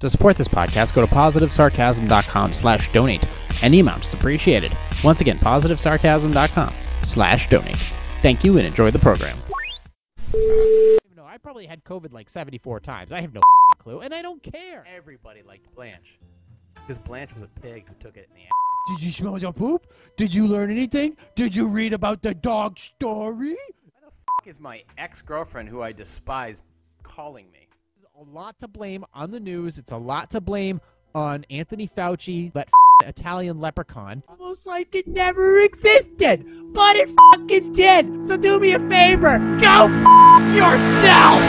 To 0.00 0.10
support 0.10 0.36
this 0.36 0.46
podcast, 0.46 0.92
go 0.92 1.00
to 1.00 1.10
positivesarcasm.com 1.10 2.52
slash 2.52 2.92
donate. 2.92 3.26
Any 3.62 3.80
amount 3.80 4.04
is 4.04 4.12
appreciated. 4.12 4.76
Once 5.02 5.22
again, 5.22 5.38
positivesarcasm.com 5.38 6.74
slash 7.02 7.48
donate. 7.48 7.78
Thank 8.20 8.44
you 8.44 8.58
and 8.58 8.66
enjoy 8.66 8.90
the 8.90 8.98
program. 8.98 9.38
No, 10.34 11.24
I 11.24 11.38
probably 11.38 11.64
had 11.64 11.82
COVID 11.82 12.12
like 12.12 12.28
74 12.28 12.80
times. 12.80 13.10
I 13.10 13.22
have 13.22 13.32
no 13.32 13.40
clue, 13.78 14.00
and 14.00 14.12
I 14.12 14.20
don't 14.20 14.42
care. 14.42 14.84
Everybody 14.94 15.42
liked 15.42 15.74
Blanche. 15.74 16.18
Because 16.74 16.98
Blanche 16.98 17.32
was 17.32 17.42
a 17.42 17.48
pig 17.62 17.88
who 17.88 17.94
took 17.94 18.18
it 18.18 18.28
in 18.28 18.34
the 18.34 18.42
ass. 18.42 18.98
Did 18.98 19.06
you 19.06 19.12
smell 19.12 19.38
your 19.38 19.54
poop? 19.54 19.86
Did 20.18 20.34
you 20.34 20.46
learn 20.46 20.70
anything? 20.70 21.16
Did 21.36 21.56
you 21.56 21.68
read 21.68 21.94
about 21.94 22.20
the 22.20 22.34
dog 22.34 22.78
story? 22.78 23.56
Why 23.84 24.00
the 24.02 24.08
f 24.08 24.46
is 24.46 24.60
my 24.60 24.82
ex-girlfriend, 24.98 25.70
who 25.70 25.80
I 25.80 25.92
despise, 25.92 26.60
calling 27.02 27.50
me? 27.50 27.65
A 28.18 28.24
lot 28.34 28.58
to 28.60 28.68
blame 28.68 29.04
on 29.14 29.30
the 29.30 29.40
news. 29.40 29.76
It's 29.78 29.92
a 29.92 29.96
lot 29.96 30.30
to 30.30 30.40
blame 30.40 30.80
on 31.14 31.44
Anthony 31.50 31.86
Fauci, 31.86 32.50
that 32.54 32.68
Italian 33.04 33.60
leprechaun. 33.60 34.22
Almost 34.28 34.64
like 34.64 34.94
it 34.94 35.06
never 35.06 35.60
existed, 35.60 36.72
but 36.72 36.96
it 36.96 37.10
fucking 37.34 37.72
did. 37.72 38.22
So 38.22 38.38
do 38.38 38.58
me 38.58 38.72
a 38.72 38.80
favor, 38.88 39.38
go 39.60 39.88
f- 39.90 40.56
yourself. 40.56 41.45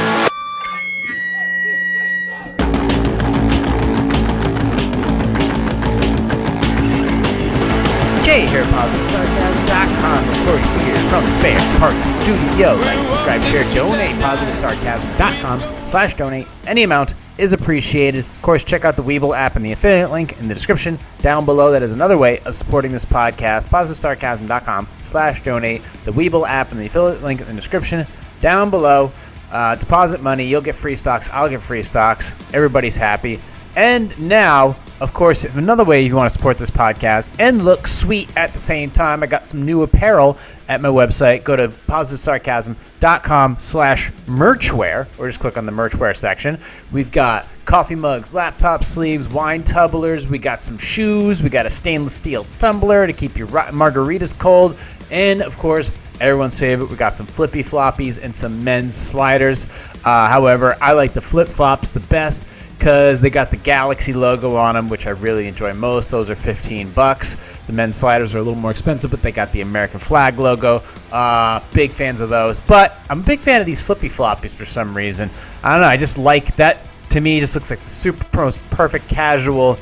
Studio. 12.57 12.73
Like, 12.73 12.99
subscribe, 13.01 13.43
share, 13.43 13.75
donate. 13.75 14.15
PositiveSarcasm.com 14.15 15.85
slash 15.85 16.15
donate. 16.15 16.47
Any 16.65 16.81
amount 16.81 17.13
is 17.37 17.53
appreciated. 17.53 18.25
Of 18.25 18.41
course, 18.41 18.63
check 18.63 18.83
out 18.83 18.95
the 18.95 19.03
Webull 19.03 19.37
app 19.37 19.57
and 19.57 19.63
the 19.63 19.73
affiliate 19.73 20.09
link 20.09 20.39
in 20.39 20.47
the 20.47 20.55
description 20.55 20.97
down 21.21 21.45
below. 21.45 21.73
That 21.73 21.83
is 21.83 21.91
another 21.91 22.17
way 22.17 22.39
of 22.39 22.55
supporting 22.55 22.91
this 22.91 23.05
podcast. 23.05 23.69
PositiveSarcasm.com 23.69 24.87
slash 25.03 25.43
donate. 25.43 25.83
The 26.03 26.11
Webull 26.11 26.47
app 26.47 26.71
and 26.71 26.81
the 26.81 26.87
affiliate 26.87 27.21
link 27.21 27.41
in 27.41 27.45
the 27.45 27.53
description 27.53 28.07
down 28.41 28.71
below. 28.71 29.11
Uh, 29.51 29.75
deposit 29.75 30.23
money. 30.23 30.45
You'll 30.45 30.61
get 30.61 30.73
free 30.73 30.95
stocks. 30.95 31.29
I'll 31.31 31.49
get 31.49 31.61
free 31.61 31.83
stocks. 31.83 32.33
Everybody's 32.55 32.95
happy. 32.95 33.39
And 33.75 34.19
now, 34.19 34.77
of 34.99 35.13
course, 35.13 35.45
if 35.45 35.57
another 35.57 35.83
way 35.83 36.01
you 36.01 36.15
want 36.15 36.29
to 36.29 36.33
support 36.33 36.57
this 36.57 36.71
podcast 36.71 37.29
and 37.39 37.63
look 37.63 37.87
sweet 37.87 38.29
at 38.35 38.53
the 38.53 38.59
same 38.59 38.89
time, 38.89 39.21
I 39.21 39.27
got 39.27 39.47
some 39.47 39.63
new 39.63 39.83
apparel 39.83 40.37
at 40.67 40.81
my 40.81 40.89
website. 40.89 41.43
Go 41.43 41.55
to 41.55 41.67
positivesarcasm.com 41.67 43.57
slash 43.59 44.11
merchwear, 44.25 45.07
or 45.17 45.27
just 45.27 45.39
click 45.39 45.57
on 45.57 45.65
the 45.65 45.71
merchwear 45.71 46.13
section. 46.15 46.59
We've 46.91 47.11
got 47.11 47.45
coffee 47.65 47.95
mugs, 47.95 48.33
laptop 48.33 48.83
sleeves, 48.83 49.27
wine 49.27 49.63
tumblers. 49.63 50.27
We 50.27 50.39
got 50.39 50.63
some 50.63 50.77
shoes. 50.77 51.43
We 51.43 51.49
got 51.49 51.65
a 51.65 51.69
stainless 51.69 52.15
steel 52.15 52.47
tumbler 52.57 53.05
to 53.05 53.13
keep 53.13 53.37
your 53.37 53.47
margaritas 53.47 54.37
cold. 54.37 54.77
And, 55.11 55.41
of 55.41 55.57
course, 55.57 55.91
everyone's 56.19 56.59
favorite, 56.59 56.89
we 56.89 56.95
got 56.95 57.15
some 57.15 57.27
flippy 57.27 57.63
floppies 57.63 58.21
and 58.21 58.35
some 58.35 58.63
men's 58.63 58.95
sliders. 58.95 59.67
Uh, 60.03 60.27
however, 60.27 60.75
I 60.81 60.93
like 60.93 61.13
the 61.13 61.21
flip 61.21 61.49
flops 61.49 61.91
the 61.91 61.99
best 61.99 62.45
because 62.77 63.21
they 63.21 63.29
got 63.29 63.49
the 63.49 63.57
Galaxy 63.57 64.13
logo 64.13 64.55
on 64.55 64.75
them, 64.75 64.87
which 64.87 65.07
I 65.07 65.11
really 65.11 65.47
enjoy 65.47 65.73
most. 65.73 66.11
Those 66.11 66.29
are 66.29 66.35
15 66.35 66.91
bucks. 66.91 67.35
The 67.65 67.73
men's 67.73 67.97
sliders 67.97 68.35
are 68.35 68.37
a 68.37 68.41
little 68.41 68.59
more 68.59 68.71
expensive, 68.71 69.09
but 69.09 69.21
they 69.21 69.31
got 69.31 69.51
the 69.51 69.61
American 69.61 69.99
flag 69.99 70.37
logo. 70.37 70.83
Uh, 71.11 71.61
big 71.73 71.91
fans 71.91 72.21
of 72.21 72.29
those. 72.29 72.59
But 72.59 72.95
I'm 73.09 73.21
a 73.21 73.23
big 73.23 73.39
fan 73.39 73.61
of 73.61 73.65
these 73.65 73.81
flippy 73.81 74.09
floppies 74.09 74.55
for 74.55 74.65
some 74.65 74.95
reason. 74.95 75.31
I 75.63 75.73
don't 75.73 75.81
know. 75.81 75.87
I 75.87 75.97
just 75.97 76.17
like 76.17 76.55
that. 76.57 76.77
To 77.11 77.21
me, 77.21 77.39
just 77.39 77.55
looks 77.55 77.71
like 77.71 77.81
the 77.81 77.89
super 77.89 78.25
most 78.37 78.61
perfect 78.69 79.07
casual 79.07 79.79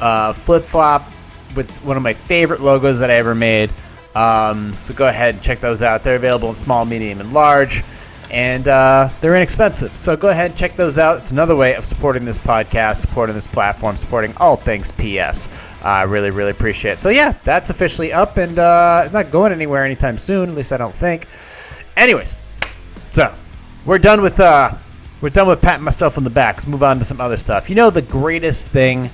uh, 0.00 0.32
flip 0.32 0.64
flop 0.64 1.10
with 1.54 1.70
one 1.82 1.96
of 1.96 2.02
my 2.02 2.12
favorite 2.12 2.60
logos 2.60 3.00
that 3.00 3.10
I 3.10 3.14
ever 3.14 3.34
made. 3.34 3.70
Um, 4.14 4.72
so 4.80 4.94
go 4.94 5.06
ahead 5.06 5.34
and 5.34 5.42
check 5.42 5.60
those 5.60 5.82
out. 5.82 6.02
They're 6.02 6.16
available 6.16 6.48
in 6.48 6.54
small, 6.54 6.84
medium, 6.84 7.20
and 7.20 7.32
large 7.32 7.84
and 8.30 8.66
uh, 8.68 9.08
they're 9.20 9.36
inexpensive. 9.36 9.96
So 9.96 10.16
go 10.16 10.28
ahead, 10.28 10.50
and 10.50 10.58
check 10.58 10.76
those 10.76 10.98
out. 10.98 11.18
It's 11.18 11.30
another 11.30 11.56
way 11.56 11.74
of 11.74 11.84
supporting 11.84 12.24
this 12.24 12.38
podcast, 12.38 12.96
supporting 12.96 13.34
this 13.34 13.46
platform, 13.46 13.96
supporting 13.96 14.34
all 14.36 14.56
things 14.56 14.92
PS. 14.92 15.48
I 15.82 16.02
uh, 16.02 16.06
really, 16.06 16.30
really 16.30 16.50
appreciate 16.50 16.92
it. 16.92 17.00
So 17.00 17.10
yeah, 17.10 17.34
that's 17.44 17.70
officially 17.70 18.12
up 18.12 18.36
and 18.36 18.58
uh, 18.58 19.08
not 19.12 19.30
going 19.30 19.52
anywhere 19.52 19.84
anytime 19.84 20.18
soon. 20.18 20.50
At 20.50 20.54
least 20.54 20.72
I 20.72 20.76
don't 20.76 20.94
think. 20.94 21.26
Anyways, 21.96 22.34
so 23.10 23.34
we're 23.86 23.98
done 23.98 24.22
with 24.22 24.40
uh, 24.40 24.72
we're 25.20 25.30
done 25.30 25.48
with 25.48 25.62
patting 25.62 25.84
myself 25.84 26.18
on 26.18 26.24
the 26.24 26.30
back. 26.30 26.56
Let's 26.56 26.66
move 26.66 26.82
on 26.82 26.98
to 26.98 27.04
some 27.04 27.20
other 27.20 27.36
stuff. 27.36 27.70
You 27.70 27.76
know, 27.76 27.90
the 27.90 28.02
greatest 28.02 28.70
thing 28.70 29.10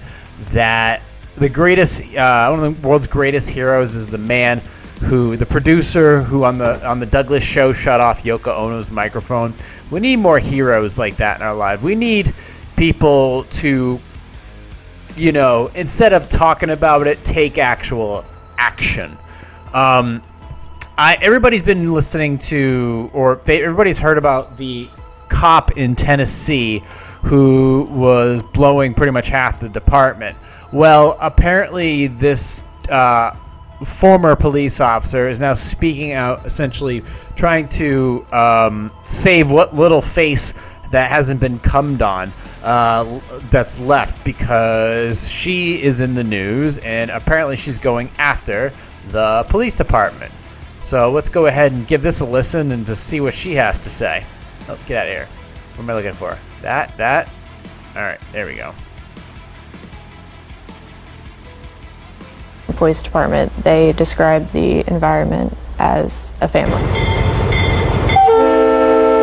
that 0.50 1.02
the 1.36 1.48
greatest 1.48 2.02
uh, 2.14 2.48
one 2.48 2.64
of 2.64 2.82
the 2.82 2.88
world's 2.88 3.06
greatest 3.06 3.50
heroes 3.50 3.94
is 3.94 4.08
the 4.10 4.18
man 4.18 4.60
who 5.00 5.36
the 5.36 5.46
producer 5.46 6.22
who 6.22 6.44
on 6.44 6.58
the 6.58 6.86
on 6.86 7.00
the 7.00 7.06
Douglas 7.06 7.44
show 7.44 7.72
shut 7.72 8.00
off 8.00 8.22
Yoko 8.22 8.56
Ono's 8.56 8.90
microphone. 8.90 9.54
We 9.90 10.00
need 10.00 10.16
more 10.16 10.38
heroes 10.38 10.98
like 10.98 11.16
that 11.16 11.40
in 11.40 11.46
our 11.46 11.54
life. 11.54 11.82
We 11.82 11.94
need 11.94 12.32
people 12.76 13.44
to 13.44 14.00
you 15.16 15.32
know, 15.32 15.70
instead 15.74 16.12
of 16.12 16.28
talking 16.28 16.70
about 16.70 17.06
it, 17.06 17.24
take 17.24 17.58
actual 17.58 18.24
action. 18.58 19.16
Um, 19.72 20.22
I 20.96 21.16
everybody's 21.20 21.62
been 21.62 21.92
listening 21.92 22.38
to 22.38 23.10
or 23.12 23.40
they, 23.44 23.62
everybody's 23.62 23.98
heard 23.98 24.18
about 24.18 24.56
the 24.56 24.88
cop 25.28 25.72
in 25.72 25.96
Tennessee 25.96 26.82
who 27.24 27.88
was 27.90 28.42
blowing 28.42 28.94
pretty 28.94 29.10
much 29.12 29.28
half 29.28 29.60
the 29.60 29.68
department. 29.68 30.36
Well, 30.72 31.16
apparently 31.20 32.06
this 32.08 32.64
uh, 32.88 33.34
former 33.84 34.36
police 34.36 34.80
officer 34.80 35.28
is 35.28 35.40
now 35.40 35.54
speaking 35.54 36.12
out, 36.12 36.46
essentially 36.46 37.02
trying 37.36 37.68
to 37.68 38.26
um, 38.32 38.92
save 39.06 39.50
what 39.50 39.74
little 39.74 40.00
face 40.00 40.54
that 40.90 41.10
hasn't 41.10 41.40
been 41.40 41.58
cummed 41.58 42.02
on 42.02 42.32
uh, 42.62 43.20
that's 43.50 43.80
left 43.80 44.24
because 44.24 45.28
she 45.28 45.82
is 45.82 46.00
in 46.00 46.14
the 46.14 46.24
news 46.24 46.78
and 46.78 47.10
apparently 47.10 47.56
she's 47.56 47.78
going 47.78 48.10
after 48.18 48.72
the 49.10 49.44
police 49.48 49.76
department. 49.76 50.32
So 50.80 51.12
let's 51.12 51.30
go 51.30 51.46
ahead 51.46 51.72
and 51.72 51.86
give 51.86 52.02
this 52.02 52.20
a 52.20 52.26
listen 52.26 52.70
and 52.70 52.86
just 52.86 53.04
see 53.04 53.20
what 53.20 53.34
she 53.34 53.54
has 53.54 53.80
to 53.80 53.90
say. 53.90 54.24
Oh, 54.68 54.78
get 54.86 54.98
out 54.98 55.06
of 55.06 55.12
here. 55.12 55.28
What 55.74 55.84
am 55.84 55.90
I 55.90 55.94
looking 55.94 56.12
for? 56.12 56.38
That, 56.62 56.96
that. 56.98 57.28
All 57.96 58.02
right, 58.02 58.20
there 58.32 58.46
we 58.46 58.54
go. 58.54 58.74
Police 62.76 63.02
department, 63.02 63.52
they 63.62 63.92
describe 63.92 64.50
the 64.52 64.86
environment 64.88 65.56
as 65.78 66.32
a 66.40 66.48
family. 66.48 66.82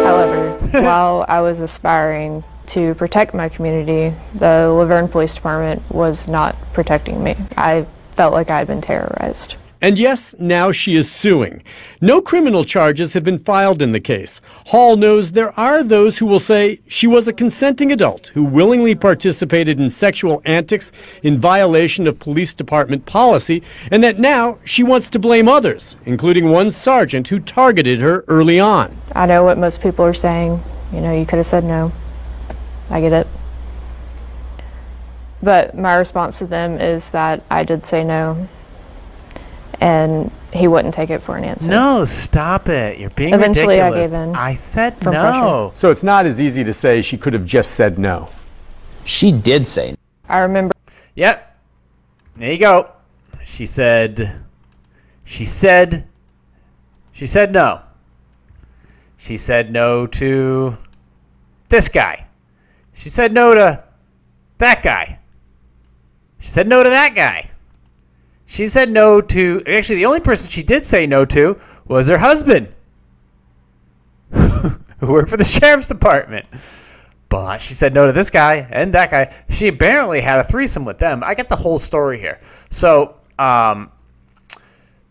However, 0.04 0.50
while 0.72 1.26
I 1.28 1.42
was 1.42 1.62
aspiring 1.62 2.44
to 2.68 2.96
protect 2.96 3.34
my 3.34 3.50
community, 3.50 4.16
the 4.36 4.70
La 4.70 4.86
Vergne 4.86 5.10
Police 5.10 5.36
Department 5.36 5.82
was 5.92 6.28
not 6.28 6.56
protecting 6.74 7.24
me. 7.24 7.36
I 7.58 7.86
felt 8.14 8.34
like 8.34 8.50
I 8.50 8.60
had 8.60 8.68
been 8.68 8.82
terrorized. 8.82 9.56
And 9.84 9.98
yes, 9.98 10.36
now 10.38 10.72
she 10.72 10.96
is 10.96 11.12
suing. 11.12 11.64
No 12.00 12.22
criminal 12.22 12.64
charges 12.64 13.14
have 13.14 13.24
been 13.24 13.40
filed 13.40 13.82
in 13.82 13.94
the 13.94 14.00
case. 14.00 14.40
Hall 14.68 14.96
knows 14.96 15.32
there 15.32 15.60
are 15.60 15.82
those 15.82 16.20
who 16.20 16.28
will 16.28 16.40
say 16.40 16.80
she 16.88 17.08
was 17.08 17.28
a 17.28 17.34
consenting 17.34 17.92
adult 17.92 18.28
who 18.28 18.44
willingly 18.44 18.94
participated 18.94 19.80
in 19.80 19.90
sexual 19.90 20.40
antics 20.46 20.92
in 21.24 21.40
violation 21.40 22.06
of 22.06 22.20
police 22.20 22.54
department 22.54 23.08
policy, 23.08 23.64
and 23.90 24.04
that 24.04 24.20
now 24.20 24.60
she 24.66 24.84
wants 24.84 25.10
to 25.10 25.20
blame 25.20 25.48
others, 25.48 25.98
including 26.06 26.52
one 26.52 26.70
sergeant 26.70 27.28
who 27.28 27.40
targeted 27.40 28.02
her 28.02 28.24
early 28.28 28.60
on. 28.60 28.96
I 29.16 29.26
know 29.26 29.44
what 29.44 29.58
most 29.58 29.82
people 29.82 30.06
are 30.06 30.14
saying. 30.14 30.62
You 30.94 31.02
know, 31.02 31.12
you 31.12 31.26
could 31.26 31.38
have 31.38 31.46
said 31.48 31.64
no. 31.64 31.92
I 32.92 33.02
get 33.02 33.14
it. 33.14 33.28
But 35.42 35.76
my 35.76 35.96
response 35.96 36.38
to 36.40 36.46
them 36.46 36.80
is 36.80 37.12
that 37.12 37.42
I 37.50 37.64
did 37.64 37.84
say 37.84 38.04
no 38.04 38.48
and 39.82 40.32
he 40.54 40.68
wouldn't 40.68 40.94
take 40.94 41.10
it 41.10 41.22
for 41.22 41.36
an 41.36 41.44
answer. 41.44 41.68
No, 41.68 42.04
stop 42.04 42.70
it. 42.70 43.00
You're 43.00 43.10
being 43.10 43.34
Eventually 43.34 43.80
ridiculous. 43.80 44.14
I 44.14 44.18
gave 44.20 44.30
in. 44.30 44.36
I 44.36 44.54
said 44.54 45.04
no. 45.04 45.12
pressure. 45.12 45.80
So 45.80 45.90
it's 45.90 46.04
not 46.04 46.28
as 46.28 46.40
easy 46.40 46.64
to 46.64 46.74
say 46.74 47.02
she 47.02 47.18
could 47.18 47.34
have 47.34 47.46
just 47.46 47.72
said 47.72 47.98
no. 47.98 48.30
She 49.04 49.32
did 49.32 49.66
say. 49.66 49.92
No. 49.92 49.98
I 50.30 50.40
remember 50.40 50.74
Yep. 51.16 51.60
There 52.38 52.52
you 52.52 52.60
go. 52.60 52.92
She 53.44 53.66
said. 53.66 54.32
She 55.26 55.46
said. 55.46 56.08
She 57.12 57.28
said 57.28 57.52
no. 57.52 57.82
She 59.18 59.38
said 59.38 59.72
no 59.72 60.06
to 60.08 60.78
this 61.70 61.90
guy. 61.90 62.28
She 62.94 63.10
said 63.10 63.34
no 63.34 63.54
to 63.56 63.84
that 64.60 64.84
guy. 64.84 65.20
She 66.40 66.48
said 66.48 66.68
no 66.68 66.84
to 66.84 66.90
that 66.90 67.14
guy. 67.16 67.51
She 68.52 68.68
said 68.68 68.92
no 68.92 69.22
to. 69.22 69.64
Actually, 69.66 69.96
the 69.96 70.08
only 70.08 70.20
person 70.20 70.52
she 70.52 70.64
did 70.64 70.86
say 70.86 71.08
no 71.08 71.24
to 71.24 71.58
was 71.88 72.10
her 72.10 72.18
husband, 72.18 72.68
who 74.30 74.78
worked 75.02 75.30
for 75.30 75.38
the 75.38 75.46
sheriff's 75.46 75.88
department. 75.88 76.48
But 77.30 77.60
she 77.60 77.76
said 77.76 77.94
no 77.94 78.08
to 78.08 78.12
this 78.12 78.30
guy 78.30 78.68
and 78.70 78.94
that 78.94 79.10
guy. 79.10 79.34
She 79.48 79.70
apparently 79.70 80.20
had 80.20 80.40
a 80.40 80.44
threesome 80.44 80.84
with 80.84 80.98
them. 80.98 81.24
I 81.24 81.34
get 81.36 81.48
the 81.48 81.56
whole 81.56 81.80
story 81.80 82.20
here. 82.20 82.42
So, 82.70 83.16
um, 83.40 83.90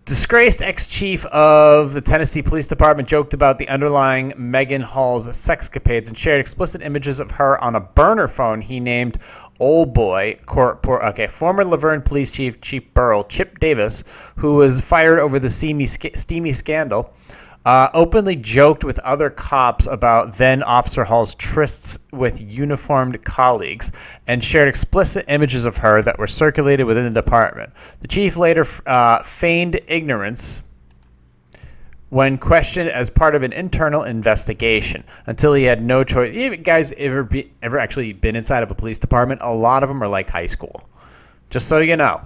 disgraced 0.05 0.61
ex-chief 0.61 1.25
of 1.25 1.95
the 1.95 2.03
Tennessee 2.03 2.43
Police 2.43 2.69
Department 2.69 3.09
joked 3.09 3.33
about 3.33 3.57
the 3.57 3.71
underlying 3.71 4.35
Megan 4.37 4.83
Hall's 4.83 5.27
sexcapades 5.29 6.09
and 6.09 6.19
shared 6.19 6.41
explicit 6.41 6.83
images 6.83 7.21
of 7.21 7.31
her 7.31 7.59
on 7.59 7.75
a 7.75 7.81
burner 7.81 8.29
phone 8.29 8.61
he 8.61 8.81
named 8.81 9.19
Old 9.61 9.93
Boy. 9.95 10.39
Okay, 10.49 11.27
former 11.29 11.65
La 11.65 11.77
Vergne 11.77 12.03
Police 12.03 12.33
Chief 12.33 12.61
Chief 12.61 12.93
Burrell 12.95 13.25
Chip 13.25 13.61
Davis, 13.61 14.03
who 14.37 14.57
was 14.57 14.81
fired 14.81 15.21
over 15.21 15.39
the 15.39 15.51
steamy, 15.51 15.87
steamy 15.87 16.53
scandal 16.53 17.15
uh, 17.65 17.89
openly 17.93 18.37
joked 18.37 18.85
with 18.85 18.99
other 19.01 19.29
cops 19.29 19.87
about 19.87 20.37
then 20.37 20.63
Officer 20.63 21.05
Hall's 21.05 21.35
trysts 21.35 21.99
with 22.11 22.41
uniformed 22.41 23.23
colleagues 23.25 23.93
and 24.27 24.43
shared 24.43 24.69
explicit 24.69 25.27
images 25.29 25.67
of 25.67 25.79
her 25.79 26.01
that 26.03 26.19
were 26.19 26.27
circulated 26.27 26.87
within 26.87 27.05
the 27.05 27.23
department. 27.23 27.73
The 28.01 28.09
chief 28.09 28.37
later 28.37 28.65
uh, 28.87 29.23
feigned 29.23 29.81
ignorance 29.89 30.63
when 32.11 32.39
questioned 32.39 32.91
as 32.91 33.09
part 33.09 33.35
of 33.35 33.45
an 33.45 33.53
internal 33.53 34.03
investigation 34.03 35.05
until 35.27 35.55
he 35.55 35.65
had 35.65 35.81
no 35.81 36.05
choice. 36.05 36.35
You 36.35 36.57
guys 36.57 36.93
ever 36.93 37.23
be, 37.23 37.53
ever 37.63 37.79
actually 37.79 38.13
been 38.13 38.37
inside 38.37 38.65
of 38.65 38.71
a 38.71 38.75
police 38.75 38.99
department? 38.99 39.41
A 39.43 39.53
lot 39.53 39.85
of 39.85 39.89
them 39.89 40.03
are 40.03 40.09
like 40.09 40.29
high 40.29 40.47
school. 40.47 40.83
Just 41.49 41.69
so 41.69 41.79
you 41.79 41.97
know. 41.97 42.21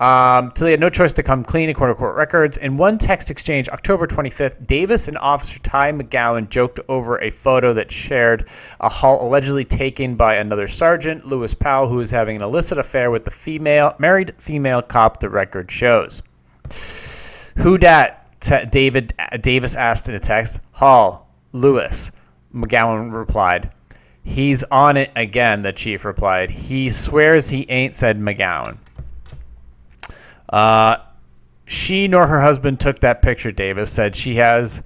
Um, 0.00 0.52
so 0.54 0.64
they 0.64 0.70
had 0.70 0.80
no 0.80 0.90
choice 0.90 1.14
to 1.14 1.24
come 1.24 1.42
clean 1.42 1.70
according 1.70 1.96
to 1.96 1.98
court 1.98 2.16
records. 2.16 2.56
In 2.56 2.76
one 2.76 2.98
text 2.98 3.30
exchange, 3.30 3.68
October 3.68 4.06
25th, 4.06 4.64
Davis 4.64 5.08
and 5.08 5.18
Officer 5.18 5.58
Ty 5.58 5.92
McGowan 5.92 6.48
joked 6.48 6.78
over 6.88 7.20
a 7.20 7.30
photo 7.30 7.74
that 7.74 7.90
shared 7.90 8.48
a 8.78 8.88
Hall 8.88 9.26
allegedly 9.26 9.64
taken 9.64 10.14
by 10.14 10.36
another 10.36 10.68
sergeant, 10.68 11.26
Lewis 11.26 11.54
Powell, 11.54 11.88
who 11.88 11.96
was 11.96 12.12
having 12.12 12.36
an 12.36 12.42
illicit 12.42 12.78
affair 12.78 13.10
with 13.10 13.24
the 13.24 13.32
female 13.32 13.96
married 13.98 14.34
female 14.38 14.82
cop. 14.82 15.18
The 15.18 15.30
record 15.30 15.70
shows. 15.70 16.22
Who 17.56 17.76
dat? 17.78 18.27
T- 18.48 18.64
David 18.64 19.12
Davis 19.40 19.74
asked 19.74 20.08
in 20.08 20.14
a 20.14 20.18
text. 20.18 20.60
Hall, 20.72 21.28
Lewis. 21.52 22.12
McGowan 22.54 23.14
replied. 23.14 23.70
He's 24.22 24.64
on 24.64 24.96
it 24.96 25.10
again. 25.14 25.62
The 25.62 25.72
chief 25.72 26.06
replied. 26.06 26.50
He 26.50 26.88
swears 26.88 27.50
he 27.50 27.66
ain't 27.68 27.94
said 27.94 28.18
McGowan. 28.18 28.78
Uh, 30.48 30.96
she 31.66 32.08
nor 32.08 32.26
her 32.26 32.40
husband 32.40 32.80
took 32.80 33.00
that 33.00 33.20
picture, 33.20 33.52
Davis 33.52 33.92
said. 33.92 34.16
She 34.16 34.36
has 34.36 34.82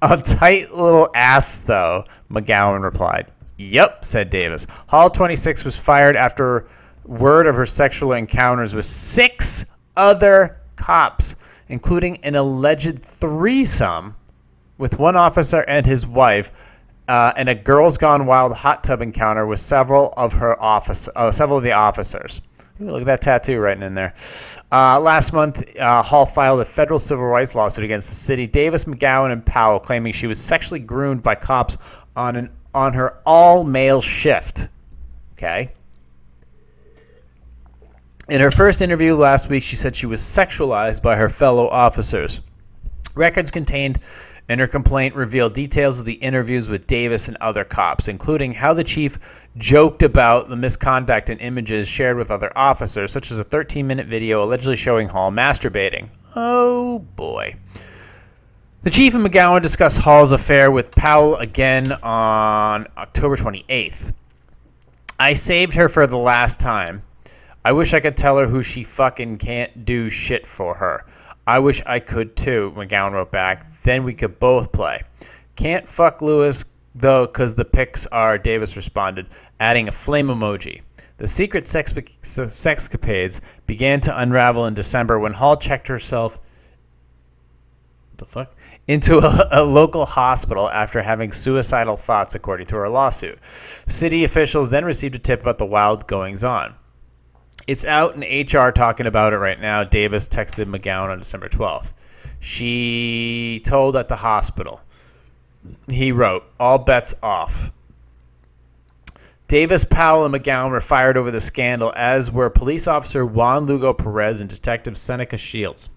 a 0.00 0.16
tight 0.16 0.72
little 0.72 1.10
ass, 1.14 1.58
though, 1.58 2.04
McGowan 2.30 2.82
replied. 2.82 3.26
Yep, 3.58 4.04
said 4.04 4.30
Davis. 4.30 4.66
Hall 4.86 5.10
26 5.10 5.64
was 5.64 5.76
fired 5.76 6.16
after 6.16 6.68
word 7.04 7.46
of 7.46 7.56
her 7.56 7.66
sexual 7.66 8.12
encounters 8.12 8.74
with 8.74 8.84
six 8.86 9.66
other 9.96 10.60
cops, 10.76 11.36
including 11.68 12.24
an 12.24 12.34
alleged 12.34 12.98
threesome 13.00 14.14
with 14.76 14.98
one 14.98 15.16
officer 15.16 15.60
and 15.60 15.84
his 15.84 16.06
wife, 16.06 16.52
uh, 17.08 17.32
and 17.36 17.48
a 17.48 17.54
Girls 17.54 17.98
Gone 17.98 18.26
Wild 18.26 18.52
hot 18.52 18.84
tub 18.84 19.02
encounter 19.02 19.46
with 19.46 19.58
several 19.58 20.12
of 20.16 20.34
her 20.34 20.60
office, 20.60 21.08
uh, 21.14 21.32
several 21.32 21.58
of 21.58 21.64
the 21.64 21.72
officers. 21.72 22.42
Ooh, 22.80 22.84
look 22.84 23.00
at 23.00 23.06
that 23.06 23.22
tattoo 23.22 23.58
right 23.58 23.80
in 23.80 23.94
there. 23.94 24.14
Uh, 24.70 25.00
last 25.00 25.32
month, 25.32 25.76
uh, 25.76 26.02
Hall 26.02 26.26
filed 26.26 26.60
a 26.60 26.64
federal 26.64 26.98
civil 26.98 27.24
rights 27.24 27.54
lawsuit 27.54 27.84
against 27.84 28.08
the 28.08 28.14
city. 28.14 28.46
Davis, 28.46 28.84
McGowan, 28.84 29.32
and 29.32 29.44
Powell 29.44 29.80
claiming 29.80 30.12
she 30.12 30.28
was 30.28 30.40
sexually 30.40 30.80
groomed 30.80 31.22
by 31.22 31.34
cops 31.34 31.76
on 32.14 32.36
an 32.36 32.50
on 32.74 32.92
her 32.92 33.18
all-male 33.24 34.00
shift. 34.00 34.68
Okay. 35.32 35.72
In 38.28 38.42
her 38.42 38.50
first 38.50 38.82
interview 38.82 39.16
last 39.16 39.48
week, 39.48 39.62
she 39.62 39.76
said 39.76 39.96
she 39.96 40.04
was 40.04 40.20
sexualized 40.20 41.00
by 41.00 41.16
her 41.16 41.30
fellow 41.30 41.66
officers. 41.66 42.42
Records 43.14 43.50
contained 43.50 44.00
in 44.50 44.58
her 44.58 44.66
complaint 44.66 45.14
reveal 45.14 45.48
details 45.48 45.98
of 45.98 46.04
the 46.04 46.12
interviews 46.12 46.68
with 46.68 46.86
Davis 46.86 47.28
and 47.28 47.38
other 47.40 47.64
cops, 47.64 48.06
including 48.06 48.52
how 48.52 48.74
the 48.74 48.84
chief 48.84 49.18
joked 49.56 50.02
about 50.02 50.50
the 50.50 50.56
misconduct 50.56 51.30
and 51.30 51.40
images 51.40 51.88
shared 51.88 52.18
with 52.18 52.30
other 52.30 52.52
officers, 52.54 53.12
such 53.12 53.30
as 53.30 53.38
a 53.38 53.44
13 53.44 53.86
minute 53.86 54.06
video 54.06 54.44
allegedly 54.44 54.76
showing 54.76 55.08
Hall 55.08 55.30
masturbating. 55.30 56.10
Oh 56.36 56.98
boy. 56.98 57.56
The 58.82 58.90
chief 58.90 59.14
and 59.14 59.24
McGowan 59.24 59.62
discussed 59.62 60.00
Hall's 60.00 60.32
affair 60.32 60.70
with 60.70 60.94
Powell 60.94 61.36
again 61.36 61.92
on 61.92 62.88
October 62.94 63.36
28th. 63.36 64.12
I 65.18 65.32
saved 65.32 65.76
her 65.76 65.88
for 65.88 66.06
the 66.06 66.18
last 66.18 66.60
time. 66.60 67.00
I 67.64 67.72
wish 67.72 67.94
I 67.94 68.00
could 68.00 68.16
tell 68.16 68.38
her 68.38 68.46
who 68.46 68.62
she 68.62 68.84
fucking 68.84 69.38
can't 69.38 69.84
do 69.84 70.08
shit 70.10 70.46
for 70.46 70.74
her. 70.74 71.04
I 71.46 71.58
wish 71.60 71.82
I 71.84 71.98
could 71.98 72.36
too, 72.36 72.72
McGowan 72.76 73.12
wrote 73.12 73.32
back. 73.32 73.82
Then 73.82 74.04
we 74.04 74.14
could 74.14 74.38
both 74.38 74.72
play. 74.72 75.02
Can't 75.56 75.88
fuck 75.88 76.22
Lewis 76.22 76.64
though, 76.94 77.26
because 77.26 77.54
the 77.54 77.64
pics 77.64 78.06
are, 78.06 78.38
Davis 78.38 78.76
responded, 78.76 79.26
adding 79.58 79.88
a 79.88 79.92
flame 79.92 80.28
emoji. 80.28 80.82
The 81.18 81.28
secret 81.28 81.66
sex 81.66 81.92
sexcapades 81.92 83.40
began 83.66 84.00
to 84.02 84.18
unravel 84.18 84.66
in 84.66 84.74
December 84.74 85.18
when 85.18 85.32
Hall 85.32 85.56
checked 85.56 85.88
herself 85.88 86.38
the 88.18 88.24
fuck 88.24 88.54
into 88.86 89.18
a, 89.18 89.48
a, 89.50 89.62
local 89.62 90.04
hospital 90.04 90.68
after 90.68 91.00
having 91.02 91.32
suicidal 91.32 91.96
thoughts, 91.96 92.34
according 92.34 92.66
to 92.66 92.76
her 92.76 92.88
lawsuit. 92.88 93.38
City 93.86 94.24
officials 94.24 94.70
then 94.70 94.84
received 94.84 95.14
a 95.14 95.18
tip 95.18 95.40
about 95.42 95.58
the 95.58 95.66
wild 95.66 96.06
goings 96.06 96.44
on. 96.44 96.74
It's 97.68 97.84
out 97.84 98.16
in 98.16 98.22
HR 98.22 98.70
talking 98.70 99.04
about 99.04 99.34
it 99.34 99.36
right 99.36 99.60
now. 99.60 99.84
Davis 99.84 100.26
texted 100.26 100.74
McGowan 100.74 101.10
on 101.10 101.18
December 101.18 101.50
12th. 101.50 101.92
She 102.40 103.60
told 103.62 103.94
at 103.94 104.08
the 104.08 104.16
hospital. 104.16 104.80
He 105.86 106.12
wrote, 106.12 106.44
All 106.58 106.78
bets 106.78 107.14
off. 107.22 107.70
Davis, 109.48 109.84
Powell, 109.84 110.24
and 110.24 110.34
McGowan 110.34 110.70
were 110.70 110.80
fired 110.80 111.18
over 111.18 111.30
the 111.30 111.42
scandal, 111.42 111.92
as 111.94 112.32
were 112.32 112.48
police 112.48 112.88
officer 112.88 113.24
Juan 113.24 113.66
Lugo 113.66 113.92
Perez 113.92 114.40
and 114.40 114.48
Detective 114.48 114.96
Seneca 114.96 115.36
Shields. 115.36 115.90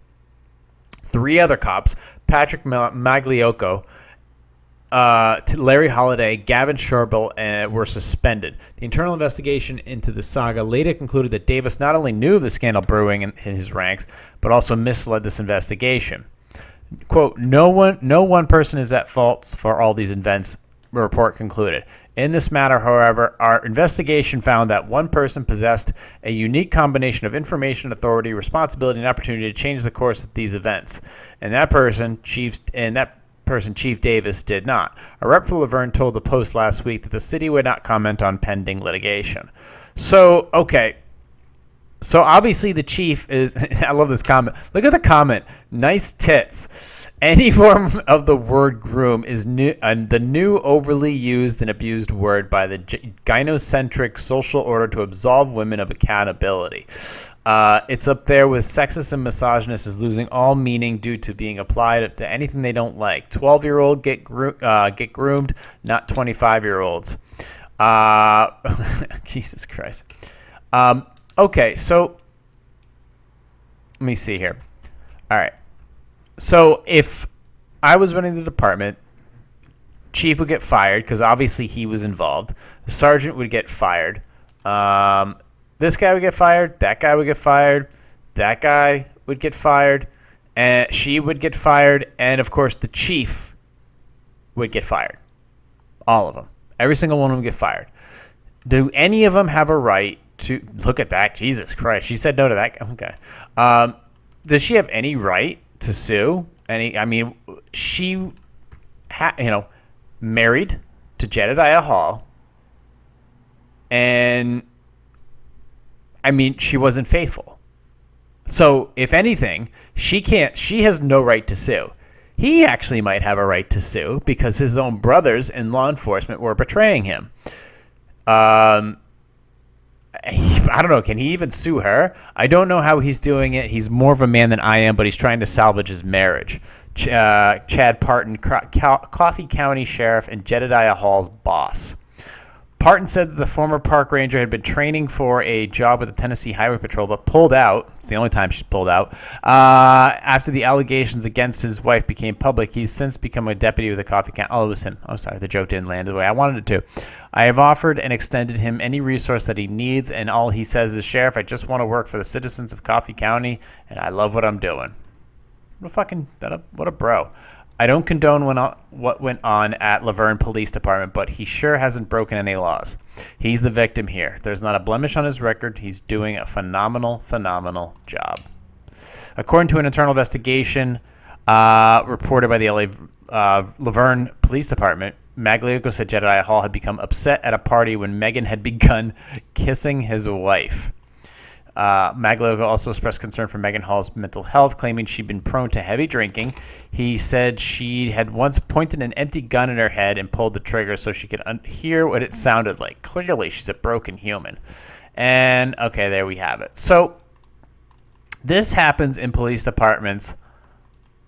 Three 1.03 1.39
other 1.39 1.57
cops, 1.57 1.95
Patrick 2.27 2.65
Magliocco, 2.65 3.85
uh, 4.91 5.39
Larry 5.55 5.88
Holiday, 5.88 6.35
Gavin 6.35 6.75
Sherbill 6.75 7.31
uh, 7.38 7.69
were 7.69 7.85
suspended. 7.85 8.57
The 8.75 8.85
internal 8.85 9.13
investigation 9.13 9.79
into 9.79 10.11
the 10.11 10.21
saga 10.21 10.63
later 10.63 10.93
concluded 10.93 11.31
that 11.31 11.47
Davis 11.47 11.79
not 11.79 11.95
only 11.95 12.12
knew 12.12 12.36
of 12.36 12.41
the 12.41 12.50
scandal 12.50 12.81
brewing 12.81 13.21
in, 13.21 13.33
in 13.45 13.55
his 13.55 13.74
ranks, 13.74 14.05
but 14.41 14.51
also 14.51 14.75
misled 14.75 15.24
this 15.24 15.39
investigation. 15.39 16.25
"Quote: 17.07 17.38
No 17.38 17.69
one, 17.69 18.00
no 18.01 18.24
one 18.24 18.48
person 18.48 18.79
is 18.79 18.91
at 18.91 19.07
fault 19.07 19.55
for 19.57 19.81
all 19.81 19.93
these 19.93 20.12
events." 20.12 20.57
The 20.93 21.00
report 21.00 21.38
concluded. 21.38 21.86
In 22.17 22.33
this 22.33 22.51
matter, 22.51 22.77
however, 22.77 23.33
our 23.39 23.65
investigation 23.65 24.41
found 24.41 24.71
that 24.71 24.89
one 24.89 25.07
person 25.07 25.45
possessed 25.45 25.93
a 26.21 26.29
unique 26.29 26.69
combination 26.69 27.27
of 27.27 27.36
information, 27.36 27.93
authority, 27.93 28.33
responsibility, 28.33 29.00
and 29.00 29.07
opportunity 29.07 29.48
to 29.48 29.53
change 29.53 29.83
the 29.83 29.91
course 29.91 30.25
of 30.25 30.33
these 30.33 30.53
events. 30.53 31.00
And 31.39 31.53
that 31.53 31.69
person, 31.69 32.19
chief, 32.24 32.60
and 32.74 32.98
that 32.98 33.21
person, 33.45 33.74
Chief 33.74 34.01
Davis, 34.01 34.43
did 34.43 34.65
not. 34.65 34.98
A 35.19 35.27
rep 35.27 35.45
for 35.45 35.60
La 35.60 35.65
Vergne 35.65 35.91
told 35.91 36.13
the 36.13 36.21
Post 36.21 36.55
last 36.55 36.86
week 36.86 37.03
that 37.03 37.12
the 37.12 37.19
city 37.19 37.50
would 37.50 37.65
not 37.65 37.83
comment 37.83 38.21
on 38.21 38.38
pending 38.38 38.81
litigation. 38.81 39.50
So, 39.95 40.50
okay. 40.53 40.95
So 42.01 42.21
obviously 42.21 42.71
the 42.71 42.83
chief 42.83 43.29
is. 43.29 43.55
I 43.88 43.91
love 43.91 44.10
this 44.10 44.24
comment. 44.24 44.57
Look 44.74 44.86
at 44.86 44.91
the 44.91 45.00
comment. 45.00 45.45
Nice 45.69 46.13
tits. 46.13 47.00
Any 47.22 47.51
form 47.51 47.92
of 48.08 48.25
the 48.25 48.36
word 48.36 48.82
groom 48.82 49.24
is 49.24 49.46
new, 49.46 49.75
uh, 49.82 49.96
the 49.96 50.20
new 50.20 50.58
overly 50.58 51.13
used 51.13 51.62
and 51.62 51.70
abused 51.70 52.10
word 52.10 52.50
by 52.50 52.66
the 52.66 52.80
gynocentric 52.80 54.18
social 54.18 54.62
order 54.62 54.88
to 54.88 55.04
absolve 55.04 55.54
women 55.54 55.80
of 55.80 55.92
accountability. 55.92 56.88
Uh, 57.46 57.82
it's 57.88 58.08
up 58.08 58.25
there 58.25 58.48
with 58.48 58.63
sexist 58.63 59.13
and 59.13 59.24
misogynist 59.24 59.86
is 59.86 60.01
losing 60.01 60.30
all 60.30 60.56
meaning 60.56 60.98
due 60.98 61.18
to 61.18 61.36
being 61.36 61.60
applied 61.60 62.18
to 62.18 62.28
anything 62.28 62.63
they 62.63 62.72
don't 62.72 62.98
like. 62.98 63.30
12 63.30 63.63
year 63.66 63.78
old 63.78 64.01
get 64.01 64.24
gro- 64.24 64.56
uh, 64.60 64.90
get 64.90 65.13
groomed, 65.13 65.54
not 65.84 66.08
25 66.08 66.63
year 66.63 66.80
olds. 66.80 67.20
Uh, 67.80 68.51
Jesus 69.25 69.68
Christ. 69.68 70.06
Um, 70.74 71.06
okay, 71.38 71.75
so 71.75 72.18
let 74.00 74.06
me 74.06 74.16
see 74.16 74.40
here. 74.40 74.58
All 75.30 75.38
right. 75.38 75.54
So 76.41 76.81
if 76.88 77.27
I 77.83 77.98
was 77.98 78.15
running 78.15 78.33
the 78.33 78.41
department, 78.41 78.98
chief 80.12 80.39
would 80.39 80.48
get 80.48 80.63
fired 80.63 81.03
because 81.03 81.21
obviously 81.21 81.67
he 81.67 81.86
was 81.86 82.03
involved. 82.03 82.55
The 82.86 82.91
sergeant 82.91 83.38
would 83.38 83.51
get 83.51 83.69
fired. 83.69 84.24
Um, 84.65 85.38
this 85.77 85.98
guy 85.98 86.13
would 86.13 86.21
get 86.21 86.33
fired. 86.33 86.79
That 86.79 87.00
guy 87.00 87.13
would 87.13 87.27
get 87.27 87.38
fired. 87.38 87.89
That 88.33 88.60
guy 88.60 89.05
would 89.27 89.39
get 89.39 89.53
fired. 89.53 90.07
And 90.55 90.91
she 90.91 91.19
would 91.19 91.39
get 91.39 91.53
fired. 91.53 92.12
And 92.17 92.41
of 92.41 92.50
course, 92.50 92.75
the 92.75 92.88
chief 92.88 93.55
would 94.55 94.71
get 94.71 94.83
fired. 94.83 95.17
All 96.07 96.27
of 96.27 96.33
them. 96.33 96.50
Every 96.79 96.95
single 96.95 97.19
one 97.19 97.29
of 97.29 97.38
them 97.38 97.43
get 97.43 97.53
fired. 97.53 97.86
Do 98.67 98.89
any 98.91 99.25
of 99.25 99.33
them 99.33 99.48
have 99.48 99.69
a 99.69 99.77
right 99.77 100.17
to 100.39 100.60
look 100.83 101.00
at 101.00 101.12
that? 101.12 101.36
Jesus 101.36 101.75
Christ, 101.75 102.07
she 102.07 102.17
said 102.17 102.36
no 102.36 102.50
to 102.50 102.55
that. 102.55 102.81
Okay. 102.81 103.13
Um, 103.55 103.95
does 104.43 104.63
she 104.63 104.74
have 104.75 104.89
any 104.89 105.15
right 105.15 105.60
to 105.81 105.93
sue? 105.93 106.47
Any? 106.67 106.97
I 106.97 107.05
mean, 107.05 107.35
she, 107.73 108.31
ha, 109.09 109.33
you 109.38 109.50
know, 109.51 109.65
married 110.19 110.79
to 111.19 111.27
Jedediah 111.27 111.81
Hall, 111.81 112.25
and 113.89 114.63
I 116.23 116.31
mean, 116.31 116.57
she 116.57 116.77
wasn't 116.77 117.07
faithful. 117.07 117.59
So, 118.47 118.91
if 118.95 119.13
anything, 119.13 119.69
she 119.95 120.21
can't. 120.21 120.57
She 120.57 120.83
has 120.83 121.01
no 121.01 121.21
right 121.21 121.45
to 121.47 121.55
sue. 121.55 121.91
He 122.38 122.65
actually 122.65 123.01
might 123.01 123.21
have 123.21 123.38
a 123.38 123.45
right 123.45 123.69
to 123.69 123.81
sue 123.81 124.21
because 124.25 124.57
his 124.57 124.77
own 124.77 124.97
brothers 124.97 125.50
in 125.50 125.71
law 125.71 125.89
enforcement 125.89 126.41
were 126.41 126.55
betraying 126.55 127.03
him. 127.03 127.31
Um, 128.25 128.97
I 130.24 130.82
don't 130.82 130.91
know. 130.91 131.01
Can 131.01 131.18
he 131.18 131.34
even 131.34 131.51
sue 131.51 131.80
her? 131.80 132.15
I 132.36 132.48
don't 132.48 132.68
know 132.68 132.82
how 132.82 133.00
he's 133.00 133.20
doing 133.20 133.53
it. 133.53 133.70
He's 133.70 133.89
more 133.89 134.12
of 134.13 134.22
a 134.22 134.27
man 134.27 134.50
than 134.50 134.60
I 134.60 134.80
am, 134.80 134.96
but 134.96 135.06
he's 135.06 135.15
trying 135.15 135.39
to 135.39 135.46
salvage 135.46 135.88
his 135.88 136.03
marriage. 136.03 136.60
Ch- 136.96 137.08
uh, 137.08 137.60
Chad 137.68 138.01
Partin, 138.01 138.38
Co- 138.41 138.68
Co- 138.77 139.08
Coffee 139.10 139.48
County 139.48 139.86
Sheriff, 139.86 140.27
and 140.27 140.46
Jedediah 140.46 140.96
Hall's 140.96 141.30
boss. 141.30 141.96
Partin 142.81 143.07
said 143.07 143.29
that 143.29 143.35
the 143.35 143.45
former 143.45 143.77
park 143.77 144.11
ranger 144.11 144.39
had 144.39 144.50
been 144.50 144.63
training 144.63 145.07
for 145.07 145.43
a 145.43 145.67
job 145.67 146.00
with 146.00 146.09
the 146.09 146.19
Tennessee 146.19 146.51
Highway 146.51 146.79
Patrol, 146.79 147.05
but 147.05 147.27
pulled 147.27 147.53
out. 147.53 147.91
It's 147.97 148.09
the 148.09 148.15
only 148.15 148.29
time 148.29 148.50
she's 148.50 148.63
pulled 148.63 148.89
out. 148.89 149.13
Uh, 149.43 150.17
after 150.19 150.50
the 150.50 150.63
allegations 150.63 151.25
against 151.25 151.61
his 151.61 151.83
wife 151.83 152.07
became 152.07 152.33
public, 152.33 152.73
he's 152.73 152.91
since 152.91 153.17
become 153.17 153.47
a 153.47 153.53
deputy 153.53 153.89
with 153.89 154.00
the 154.00 154.03
Coffee 154.03 154.31
County. 154.31 154.50
Oh, 154.50 154.65
it 154.65 154.69
was 154.69 154.81
him. 154.81 154.97
I'm 155.05 155.13
oh, 155.13 155.15
sorry, 155.17 155.38
the 155.38 155.47
joke 155.47 155.69
didn't 155.69 155.89
land 155.89 156.07
the 156.07 156.15
way 156.15 156.25
I 156.25 156.31
wanted 156.31 156.57
it 156.57 156.65
to. 156.81 157.05
I 157.31 157.43
have 157.43 157.59
offered 157.59 158.00
and 158.00 158.11
extended 158.11 158.57
him 158.57 158.81
any 158.81 159.00
resource 159.00 159.45
that 159.45 159.59
he 159.59 159.67
needs, 159.67 160.09
and 160.09 160.27
all 160.27 160.50
he 160.50 160.63
says 160.63 160.95
is, 160.95 161.05
Sheriff, 161.05 161.38
I 161.38 161.43
just 161.43 161.67
want 161.67 161.81
to 161.81 161.85
work 161.85 162.07
for 162.07 162.17
the 162.17 162.23
citizens 162.23 162.73
of 162.73 162.81
Coffee 162.81 163.13
County, 163.13 163.59
and 163.91 164.00
I 164.00 164.09
love 164.09 164.33
what 164.33 164.43
I'm 164.43 164.57
doing. 164.57 164.91
What 165.77 165.91
a 165.91 165.93
fucking, 165.93 166.27
what 166.71 166.88
a 166.88 166.91
bro. 166.91 167.29
I 167.81 167.88
don't 167.88 168.05
condone 168.05 168.45
what 168.91 169.21
went 169.21 169.39
on 169.43 169.73
at 169.73 170.05
La 170.05 170.11
Vergne 170.11 170.38
Police 170.38 170.71
Department, 170.71 171.15
but 171.15 171.29
he 171.31 171.45
sure 171.45 171.75
hasn't 171.75 172.09
broken 172.09 172.38
any 172.38 172.55
laws. 172.55 172.95
He's 173.39 173.63
the 173.63 173.71
victim 173.71 174.05
here. 174.05 174.38
There's 174.43 174.61
not 174.61 174.75
a 174.75 174.79
blemish 174.79 175.17
on 175.17 175.25
his 175.25 175.41
record. 175.41 175.79
He's 175.79 176.00
doing 176.00 176.38
a 176.38 176.45
phenomenal, 176.45 177.23
phenomenal 177.25 177.95
job. 178.05 178.39
According 179.35 179.69
to 179.69 179.79
an 179.79 179.88
internal 179.88 180.11
investigation 180.11 181.00
uh, 181.47 182.03
reported 182.05 182.50
by 182.50 182.59
the 182.59 182.69
LA 182.69 182.85
uh, 183.29 183.65
La 183.79 183.91
Vergne 183.91 184.29
Police 184.43 184.69
Department, 184.69 185.15
Magliocco 185.35 185.91
said 185.91 186.07
Jedediah 186.07 186.43
Hall 186.43 186.61
had 186.61 186.71
become 186.71 187.00
upset 187.00 187.43
at 187.43 187.55
a 187.55 187.57
party 187.57 187.95
when 187.95 188.19
Megan 188.19 188.45
had 188.45 188.61
begun 188.61 189.15
kissing 189.55 190.01
his 190.01 190.29
wife. 190.29 190.93
Uh, 191.75 192.13
also 192.62 192.90
expressed 192.90 193.22
concern 193.22 193.48
for 193.48 193.58
Megan 193.58 193.82
Hall's 193.82 194.16
mental 194.16 194.44
health, 194.44 194.78
claiming 194.78 195.06
she'd 195.06 195.28
been 195.28 195.42
prone 195.42 195.70
to 195.72 195.82
heavy 195.82 196.08
drinking. 196.08 196.54
He 196.92 197.18
said 197.18 197.60
she 197.60 198.12
had 198.12 198.30
once 198.30 198.60
pointed 198.60 199.01
an 199.01 199.13
empty 199.13 199.42
gun 199.42 199.70
at 199.70 199.78
her 199.78 199.90
head 199.90 200.18
and 200.18 200.32
pulled 200.32 200.54
the 200.54 200.60
trigger 200.60 200.98
so 200.98 201.12
she 201.12 201.28
could 201.28 201.42
un- 201.46 201.62
hear 201.63 202.06
what 202.06 202.24
it 202.24 202.34
sounded 202.34 202.80
like. 202.80 203.01
Clearly, 203.01 203.50
she's 203.50 203.70
a 203.70 203.74
broken 203.74 204.18
human. 204.18 204.60
And 205.16 205.75
okay, 205.80 206.10
there 206.10 206.25
we 206.25 206.38
have 206.38 206.62
it. 206.62 206.78
So 206.78 207.16
this 208.44 208.74
happens 208.74 209.18
in 209.18 209.32
police 209.32 209.63
departments 209.63 210.36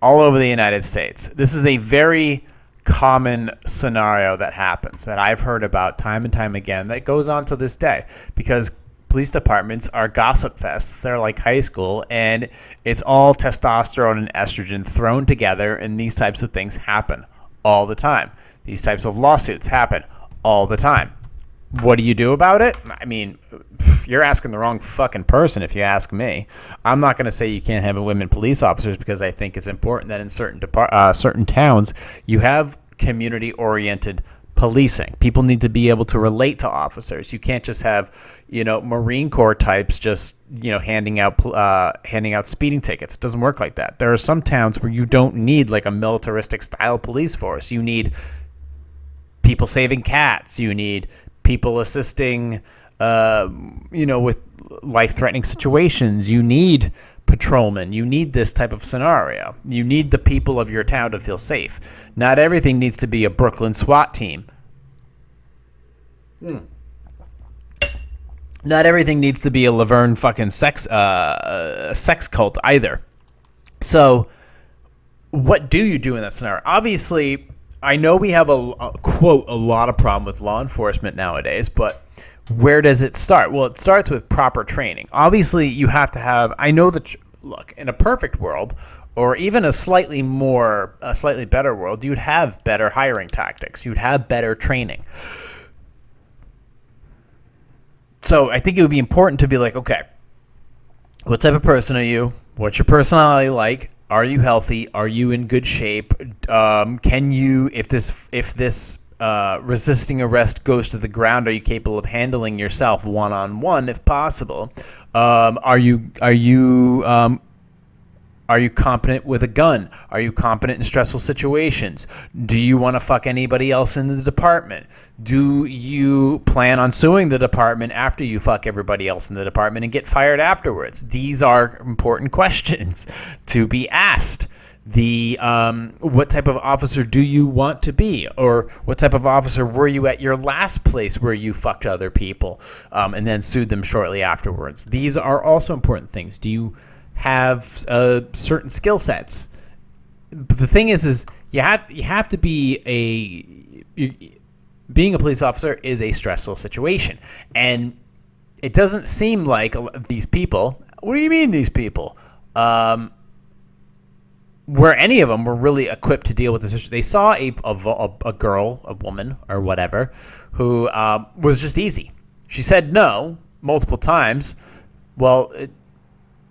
all 0.01 0.19
over 0.19 0.37
the 0.37 0.47
United 0.47 0.83
States. 0.83 1.27
This 1.27 1.53
is 1.53 1.65
a 1.65 1.77
very 1.77 2.45
common 2.83 3.51
scenario 3.65 4.35
that 4.35 4.53
happens 4.53 5.05
that 5.05 5.17
I've 5.17 5.39
heard 5.39 5.63
about 5.63 5.97
time 5.97 6.25
and 6.25 6.33
time 6.33 6.55
again 6.55 6.89
that 6.89 7.05
goes 7.05 7.29
on 7.29 7.45
to 7.45 7.55
this 7.55 7.77
day 7.77 8.05
because 8.35 8.71
police 9.13 9.29
departments 9.29 9.87
are 9.89 10.07
gossip 10.07 10.57
fests. 10.57 11.01
They're 11.01 11.19
like 11.19 11.37
high 11.37 11.59
school, 11.59 12.03
and 12.09 12.49
it's 12.83 13.03
all 13.03 13.35
testosterone 13.35 14.17
and 14.17 14.33
estrogen 14.33 14.83
thrown 14.83 15.27
together, 15.27 15.75
and 15.75 15.99
these 15.99 16.15
types 16.15 16.41
of 16.41 16.51
things 16.51 16.75
happen 16.75 17.23
all 17.63 17.85
the 17.85 17.93
time. 17.93 18.31
These 18.65 18.81
types 18.81 19.05
of 19.05 19.15
lawsuits 19.15 19.67
happen 19.67 20.03
all 20.41 20.65
the 20.65 20.77
time. 20.77 21.13
What 21.81 21.99
do 21.99 22.03
you 22.03 22.15
do 22.15 22.33
about 22.33 22.63
it? 22.63 22.75
I 22.89 23.05
mean, 23.05 23.37
you're 24.07 24.23
asking 24.23 24.49
the 24.49 24.57
wrong 24.57 24.79
fucking 24.79 25.25
person 25.25 25.61
if 25.61 25.75
you 25.75 25.83
ask 25.83 26.11
me. 26.11 26.47
I'm 26.83 26.99
not 26.99 27.15
going 27.15 27.25
to 27.25 27.31
say 27.31 27.49
you 27.49 27.61
can't 27.61 27.85
have 27.85 27.95
women 27.95 28.29
police 28.29 28.63
officers 28.63 28.97
because 28.97 29.21
I 29.21 29.29
think 29.29 29.57
it's 29.57 29.67
important 29.67 30.09
that 30.09 30.21
in 30.21 30.29
certain 30.29 30.59
depart- 30.59 30.91
uh, 30.91 31.13
certain 31.13 31.45
towns 31.45 31.93
you 32.25 32.39
have 32.39 32.79
community-oriented 32.97 34.23
policing. 34.55 35.15
People 35.19 35.43
need 35.43 35.61
to 35.61 35.69
be 35.69 35.89
able 35.89 36.05
to 36.05 36.19
relate 36.19 36.59
to 36.59 36.69
officers. 36.69 37.33
You 37.33 37.39
can't 37.39 37.63
just 37.63 37.83
have, 37.83 38.11
you 38.47 38.63
know, 38.63 38.81
Marine 38.81 39.29
Corps 39.29 39.55
types 39.55 39.99
just, 39.99 40.37
you 40.51 40.71
know, 40.71 40.79
handing 40.79 41.19
out 41.19 41.43
uh, 41.45 41.93
handing 42.05 42.33
out 42.33 42.47
speeding 42.47 42.81
tickets. 42.81 43.15
It 43.15 43.19
doesn't 43.19 43.39
work 43.39 43.59
like 43.59 43.75
that. 43.75 43.99
There 43.99 44.13
are 44.13 44.17
some 44.17 44.41
towns 44.41 44.79
where 44.79 44.91
you 44.91 45.05
don't 45.05 45.35
need 45.35 45.69
like 45.69 45.85
a 45.85 45.91
militaristic 45.91 46.61
style 46.63 46.99
police 46.99 47.35
force. 47.35 47.71
You 47.71 47.81
need 47.81 48.13
people 49.41 49.67
saving 49.67 50.03
cats. 50.03 50.59
You 50.59 50.73
need 50.73 51.07
people 51.41 51.79
assisting, 51.79 52.61
uh, 52.99 53.49
you 53.91 54.05
know, 54.05 54.21
with 54.21 54.39
life-threatening 54.81 55.43
situations. 55.43 56.29
You 56.29 56.41
need 56.41 56.93
patrolman. 57.25 57.93
You 57.93 58.05
need 58.05 58.33
this 58.33 58.53
type 58.53 58.73
of 58.73 58.83
scenario. 58.83 59.55
You 59.65 59.83
need 59.83 60.11
the 60.11 60.17
people 60.17 60.59
of 60.59 60.69
your 60.69 60.83
town 60.83 61.11
to 61.11 61.19
feel 61.19 61.37
safe. 61.37 61.79
Not 62.15 62.39
everything 62.39 62.79
needs 62.79 62.97
to 62.97 63.07
be 63.07 63.25
a 63.25 63.29
Brooklyn 63.29 63.73
SWAT 63.73 64.13
team. 64.13 64.45
Hmm. 66.39 66.57
Not 68.65 68.85
everything 68.85 69.19
needs 69.19 69.41
to 69.41 69.51
be 69.51 69.65
a 69.65 69.71
La 69.71 69.83
Vergne 69.83 70.15
fucking 70.15 70.51
sex 70.51 70.87
uh, 70.87 71.93
sex 71.93 72.27
cult 72.27 72.57
either. 72.63 73.01
So, 73.81 74.27
what 75.31 75.69
do 75.69 75.83
you 75.83 75.99
do 75.99 76.15
in 76.15 76.21
that 76.21 76.31
scenario? 76.31 76.61
Obviously, 76.65 77.47
I 77.81 77.97
know 77.97 78.15
we 78.15 78.29
have 78.29 78.49
a, 78.49 78.53
a 78.53 78.97
quote 78.97 79.49
a 79.49 79.55
lot 79.55 79.89
of 79.89 79.97
problem 79.97 80.25
with 80.25 80.39
law 80.39 80.61
enforcement 80.61 81.17
nowadays, 81.17 81.67
but 81.67 82.02
where 82.49 82.81
does 82.81 83.01
it 83.01 83.15
start? 83.15 83.51
Well, 83.51 83.67
it 83.67 83.79
starts 83.79 84.09
with 84.09 84.27
proper 84.27 84.63
training. 84.63 85.07
Obviously, 85.11 85.69
you 85.69 85.87
have 85.87 86.11
to 86.11 86.19
have. 86.19 86.53
I 86.59 86.71
know 86.71 86.89
that. 86.89 87.15
Look, 87.41 87.73
in 87.75 87.89
a 87.89 87.93
perfect 87.93 88.39
world, 88.39 88.73
or 89.15 89.35
even 89.35 89.65
a 89.65 89.73
slightly 89.73 90.21
more, 90.21 90.95
a 91.01 91.13
slightly 91.13 91.45
better 91.45 91.75
world, 91.75 92.03
you'd 92.03 92.17
have 92.17 92.63
better 92.63 92.89
hiring 92.89 93.27
tactics. 93.27 93.85
You'd 93.85 93.97
have 93.97 94.27
better 94.27 94.55
training. 94.55 95.03
So 98.21 98.49
I 98.49 98.59
think 98.59 98.77
it 98.77 98.81
would 98.81 98.91
be 98.91 98.99
important 98.99 99.41
to 99.41 99.47
be 99.47 99.57
like, 99.57 99.75
okay, 99.75 100.03
what 101.25 101.41
type 101.41 101.53
of 101.53 101.63
person 101.63 101.97
are 101.97 102.03
you? 102.03 102.31
What's 102.55 102.77
your 102.77 102.85
personality 102.85 103.49
like? 103.49 103.91
Are 104.09 104.23
you 104.23 104.39
healthy? 104.39 104.87
Are 104.93 105.07
you 105.07 105.31
in 105.31 105.47
good 105.47 105.67
shape? 105.67 106.13
Um, 106.49 106.99
can 106.99 107.31
you, 107.31 107.69
if 107.71 107.87
this, 107.87 108.27
if 108.31 108.53
this 108.53 108.97
uh, 109.23 109.61
resisting 109.61 110.21
arrest 110.21 110.65
goes 110.65 110.89
to 110.89 110.97
the 110.97 111.07
ground, 111.07 111.47
are 111.47 111.51
you 111.51 111.61
capable 111.61 111.97
of 111.97 112.03
handling 112.05 112.59
yourself 112.59 113.05
one 113.05 113.31
on 113.31 113.61
one 113.61 113.87
if 113.87 114.03
possible? 114.03 114.73
Um, 115.15 115.59
are 115.63 115.77
you 115.77 116.11
are 116.21 116.33
you 116.33 117.03
um, 117.05 117.39
are 118.49 118.59
you 118.59 118.69
competent 118.69 119.23
with 119.23 119.43
a 119.43 119.47
gun? 119.47 119.91
Are 120.09 120.19
you 120.19 120.33
competent 120.33 120.79
in 120.79 120.83
stressful 120.83 121.21
situations? 121.21 122.05
Do 122.35 122.59
you 122.59 122.77
want 122.77 122.97
to 122.97 122.99
fuck 122.99 123.25
anybody 123.25 123.71
else 123.71 123.95
in 123.95 124.09
the 124.09 124.21
department? 124.21 124.87
Do 125.21 125.63
you 125.63 126.39
plan 126.39 126.79
on 126.79 126.91
suing 126.91 127.29
the 127.29 127.39
department 127.39 127.93
after 127.93 128.25
you 128.25 128.41
fuck 128.41 128.67
everybody 128.67 129.07
else 129.07 129.29
in 129.29 129.37
the 129.37 129.45
department 129.45 129.85
and 129.85 129.93
get 129.93 130.05
fired 130.05 130.41
afterwards? 130.41 131.01
These 131.01 131.43
are 131.43 131.77
important 131.79 132.31
questions 132.33 133.07
to 133.45 133.67
be 133.67 133.87
asked 133.87 134.49
the 134.85 135.37
um, 135.39 135.93
what 135.99 136.29
type 136.29 136.47
of 136.47 136.57
officer 136.57 137.03
do 137.03 137.21
you 137.21 137.47
want 137.47 137.83
to 137.83 137.93
be, 137.93 138.27
or 138.37 138.69
what 138.83 138.97
type 138.97 139.13
of 139.13 139.25
officer 139.25 139.65
were 139.65 139.87
you 139.87 140.07
at 140.07 140.19
your 140.19 140.35
last 140.35 140.83
place 140.83 141.21
where 141.21 141.33
you 141.33 141.53
fucked 141.53 141.85
other 141.85 142.09
people 142.09 142.59
um, 142.91 143.13
and 143.13 143.25
then 143.25 143.41
sued 143.41 143.69
them 143.69 143.83
shortly 143.83 144.23
afterwards. 144.23 144.83
These 144.83 145.17
are 145.17 145.41
also 145.41 145.73
important 145.73 146.11
things. 146.11 146.37
Do 146.39 146.49
you 146.49 146.75
have 147.13 147.85
uh, 147.87 148.21
certain 148.33 148.69
skill 148.69 148.97
sets? 148.97 149.47
But 150.31 150.57
the 150.57 150.67
thing 150.67 150.89
is, 150.89 151.05
is 151.05 151.25
you 151.51 151.61
have 151.61 151.89
you 151.89 152.03
have 152.03 152.29
to 152.29 152.37
be 152.37 152.81
a 152.85 154.01
you, 154.01 154.31
being 154.91 155.15
a 155.15 155.19
police 155.19 155.41
officer 155.41 155.73
is 155.73 156.01
a 156.01 156.11
stressful 156.11 156.55
situation, 156.55 157.19
and 157.55 157.97
it 158.61 158.73
doesn't 158.73 159.07
seem 159.07 159.45
like 159.45 159.75
these 160.07 160.25
people. 160.25 160.83
What 160.99 161.15
do 161.15 161.21
you 161.21 161.29
mean 161.29 161.51
these 161.51 161.69
people? 161.69 162.17
Um, 162.55 163.11
where 164.65 164.95
any 164.95 165.21
of 165.21 165.29
them 165.29 165.43
were 165.43 165.55
really 165.55 165.89
equipped 165.89 166.27
to 166.27 166.33
deal 166.33 166.53
with 166.53 166.61
this 166.61 166.73
issue. 166.73 166.89
They 166.89 167.01
saw 167.01 167.33
a, 167.33 167.53
a, 167.63 168.11
a 168.25 168.33
girl, 168.33 168.79
a 168.85 168.93
woman, 168.93 169.37
or 169.49 169.59
whatever, 169.59 170.13
who 170.53 170.89
um, 170.89 171.27
was 171.37 171.61
just 171.61 171.77
easy. 171.77 172.11
She 172.47 172.61
said 172.61 172.93
no 172.93 173.37
multiple 173.61 173.97
times. 173.97 174.55
Well, 175.17 175.51
it, 175.51 175.71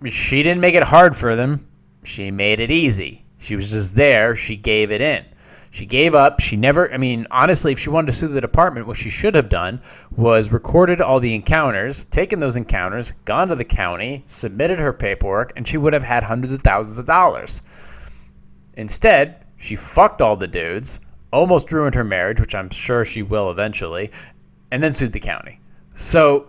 she 0.05 0.43
didn't 0.43 0.61
make 0.61 0.75
it 0.75 0.83
hard 0.83 1.15
for 1.15 1.35
them. 1.35 1.65
She 2.03 2.29
made 2.31 2.59
it 2.59 2.69
easy. 2.69 3.23
She 3.39 3.55
was 3.55 3.71
just 3.71 3.95
there. 3.95 4.35
She 4.35 4.57
gave 4.57 4.91
it 4.91 5.01
in. 5.01 5.25
She 5.71 5.87
gave 5.87 6.13
up. 6.13 6.39
She 6.39 6.55
never, 6.55 6.93
I 6.93 6.97
mean, 6.97 7.25
honestly, 7.31 7.71
if 7.71 7.79
she 7.79 7.89
wanted 7.89 8.07
to 8.07 8.11
sue 8.13 8.27
the 8.27 8.41
department, 8.41 8.85
what 8.85 8.97
she 8.97 9.09
should 9.09 9.33
have 9.33 9.49
done 9.49 9.81
was 10.15 10.51
recorded 10.51 11.01
all 11.01 11.19
the 11.19 11.33
encounters, 11.33 12.05
taken 12.05 12.37
those 12.37 12.57
encounters, 12.57 13.11
gone 13.25 13.47
to 13.47 13.55
the 13.55 13.65
county, 13.65 14.23
submitted 14.27 14.77
her 14.77 14.93
paperwork, 14.93 15.53
and 15.55 15.67
she 15.67 15.77
would 15.77 15.93
have 15.93 16.03
had 16.03 16.23
hundreds 16.23 16.53
of 16.53 16.61
thousands 16.61 16.99
of 16.99 17.07
dollars. 17.07 17.63
Instead, 18.75 19.45
she 19.57 19.75
fucked 19.75 20.21
all 20.21 20.35
the 20.35 20.47
dudes, 20.47 20.99
almost 21.31 21.71
ruined 21.71 21.95
her 21.95 22.03
marriage, 22.03 22.39
which 22.39 22.55
I'm 22.55 22.69
sure 22.69 23.05
she 23.05 23.23
will 23.23 23.51
eventually, 23.51 24.11
and 24.71 24.81
then 24.81 24.93
sued 24.93 25.13
the 25.13 25.19
county. 25.19 25.59
So 25.95 26.47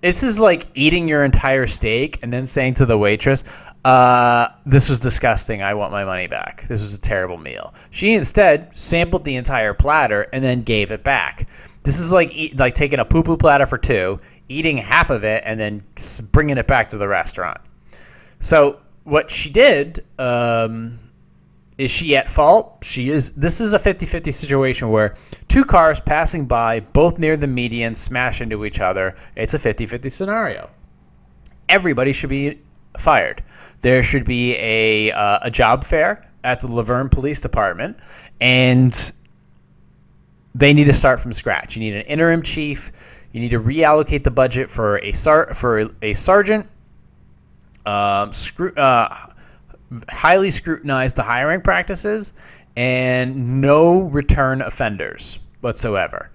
this 0.00 0.22
is 0.22 0.40
like 0.40 0.66
eating 0.74 1.08
your 1.08 1.24
entire 1.24 1.66
steak 1.66 2.20
and 2.22 2.32
then 2.32 2.46
saying 2.46 2.74
to 2.74 2.86
the 2.86 2.96
waitress, 2.96 3.44
uh, 3.84 4.48
this 4.66 4.88
was 4.88 5.00
disgusting. 5.00 5.62
I 5.62 5.74
want 5.74 5.92
my 5.92 6.04
money 6.04 6.26
back. 6.26 6.62
This 6.68 6.80
was 6.82 6.94
a 6.94 7.00
terrible 7.00 7.38
meal. 7.38 7.74
She 7.90 8.12
instead 8.14 8.76
sampled 8.78 9.24
the 9.24 9.36
entire 9.36 9.74
platter 9.74 10.22
and 10.22 10.44
then 10.44 10.62
gave 10.62 10.92
it 10.92 11.02
back. 11.02 11.48
This 11.82 11.98
is 11.98 12.12
like 12.12 12.34
eat, 12.34 12.58
like 12.58 12.74
taking 12.74 12.98
a 12.98 13.04
poo 13.04 13.22
poo 13.22 13.36
platter 13.36 13.66
for 13.66 13.78
two, 13.78 14.20
eating 14.48 14.78
half 14.78 15.10
of 15.10 15.24
it, 15.24 15.42
and 15.46 15.58
then 15.58 15.82
bringing 16.30 16.58
it 16.58 16.66
back 16.66 16.90
to 16.90 16.98
the 16.98 17.08
restaurant. 17.08 17.58
So 18.38 18.80
what 19.04 19.30
she 19.30 19.50
did, 19.50 20.04
um, 20.18 20.98
is 21.80 21.90
she 21.90 22.14
at 22.14 22.28
fault? 22.28 22.78
She 22.82 23.08
is. 23.08 23.30
This 23.30 23.62
is 23.62 23.72
a 23.72 23.78
50-50 23.78 24.34
situation 24.34 24.90
where 24.90 25.14
two 25.48 25.64
cars 25.64 25.98
passing 25.98 26.44
by, 26.44 26.80
both 26.80 27.18
near 27.18 27.38
the 27.38 27.46
median, 27.46 27.94
smash 27.94 28.42
into 28.42 28.66
each 28.66 28.80
other. 28.80 29.16
It's 29.34 29.54
a 29.54 29.58
50-50 29.58 30.10
scenario. 30.10 30.68
Everybody 31.70 32.12
should 32.12 32.28
be 32.28 32.58
fired. 32.98 33.42
There 33.80 34.02
should 34.02 34.26
be 34.26 34.56
a 34.56 35.12
uh, 35.12 35.38
a 35.44 35.50
job 35.50 35.84
fair 35.84 36.28
at 36.44 36.60
the 36.60 36.68
La 36.68 36.82
Vergne 36.82 37.08
Police 37.08 37.40
Department, 37.40 37.96
and 38.42 39.12
they 40.54 40.74
need 40.74 40.84
to 40.84 40.92
start 40.92 41.20
from 41.20 41.32
scratch. 41.32 41.76
You 41.76 41.80
need 41.80 41.94
an 41.94 42.02
interim 42.02 42.42
chief. 42.42 42.92
You 43.32 43.40
need 43.40 43.52
to 43.52 43.60
reallocate 43.60 44.22
the 44.22 44.30
budget 44.30 44.70
for 44.70 44.98
a 44.98 45.12
sar- 45.12 45.54
for 45.54 45.90
a 46.02 46.12
sergeant. 46.12 46.66
Um, 47.86 48.34
screw, 48.34 48.74
uh, 48.74 49.29
highly 50.08 50.50
scrutinize 50.50 51.14
the 51.14 51.22
hiring 51.22 51.60
practices 51.60 52.32
and 52.76 53.60
no 53.60 54.00
return 54.00 54.62
offenders 54.62 55.38
whatsoever. 55.60 56.30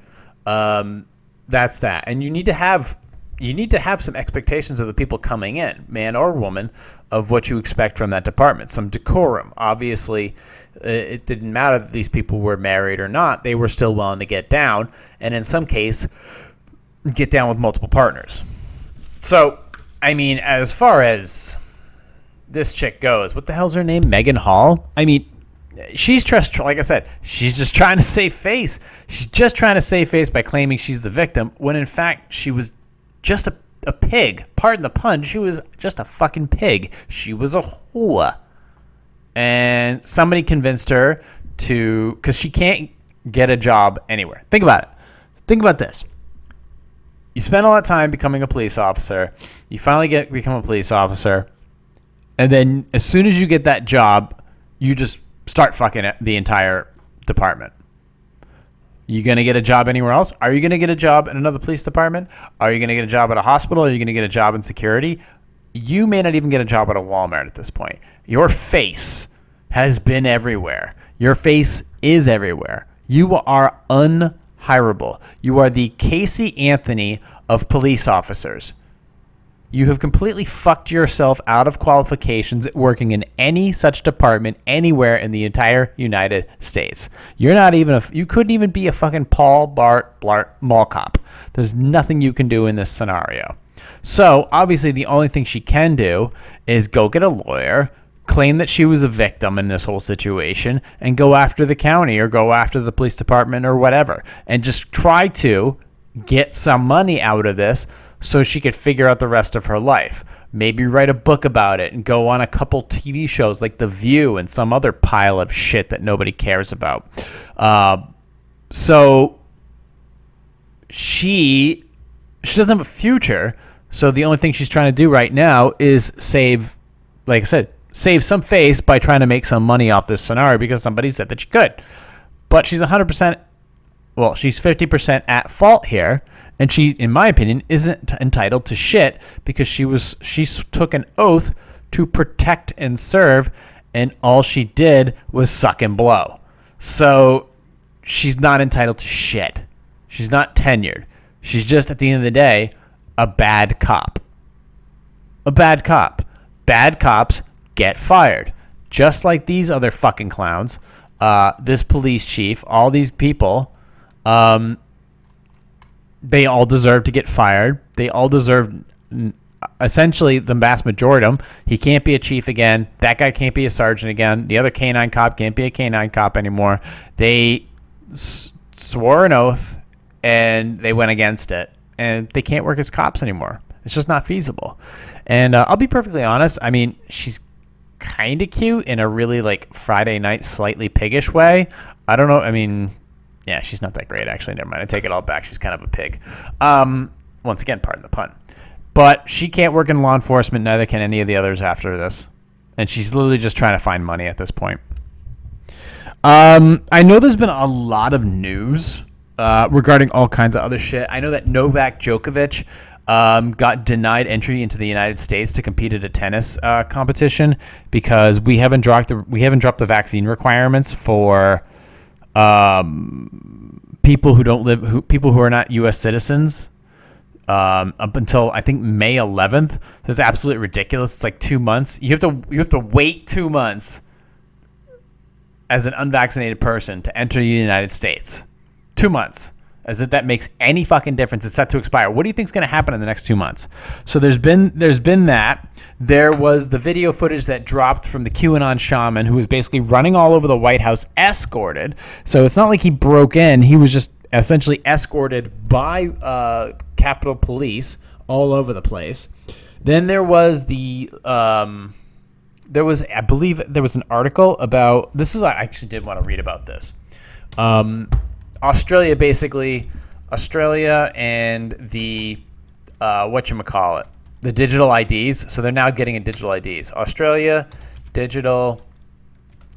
Um, 0.46 1.06
that's 1.48 1.80
that. 1.80 2.06
And 2.08 2.24
you 2.24 2.30
need 2.30 2.48
to 2.48 2.54
have 2.54 2.98
you 3.40 3.54
need 3.54 3.72
to 3.72 3.80
have 3.80 4.02
some 4.02 4.16
expectations 4.16 4.80
of 4.80 4.88
the 4.88 4.94
people 4.94 5.18
coming 5.18 5.58
in, 5.58 5.86
man 5.90 6.16
or 6.16 6.32
woman, 6.32 6.70
of 7.12 7.32
what 7.32 7.50
you 7.50 7.58
expect 7.58 7.98
from 7.98 8.12
that 8.12 8.24
department. 8.24 8.70
Some 8.70 8.90
decorum. 8.90 9.54
Obviously, 9.58 10.36
uh, 10.84 10.88
it 10.88 11.26
didn't 11.26 11.52
matter 11.52 11.80
that 11.80 11.92
these 11.92 12.08
people 12.08 12.40
were 12.40 12.58
married 12.58 13.00
or 13.00 13.10
not; 13.10 13.44
they 13.44 13.56
were 13.56 13.68
still 13.68 13.94
willing 13.94 14.20
to 14.20 14.26
get 14.26 14.50
down, 14.50 14.90
and 15.20 15.34
in 15.34 15.44
some 15.44 15.66
case, 15.66 16.08
get 17.14 17.30
down 17.30 17.50
with 17.50 17.58
multiple 17.58 17.90
partners. 17.90 18.44
So, 19.22 19.60
I 20.02 20.14
mean, 20.14 20.38
as 20.40 20.72
far 20.72 21.02
as 21.02 21.58
this 22.56 22.74
chick 22.74 23.00
goes. 23.02 23.36
What 23.36 23.46
the 23.46 23.54
hell's 23.54 23.76
her 23.76 23.84
name? 23.84 24.10
Megan 24.10 24.36
Hall? 24.36 24.90
I 24.98 25.06
mean, 25.06 25.30
she's 25.94 26.24
just 26.24 26.58
like 26.60 26.80
I 26.80 26.82
said, 26.82 27.08
she's 27.22 27.58
just 27.58 27.76
trying 27.82 27.98
to 27.98 28.04
save 28.04 28.34
face. 28.34 28.80
She's 29.08 29.28
just 29.28 29.56
trying 29.56 29.76
to 29.76 29.82
save 29.82 30.10
face 30.10 30.32
by 30.32 30.42
claiming 30.42 30.80
she's 30.80 31.04
the 31.04 31.12
victim 31.12 31.52
when 31.58 31.76
in 31.76 31.86
fact 31.86 32.34
she 32.34 32.50
was 32.50 32.72
just 33.22 33.48
a, 33.48 33.56
a 33.86 33.94
pig. 33.94 34.46
Pardon 34.56 34.82
the 34.82 34.90
pun. 34.90 35.22
She 35.22 35.38
was 35.38 35.62
just 35.78 36.00
a 36.00 36.06
fucking 36.06 36.48
pig. 36.48 36.94
She 37.10 37.34
was 37.34 37.54
a 37.54 37.62
whore. 37.62 38.36
And 39.36 40.04
somebody 40.04 40.42
convinced 40.44 40.90
her 40.90 41.22
to 41.58 42.14
because 42.16 42.40
she 42.40 42.50
can't 42.50 42.90
get 43.30 43.50
a 43.50 43.58
job 43.58 44.00
anywhere. 44.08 44.44
Think 44.50 44.64
about 44.64 44.84
it. 44.84 44.90
Think 45.46 45.62
about 45.62 45.78
this. 45.78 46.06
You 47.34 47.42
spend 47.42 47.66
a 47.66 47.70
lot 47.70 47.80
of 47.80 47.84
time 47.84 48.12
becoming 48.12 48.44
a 48.44 48.48
police 48.48 48.78
officer. 48.78 49.34
You 49.68 49.78
finally 49.78 50.08
get 50.08 50.32
become 50.32 50.54
a 50.54 50.62
police 50.62 50.94
officer 50.94 51.50
and 52.38 52.52
then 52.52 52.86
as 52.94 53.04
soon 53.04 53.26
as 53.28 53.40
you 53.40 53.48
get 53.48 53.66
that 53.66 53.86
job, 53.86 54.42
you 54.80 54.96
just 54.96 55.20
start 55.48 55.76
fucking 55.76 56.12
the 56.22 56.36
entire 56.36 56.88
department. 57.26 57.74
You 59.08 59.22
gonna 59.24 59.44
get 59.44 59.56
a 59.56 59.62
job 59.62 59.88
anywhere 59.88 60.12
else? 60.12 60.34
Are 60.42 60.52
you 60.52 60.62
gonna 60.62 60.80
get 60.80 60.90
a 60.90 60.96
job 60.96 61.28
in 61.28 61.38
another 61.38 61.60
police 61.60 61.84
department? 61.84 62.30
Are 62.60 62.72
you 62.72 62.80
gonna 62.80 62.96
get 62.96 63.04
a 63.04 63.08
job 63.08 63.32
at 63.32 63.38
a 63.38 63.42
hospital? 63.42 63.86
Are 63.86 63.90
you 63.90 64.00
gonna 64.00 64.14
get 64.14 64.24
a 64.24 64.30
job 64.30 64.56
in 64.56 64.64
security? 64.64 65.20
You 65.74 66.08
may 66.08 66.22
not 66.22 66.36
even 66.36 66.50
get 66.50 66.62
a 66.62 66.66
job 66.66 66.90
at 66.90 66.96
a 66.96 67.02
Walmart 67.02 67.46
at 67.46 67.54
this 67.54 67.70
point. 67.70 68.00
Your 68.26 68.50
face 68.50 69.28
has 69.70 70.00
been 70.00 70.26
everywhere. 70.26 70.96
Your 71.20 71.36
face 71.36 71.84
is 72.02 72.28
everywhere. 72.28 72.88
You 73.08 73.36
are 73.36 73.78
unhirable. 73.90 75.20
You 75.42 75.60
are 75.60 75.70
the 75.70 75.90
Casey 75.90 76.70
Anthony 76.70 77.22
of 77.48 77.70
police 77.70 78.08
officers. 78.08 78.74
You 79.72 79.88
have 79.88 80.00
completely 80.00 80.46
fucked 80.46 80.92
yourself 80.92 81.42
out 81.48 81.68
of 81.68 81.80
qualifications 81.80 82.68
working 82.74 83.12
in 83.12 83.26
any 83.38 83.72
such 83.72 84.04
department 84.04 84.58
anywhere 84.66 85.18
in 85.18 85.32
the 85.32 85.46
entire 85.46 85.94
United 85.98 86.48
States. 86.60 87.10
You're 87.38 87.56
not 87.56 87.74
even 87.74 87.96
a, 87.96 88.02
you 88.14 88.26
couldn't 88.26 88.52
even 88.52 88.72
be 88.72 88.88
a 88.88 88.92
fucking 88.92 89.26
Paul 89.26 89.68
Bart 89.68 90.22
Blart 90.22 90.50
mall 90.62 90.86
cop. 90.86 91.18
There's 91.54 91.74
nothing 91.74 92.22
you 92.22 92.34
can 92.34 92.48
do 92.48 92.68
in 92.68 92.76
this 92.76 92.90
scenario. 92.90 93.58
So, 94.02 94.48
obviously 94.52 94.92
the 94.92 95.08
only 95.08 95.28
thing 95.28 95.46
she 95.46 95.62
can 95.62 95.96
do 95.96 96.32
is 96.66 96.88
go 96.88 97.10
get 97.10 97.24
a 97.24 97.30
lawyer, 97.30 97.92
claim 98.26 98.60
that 98.60 98.70
she 98.70 98.86
was 98.86 99.04
a 99.04 99.08
victim 99.08 99.60
in 99.60 99.68
this 99.68 99.86
whole 99.86 100.00
situation 100.00 100.82
and 101.00 101.18
go 101.18 101.36
after 101.36 101.66
the 101.66 101.76
county 101.76 102.20
or 102.20 102.28
go 102.28 102.54
after 102.54 102.80
the 102.80 102.92
police 102.92 103.16
department 103.16 103.66
or 103.66 103.78
whatever 103.78 104.24
and 104.48 104.64
just 104.64 104.92
try 104.92 105.28
to 105.28 105.78
get 106.26 106.56
some 106.56 106.86
money 106.86 107.22
out 107.22 107.46
of 107.46 107.56
this 107.56 107.88
so 108.26 108.44
she 108.44 108.60
could 108.60 108.76
figure 108.76 109.08
out 109.08 109.20
the 109.20 109.28
rest 109.28 109.56
of 109.56 109.68
her 109.68 109.80
life. 109.80 110.26
Maybe 110.52 110.86
write 110.86 111.10
a 111.10 111.14
book 111.14 111.46
about 111.46 111.80
it 111.80 111.94
and 111.94 112.04
go 112.04 112.30
on 112.30 112.42
a 112.42 112.48
couple 112.48 112.82
TV 112.82 113.30
shows 113.30 113.62
like 113.62 113.78
The 113.78 113.88
View 113.88 114.38
and 114.38 114.50
some 114.50 114.74
other 114.74 114.92
pile 114.92 115.40
of 115.40 115.54
shit 115.54 115.90
that 115.90 116.02
nobody 116.02 116.32
cares 116.32 116.72
about. 116.72 117.08
Uh, 117.56 117.98
so 118.72 119.40
she 120.90 121.84
she 122.44 122.58
doesn't 122.58 122.78
have 122.78 122.86
a 122.86 122.90
future. 122.90 123.56
So 123.92 124.12
the 124.12 124.26
only 124.26 124.38
thing 124.38 124.54
she's 124.54 124.70
trying 124.70 124.94
to 124.94 124.96
do 124.96 125.10
right 125.10 125.32
now 125.32 125.74
is 125.80 126.12
save, 126.18 126.76
like 127.28 127.44
I 127.44 127.46
said, 127.46 127.70
save 127.92 128.24
some 128.24 128.42
face 128.42 128.82
by 128.82 129.00
trying 129.00 129.22
to 129.22 129.28
make 129.28 129.46
some 129.46 129.64
money 129.64 129.92
off 129.92 130.08
this 130.08 130.22
scenario 130.22 130.58
because 130.58 130.82
somebody 130.84 131.12
said 131.12 131.30
that 131.30 131.40
she 131.40 131.48
could. 131.48 131.82
But 132.50 132.66
she's 132.66 132.82
100%, 132.82 133.40
well, 134.16 134.36
she's 134.36 134.60
50% 134.60 135.24
at 135.28 135.50
fault 135.50 135.86
here 135.86 136.24
and 136.60 136.72
she, 136.72 136.90
in 136.90 137.12
my 137.12 137.28
opinion, 137.28 137.64
isn't 137.68 138.14
entitled 138.20 138.66
to 138.66 138.76
shit 138.76 139.22
because 139.44 139.68
she 139.68 139.86
was 139.86 140.16
she 140.22 140.46
took 140.46 140.94
an 140.94 141.06
oath 141.18 141.54
to 141.92 142.06
protect 142.06 142.74
and 142.78 143.00
serve, 143.00 143.50
and 143.94 144.14
all 144.24 144.42
she 144.42 144.64
did 144.64 145.16
was 145.32 145.50
suck 145.50 145.82
and 145.82 145.98
blow. 145.98 146.40
So 146.80 147.50
she's 148.04 148.40
not 148.40 148.62
entitled 148.62 149.00
to 149.00 149.08
shit. 149.08 149.66
She's 150.08 150.32
not 150.32 150.56
tenured. 150.56 151.06
She's 151.42 151.66
just 151.66 151.92
at 151.92 151.98
the 151.98 152.10
end 152.10 152.18
of 152.18 152.24
the 152.24 152.32
day 152.32 152.72
a 153.18 153.28
bad 153.28 153.80
cop. 153.80 154.20
A 155.46 155.52
bad 155.52 155.84
cop. 155.84 156.22
Bad 156.66 157.00
cops 157.00 157.44
get 157.76 157.98
fired. 157.98 158.52
Just 158.90 159.26
like 159.26 159.46
these 159.46 159.72
other 159.72 159.92
fucking 159.92 160.30
clowns, 160.30 160.80
uh, 161.20 161.54
this 161.60 161.84
police 161.84 162.26
chief, 162.26 162.64
all 162.66 162.92
these 162.92 163.12
people, 163.12 163.74
um, 164.26 164.78
they 166.30 166.46
all 166.48 166.66
deserve 166.66 167.06
to 167.06 167.12
get 167.12 167.30
fired. 167.30 167.80
They 167.96 168.10
all 168.10 168.30
deserve 168.30 168.74
essentially 169.80 170.40
the 170.40 170.56
vast 170.56 170.86
majority 170.86 171.26
of 171.26 171.38
them. 171.38 171.48
He 171.66 171.78
can't 171.78 172.04
be 172.04 172.16
a 172.16 172.20
chief 172.20 172.48
again. 172.48 172.88
That 173.00 173.18
guy 173.18 173.32
can't 173.32 173.56
be 173.56 173.66
a 173.66 173.70
sergeant 173.70 174.10
again. 174.10 174.48
The 174.48 174.58
other 174.58 174.70
canine 174.72 175.10
cop 175.10 175.38
can't 175.38 175.56
be 175.56 175.64
a 175.64 175.72
canine 175.72 176.10
cop 176.10 176.38
anymore. 176.38 176.82
They 177.18 177.66
s- 178.12 178.54
swore 178.76 179.26
an 179.26 179.34
oath 179.34 179.78
and 180.24 180.80
they 180.80 180.94
went 180.94 181.12
against 181.12 181.52
it, 181.52 181.70
and 182.00 182.28
they 182.30 182.42
can't 182.42 182.66
work 182.66 182.80
as 182.80 182.90
cops 182.90 183.22
anymore. 183.22 183.62
It's 183.84 183.94
just 183.94 184.08
not 184.08 184.26
feasible. 184.26 184.80
And 185.28 185.54
uh, 185.54 185.66
I'll 185.68 185.78
be 185.78 185.86
perfectly 185.88 186.24
honest. 186.24 186.58
I 186.62 186.72
mean, 186.72 186.96
she's 187.10 187.40
kind 188.00 188.42
of 188.42 188.50
cute 188.50 188.86
in 188.88 189.00
a 189.00 189.08
really 189.08 189.42
like 189.44 189.74
Friday 189.76 190.18
night, 190.18 190.44
slightly 190.44 190.90
piggish 190.90 191.32
way. 191.32 191.68
I 192.08 192.16
don't 192.16 192.28
know. 192.28 192.40
I 192.40 192.50
mean, 192.50 192.90
yeah, 193.46 193.62
she's 193.62 193.82
not 193.82 193.94
that 193.96 194.08
great 194.08 194.28
actually. 194.28 194.56
Never 194.56 194.70
mind. 194.70 194.82
I 194.82 194.86
take 194.86 195.06
it 195.06 195.12
all 195.12 195.22
back. 195.22 195.46
She's 195.46 195.58
kind 195.58 195.76
of 195.76 195.82
a 195.82 195.88
pig. 195.88 196.22
Um, 196.60 197.12
once 197.44 197.62
again, 197.62 197.80
pardon 197.80 198.02
the 198.02 198.10
pun. 198.10 198.36
But 198.94 199.30
she 199.30 199.50
can't 199.50 199.74
work 199.74 199.90
in 199.90 200.02
law 200.02 200.16
enforcement. 200.16 200.64
Neither 200.64 200.86
can 200.86 201.02
any 201.02 201.22
of 201.22 201.28
the 201.28 201.36
others 201.36 201.62
after 201.62 201.98
this. 201.98 202.28
And 202.78 202.90
she's 202.90 203.14
literally 203.14 203.38
just 203.38 203.58
trying 203.58 203.76
to 203.76 203.84
find 203.84 204.06
money 204.06 204.26
at 204.28 204.38
this 204.38 204.52
point. 204.52 204.80
Um, 206.24 206.86
I 206.92 207.04
know 207.04 207.20
there's 207.20 207.36
been 207.36 207.50
a 207.50 207.68
lot 207.68 208.14
of 208.14 208.26
news 208.26 209.04
uh, 209.38 209.68
regarding 209.70 210.12
all 210.12 210.28
kinds 210.28 210.56
of 210.56 210.64
other 210.64 210.80
shit. 210.80 211.08
I 211.10 211.20
know 211.20 211.32
that 211.32 211.46
Novak 211.46 212.00
Djokovic 212.00 212.66
um, 213.08 213.52
got 213.52 213.86
denied 213.86 214.28
entry 214.28 214.64
into 214.64 214.78
the 214.78 214.88
United 214.88 215.20
States 215.20 215.54
to 215.54 215.62
compete 215.62 215.94
at 215.94 216.04
a 216.04 216.10
tennis 216.10 216.58
uh, 216.62 216.84
competition 216.84 217.58
because 217.92 218.42
we 218.42 218.58
haven't 218.58 218.82
dropped 218.82 219.10
the 219.10 219.18
we 219.18 219.42
haven't 219.42 219.60
dropped 219.60 219.78
the 219.78 219.86
vaccine 219.86 220.26
requirements 220.26 220.94
for 220.94 221.64
um, 222.36 223.98
people 224.02 224.36
who 224.36 224.44
don't 224.44 224.64
live, 224.64 224.82
who, 224.82 225.02
people 225.02 225.32
who 225.32 225.42
are 225.42 225.50
not 225.50 225.72
U.S. 225.72 225.98
citizens, 225.98 226.70
um, 227.48 227.94
up 228.00 228.16
until 228.16 228.52
I 228.52 228.62
think 228.62 228.82
May 228.82 229.16
11th. 229.16 229.72
So 229.72 229.80
it's 230.08 230.20
absolutely 230.20 230.60
ridiculous. 230.60 231.16
It's 231.16 231.24
like 231.24 231.40
two 231.40 231.60
months. 231.60 232.02
You 232.02 232.10
have 232.12 232.20
to 232.22 232.42
you 232.50 232.60
have 232.60 232.70
to 232.70 232.80
wait 232.80 233.28
two 233.28 233.50
months 233.50 234.02
as 235.70 235.86
an 235.86 235.94
unvaccinated 235.96 236.60
person 236.60 237.02
to 237.04 237.18
enter 237.18 237.40
the 237.40 237.46
United 237.46 237.92
States. 237.92 238.44
Two 238.96 239.10
months. 239.10 239.52
As 239.84 240.02
if 240.02 240.12
that 240.12 240.26
makes 240.26 240.50
any 240.60 240.84
fucking 240.84 241.16
difference. 241.16 241.46
It's 241.46 241.54
set 241.54 241.70
to 241.72 241.78
expire. 241.78 242.10
What 242.10 242.24
do 242.24 242.30
you 242.30 242.34
think 242.34 242.48
is 242.48 242.52
going 242.52 242.64
to 242.64 242.68
happen 242.68 242.96
in 242.96 243.00
the 243.00 243.06
next 243.06 243.28
two 243.28 243.36
months? 243.36 243.68
So 244.06 244.18
there's 244.18 244.40
been 244.40 244.72
there's 244.76 245.00
been 245.00 245.28
that. 245.28 245.70
There 246.00 246.34
was 246.34 246.68
the 246.68 246.78
video 246.78 247.14
footage 247.14 247.46
that 247.46 247.66
dropped 247.66 248.06
from 248.06 248.24
the 248.24 248.30
QAnon 248.30 248.80
shaman 248.80 249.26
who 249.26 249.36
was 249.36 249.48
basically 249.48 249.80
running 249.80 250.16
all 250.16 250.34
over 250.34 250.48
the 250.48 250.58
White 250.58 250.82
House 250.82 251.06
escorted. 251.16 251.96
So 252.26 252.44
it's 252.44 252.58
not 252.58 252.68
like 252.68 252.82
he 252.82 252.90
broke 252.90 253.38
in. 253.38 253.62
He 253.62 253.78
was 253.78 253.94
just 253.94 254.12
essentially 254.34 254.82
escorted 254.86 255.70
by 255.70 256.08
uh, 256.08 256.74
Capitol 256.98 257.36
Police 257.36 257.98
all 258.28 258.52
over 258.52 258.74
the 258.74 258.82
place. 258.82 259.30
Then 259.82 260.08
there 260.08 260.24
was 260.24 260.66
the 260.66 261.12
um, 261.24 261.94
there 262.68 262.84
was 262.84 263.04
I 263.04 263.22
believe 263.22 263.62
there 263.68 263.84
was 263.84 263.96
an 263.96 264.04
article 264.10 264.58
about 264.58 265.16
this 265.16 265.36
is 265.36 265.44
I 265.44 265.52
actually 265.52 265.90
did 265.90 266.04
want 266.04 266.20
to 266.20 266.26
read 266.26 266.40
about 266.40 266.66
this. 266.66 266.94
Um, 267.58 268.10
Australia 268.62 269.16
basically 269.16 269.90
Australia 270.32 271.12
and 271.16 271.74
the 271.80 272.40
uh, 273.00 273.30
what 273.30 273.50
you 273.50 273.58
call 273.60 273.98
it 273.98 274.08
the 274.46 274.52
digital 274.52 274.94
IDs. 274.94 275.52
So 275.52 275.64
they're 275.64 275.72
now 275.72 275.90
getting 275.90 276.18
a 276.18 276.20
digital 276.20 276.52
IDs. 276.52 276.92
Australia 276.92 277.68
digital 278.14 278.80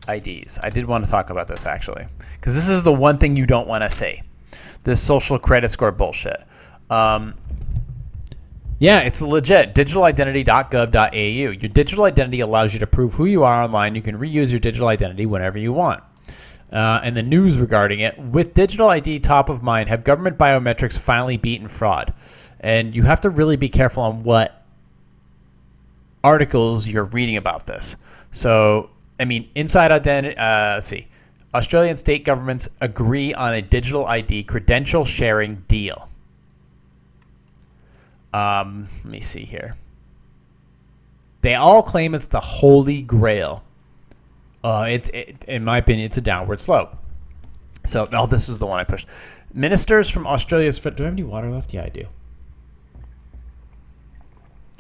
IDs. 0.07 0.59
I 0.63 0.69
did 0.69 0.85
want 0.85 1.07
to 1.07 1.11
talk 1.11 1.31
about 1.31 1.49
this 1.49 1.65
actually 1.65 2.07
because 2.35 2.55
this 2.55 2.69
is 2.69 2.83
the 2.83 2.93
one 2.93 3.17
thing 3.17 3.37
you 3.37 3.47
don't 3.47 3.67
want 3.67 3.83
to 3.83 3.91
see. 3.91 4.21
This 4.85 5.03
social 5.03 5.39
credit 5.39 5.71
score 5.71 5.91
bullshit. 5.91 6.43
Um, 6.91 7.35
yeah, 8.79 9.01
it's 9.01 9.23
legit. 9.23 9.75
Digitalidentity.gov.au. 9.75 11.17
Your 11.17 11.55
digital 11.55 12.05
identity 12.05 12.41
allows 12.41 12.75
you 12.75 12.81
to 12.81 12.87
prove 12.87 13.15
who 13.15 13.25
you 13.25 13.45
are 13.45 13.63
online. 13.63 13.95
You 13.95 14.03
can 14.03 14.19
reuse 14.19 14.51
your 14.51 14.61
digital 14.61 14.89
identity 14.89 15.25
whenever 15.25 15.59
you 15.59 15.73
want. 15.73 16.03
Uh, 16.71 17.01
and 17.03 17.17
the 17.17 17.23
news 17.23 17.57
regarding 17.57 18.01
it 18.01 18.19
with 18.19 18.53
digital 18.53 18.91
ID 18.91 19.21
top 19.21 19.49
of 19.49 19.63
mind, 19.63 19.89
have 19.89 20.05
government 20.05 20.37
biometrics 20.37 20.99
finally 20.99 21.39
beaten 21.39 21.69
fraud? 21.69 22.13
And 22.61 22.95
you 22.95 23.03
have 23.05 23.23
to 23.23 23.31
really 23.31 23.57
be 23.57 23.71
careful 23.71 24.03
on 24.03 24.23
what 24.23 24.58
articles 26.23 26.89
you're 26.89 27.05
reading 27.05 27.37
about 27.37 27.67
this. 27.67 27.97
So, 28.31 28.91
I 29.19 29.25
mean, 29.25 29.49
inside 29.55 29.93
identity. 29.93 30.37
Uh, 30.37 30.75
let's 30.75 30.87
see. 30.87 31.07
Australian 31.55 31.97
state 31.97 32.25
governments 32.25 32.69
agree 32.81 33.33
on 33.33 33.55
a 33.55 33.63
digital 33.63 34.07
ID 34.07 34.45
credential 34.45 35.05
sharing 35.05 35.65
deal. 35.67 36.09
Um, 38.33 38.87
let 39.05 39.11
me 39.11 39.21
see 39.21 39.45
here. 39.45 39.75
They 41.41 41.55
all 41.55 41.83
claim 41.83 42.15
it's 42.15 42.27
the 42.27 42.41
holy 42.41 43.01
grail. 43.03 43.63
Uh, 44.63 44.87
it's 44.91 45.09
it, 45.11 45.45
in 45.47 45.65
my 45.65 45.79
opinion, 45.79 46.07
it's 46.07 46.19
a 46.19 46.21
downward 46.21 46.61
slope. 46.61 46.95
So, 47.85 48.09
oh, 48.13 48.27
this 48.27 48.49
is 48.49 48.59
the 48.59 48.67
one 48.67 48.81
I 48.81 48.85
pushed. 48.85 49.07
Ministers 49.55 50.11
from 50.11 50.27
Australia's. 50.27 50.79
Do 50.79 50.91
I 50.91 51.05
have 51.05 51.13
any 51.15 51.23
water 51.23 51.51
left? 51.51 51.73
Yeah, 51.73 51.85
I 51.85 51.89
do. 51.89 52.07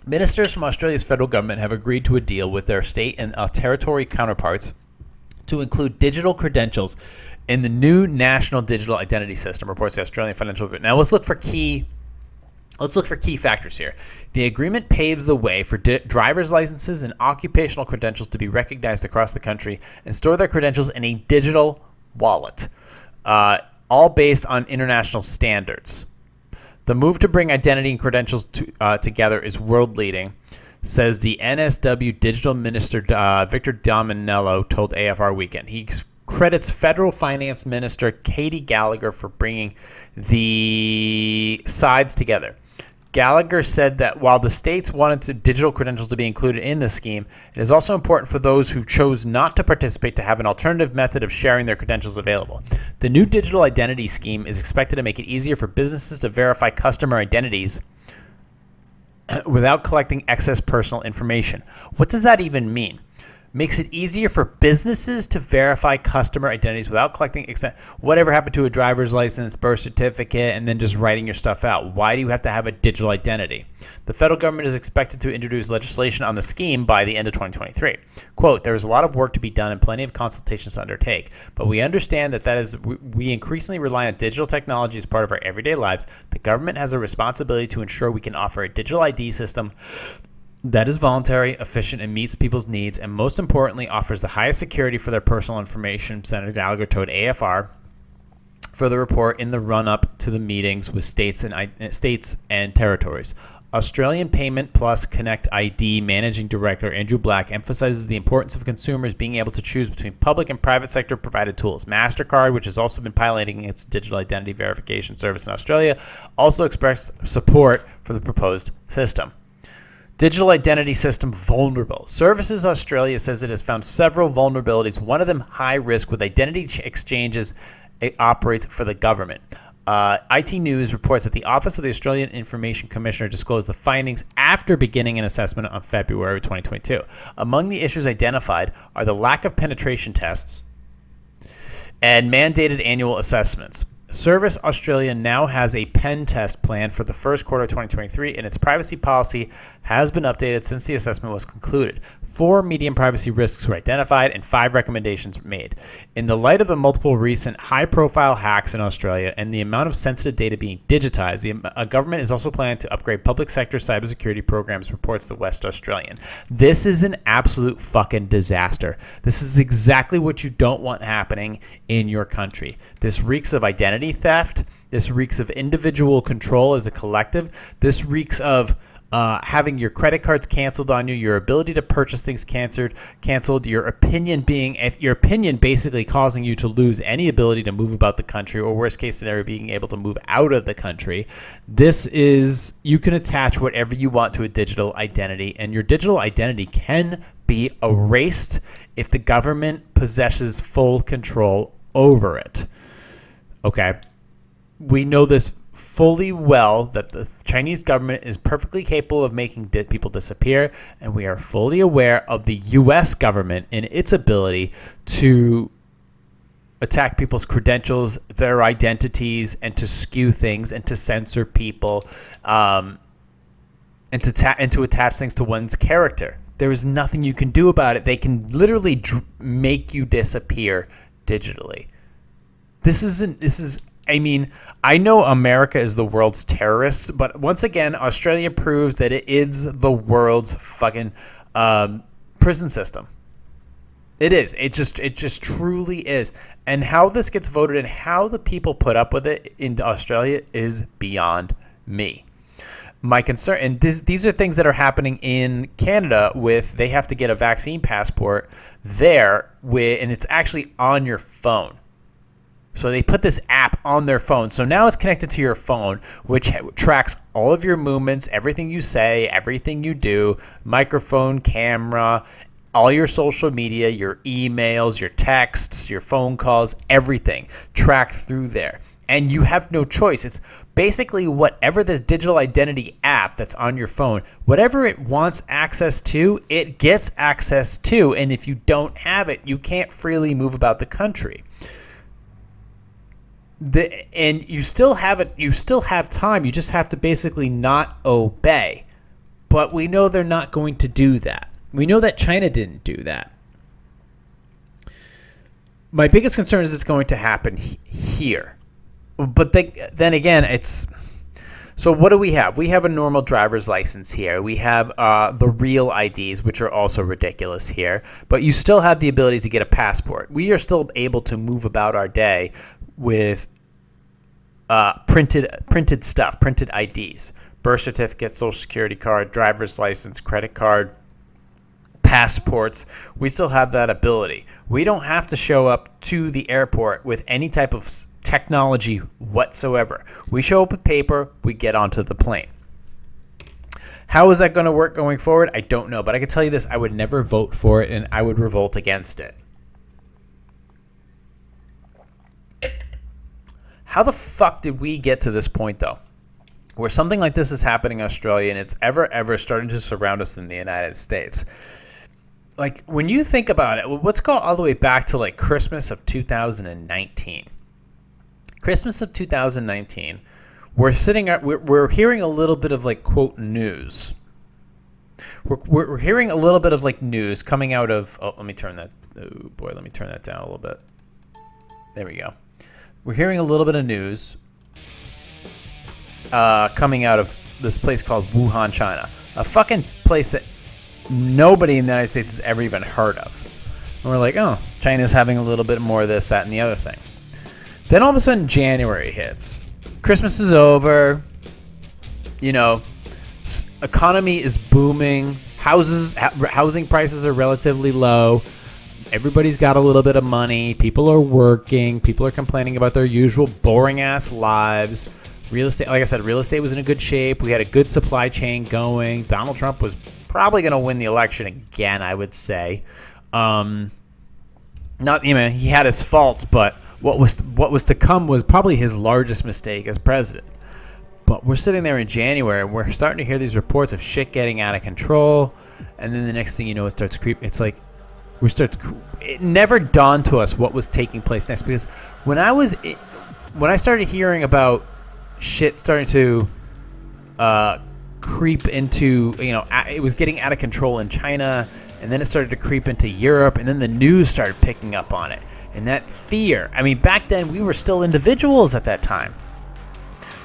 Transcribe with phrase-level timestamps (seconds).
[0.06, 3.46] Ministers from Australia's federal government have agreed to a deal with their state and uh,
[3.48, 4.72] territory counterparts
[5.46, 6.96] to include digital credentials
[7.48, 10.66] in the new national digital identity system, reports the Australian Financial.
[10.66, 10.82] Review.
[10.82, 11.86] Now let's look for key
[12.78, 13.96] Let's look for key factors here.
[14.34, 19.04] The agreement paves the way for di- driver's licenses and occupational credentials to be recognized
[19.04, 21.80] across the country and store their credentials in a digital
[22.14, 22.68] wallet,
[23.24, 23.58] uh,
[23.90, 26.06] all based on international standards.
[26.88, 30.32] The move to bring identity and credentials to, uh, together is world leading,
[30.80, 35.68] says the NSW digital minister uh, Victor Dominello told AFR Weekend.
[35.68, 35.86] He
[36.24, 39.74] credits federal finance minister Katy Gallagher for bringing
[40.16, 42.56] the sides together.
[43.18, 47.26] Gallagher said that while the states wanted digital credentials to be included in the scheme,
[47.52, 50.94] it is also important for those who chose not to participate to have an alternative
[50.94, 52.62] method of sharing their credentials available.
[53.00, 56.70] The new digital identity scheme is expected to make it easier for businesses to verify
[56.70, 57.80] customer identities
[59.46, 61.64] without collecting excess personal information.
[61.96, 63.00] What does that even mean?
[63.52, 67.54] Makes it easier for businesses to verify customer identities without collecting
[67.98, 71.94] whatever happened to a driver's license, birth certificate, and then just writing your stuff out.
[71.94, 73.66] Why do you have to have a digital identity?
[74.04, 77.34] The federal government is expected to introduce legislation on the scheme by the end of
[77.34, 77.96] 2023.
[78.36, 80.80] Quote, there is a lot of work to be done and plenty of consultations to
[80.80, 85.24] undertake, but we understand that that is we increasingly rely on digital technology as part
[85.24, 86.06] of our everyday lives.
[86.30, 89.72] The government has a responsibility to ensure we can offer a digital ID system
[90.64, 94.98] that is voluntary, efficient, and meets people's needs, and most importantly, offers the highest security
[94.98, 97.68] for their personal information, Senator Gallagher told AFR
[98.72, 103.34] for the report in the run-up to the meetings with states and states and territories.
[103.72, 109.34] Australian Payment Plus Connect ID Managing Director Andrew Black emphasizes the importance of consumers being
[109.34, 111.84] able to choose between public and private sector provided tools.
[111.84, 115.98] MasterCard, which has also been piloting its digital identity verification service in Australia,
[116.38, 119.32] also expressed support for the proposed system.
[120.18, 122.04] Digital identity system vulnerable.
[122.08, 126.68] Services Australia says it has found several vulnerabilities, one of them high risk with identity
[126.82, 127.54] exchanges
[128.00, 129.40] it operates for the government.
[129.86, 134.24] Uh, IT News reports that the Office of the Australian Information Commissioner disclosed the findings
[134.36, 137.00] after beginning an assessment on February 2022.
[137.36, 140.64] Among the issues identified are the lack of penetration tests
[142.02, 143.86] and mandated annual assessments.
[144.10, 148.46] Service Australia now has a pen test plan for the first quarter of 2023, and
[148.46, 149.50] its privacy policy
[149.88, 151.98] has been updated since the assessment was concluded.
[152.22, 155.76] Four medium privacy risks were identified and five recommendations made.
[156.14, 159.86] In the light of the multiple recent high profile hacks in Australia and the amount
[159.86, 164.46] of sensitive data being digitized, the government is also planning to upgrade public sector cybersecurity
[164.46, 166.18] programs, reports the West Australian.
[166.50, 168.98] This is an absolute fucking disaster.
[169.22, 172.76] This is exactly what you don't want happening in your country.
[173.00, 174.64] This reeks of identity theft.
[174.90, 177.76] This reeks of individual control as a collective.
[177.80, 178.76] This reeks of
[179.10, 183.66] uh, having your credit cards canceled on you, your ability to purchase things canceled, canceled,
[183.66, 188.16] your opinion being, your opinion basically causing you to lose any ability to move about
[188.18, 191.26] the country, or worst case scenario, being able to move out of the country.
[191.66, 196.18] This is you can attach whatever you want to a digital identity, and your digital
[196.18, 198.60] identity can be erased
[198.94, 202.66] if the government possesses full control over it.
[203.64, 203.94] Okay,
[204.78, 205.52] we know this
[205.98, 211.12] fully well that the Chinese government is perfectly capable of making di- people disappear, and
[211.12, 213.14] we are fully aware of the U.S.
[213.14, 214.70] government and its ability
[215.06, 215.68] to
[216.80, 222.04] attack people's credentials, their identities, and to skew things and to censor people,
[222.44, 223.00] um,
[224.12, 226.38] and to ta- and to attach things to one's character.
[226.58, 228.04] There is nothing you can do about it.
[228.04, 230.86] They can literally dr- make you disappear
[231.26, 231.88] digitally.
[232.82, 233.40] This isn't.
[233.40, 238.50] This is I mean, I know America is the world's terrorists, but once again, Australia
[238.50, 241.12] proves that it is the world's fucking
[241.54, 242.02] um,
[242.38, 243.06] prison system.
[244.18, 244.54] It is.
[244.58, 246.32] It just it just truly is.
[246.66, 250.42] And how this gets voted and how the people put up with it in Australia
[250.52, 251.54] is beyond
[251.86, 252.24] me.
[253.00, 257.06] My concern and this, these are things that are happening in Canada with they have
[257.08, 258.50] to get a vaccine passport
[258.84, 261.76] there with and it's actually on your phone.
[262.78, 264.50] So they put this app on their phone.
[264.50, 268.80] So now it's connected to your phone, which tracks all of your movements, everything you
[268.80, 272.24] say, everything you do, microphone, camera,
[272.72, 278.78] all your social media, your emails, your texts, your phone calls, everything tracked through there.
[279.08, 280.24] And you have no choice.
[280.24, 280.40] It's
[280.76, 286.44] basically whatever this digital identity app that's on your phone, whatever it wants access to,
[286.48, 288.14] it gets access to.
[288.14, 291.42] And if you don't have it, you can't freely move about the country
[293.60, 297.48] the and you still have it you still have time you just have to basically
[297.48, 298.84] not obey
[299.48, 302.96] but we know they're not going to do that we know that china didn't do
[303.02, 303.32] that
[305.90, 308.56] my biggest concern is it's going to happen here
[309.16, 310.86] but they, then again it's
[311.78, 312.58] so what do we have?
[312.58, 314.42] We have a normal driver's license here.
[314.42, 318.02] We have uh, the real IDs, which are also ridiculous here.
[318.28, 320.28] But you still have the ability to get a passport.
[320.28, 322.50] We are still able to move about our day
[322.98, 323.46] with
[324.68, 327.32] uh, printed printed stuff, printed IDs,
[327.62, 330.94] birth certificate, social security card, driver's license, credit card,
[332.02, 332.86] passports.
[333.16, 334.46] We still have that ability.
[334.68, 337.88] We don't have to show up to the airport with any type of
[338.22, 340.04] technology whatsoever.
[340.30, 342.48] We show up with paper, we get onto the plane.
[344.06, 345.50] How is that going to work going forward?
[345.52, 347.90] I don't know, but I can tell you this: I would never vote for it,
[347.90, 349.34] and I would revolt against it.
[353.88, 355.96] How the fuck did we get to this point, though?
[356.76, 360.20] Where something like this is happening in Australia and it's ever, ever starting to surround
[360.20, 361.46] us in the United States.
[362.58, 365.90] Like, when you think about it, let's go all the way back to like Christmas
[365.90, 367.46] of 2019.
[368.60, 370.20] Christmas of 2019,
[370.76, 374.12] we're sitting we're, we're hearing a little bit of like, quote, news.
[375.44, 378.44] We're, we're, we're hearing a little bit of like news coming out of, oh, let
[378.44, 380.78] me turn that, oh boy, let me turn that down a little bit.
[381.94, 382.34] There we go
[383.08, 384.36] we're hearing a little bit of news
[386.30, 390.42] uh, coming out of this place called Wuhan, China, a fucking place that
[391.08, 393.46] nobody in the United States has ever even heard of.
[394.02, 396.60] And we're like, oh, China's having a little bit more of this, that, and the
[396.60, 396.98] other thing.
[397.88, 399.62] Then all of a sudden, January hits.
[400.02, 401.22] Christmas is over.
[402.42, 402.82] You know,
[403.80, 405.38] economy is booming.
[405.56, 408.42] Houses, housing prices are relatively low
[409.12, 410.74] everybody's got a little bit of money.
[410.74, 412.00] People are working.
[412.00, 415.08] People are complaining about their usual boring ass lives.
[415.50, 417.42] Real estate, like I said, real estate was in a good shape.
[417.42, 419.22] We had a good supply chain going.
[419.22, 419.96] Donald Trump was
[420.28, 422.82] probably going to win the election again, I would say.
[423.32, 423.90] Um,
[425.00, 428.42] not, you know, he had his faults, but what was what was to come was
[428.42, 430.46] probably his largest mistake as president.
[431.24, 434.32] But we're sitting there in January and we're starting to hear these reports of shit
[434.32, 435.54] getting out of control,
[435.98, 437.46] and then the next thing you know, it starts creeping.
[437.46, 437.76] It's like
[438.40, 441.86] we start to, it never dawned to us what was taking place next because
[442.24, 442.74] when I was
[443.54, 444.86] when I started hearing about
[445.38, 446.48] shit starting to
[447.38, 447.78] uh,
[448.20, 451.68] creep into you know it was getting out of control in China
[452.00, 455.12] and then it started to creep into Europe and then the news started picking up
[455.12, 455.42] on it.
[455.74, 459.34] And that fear I mean back then we were still individuals at that time.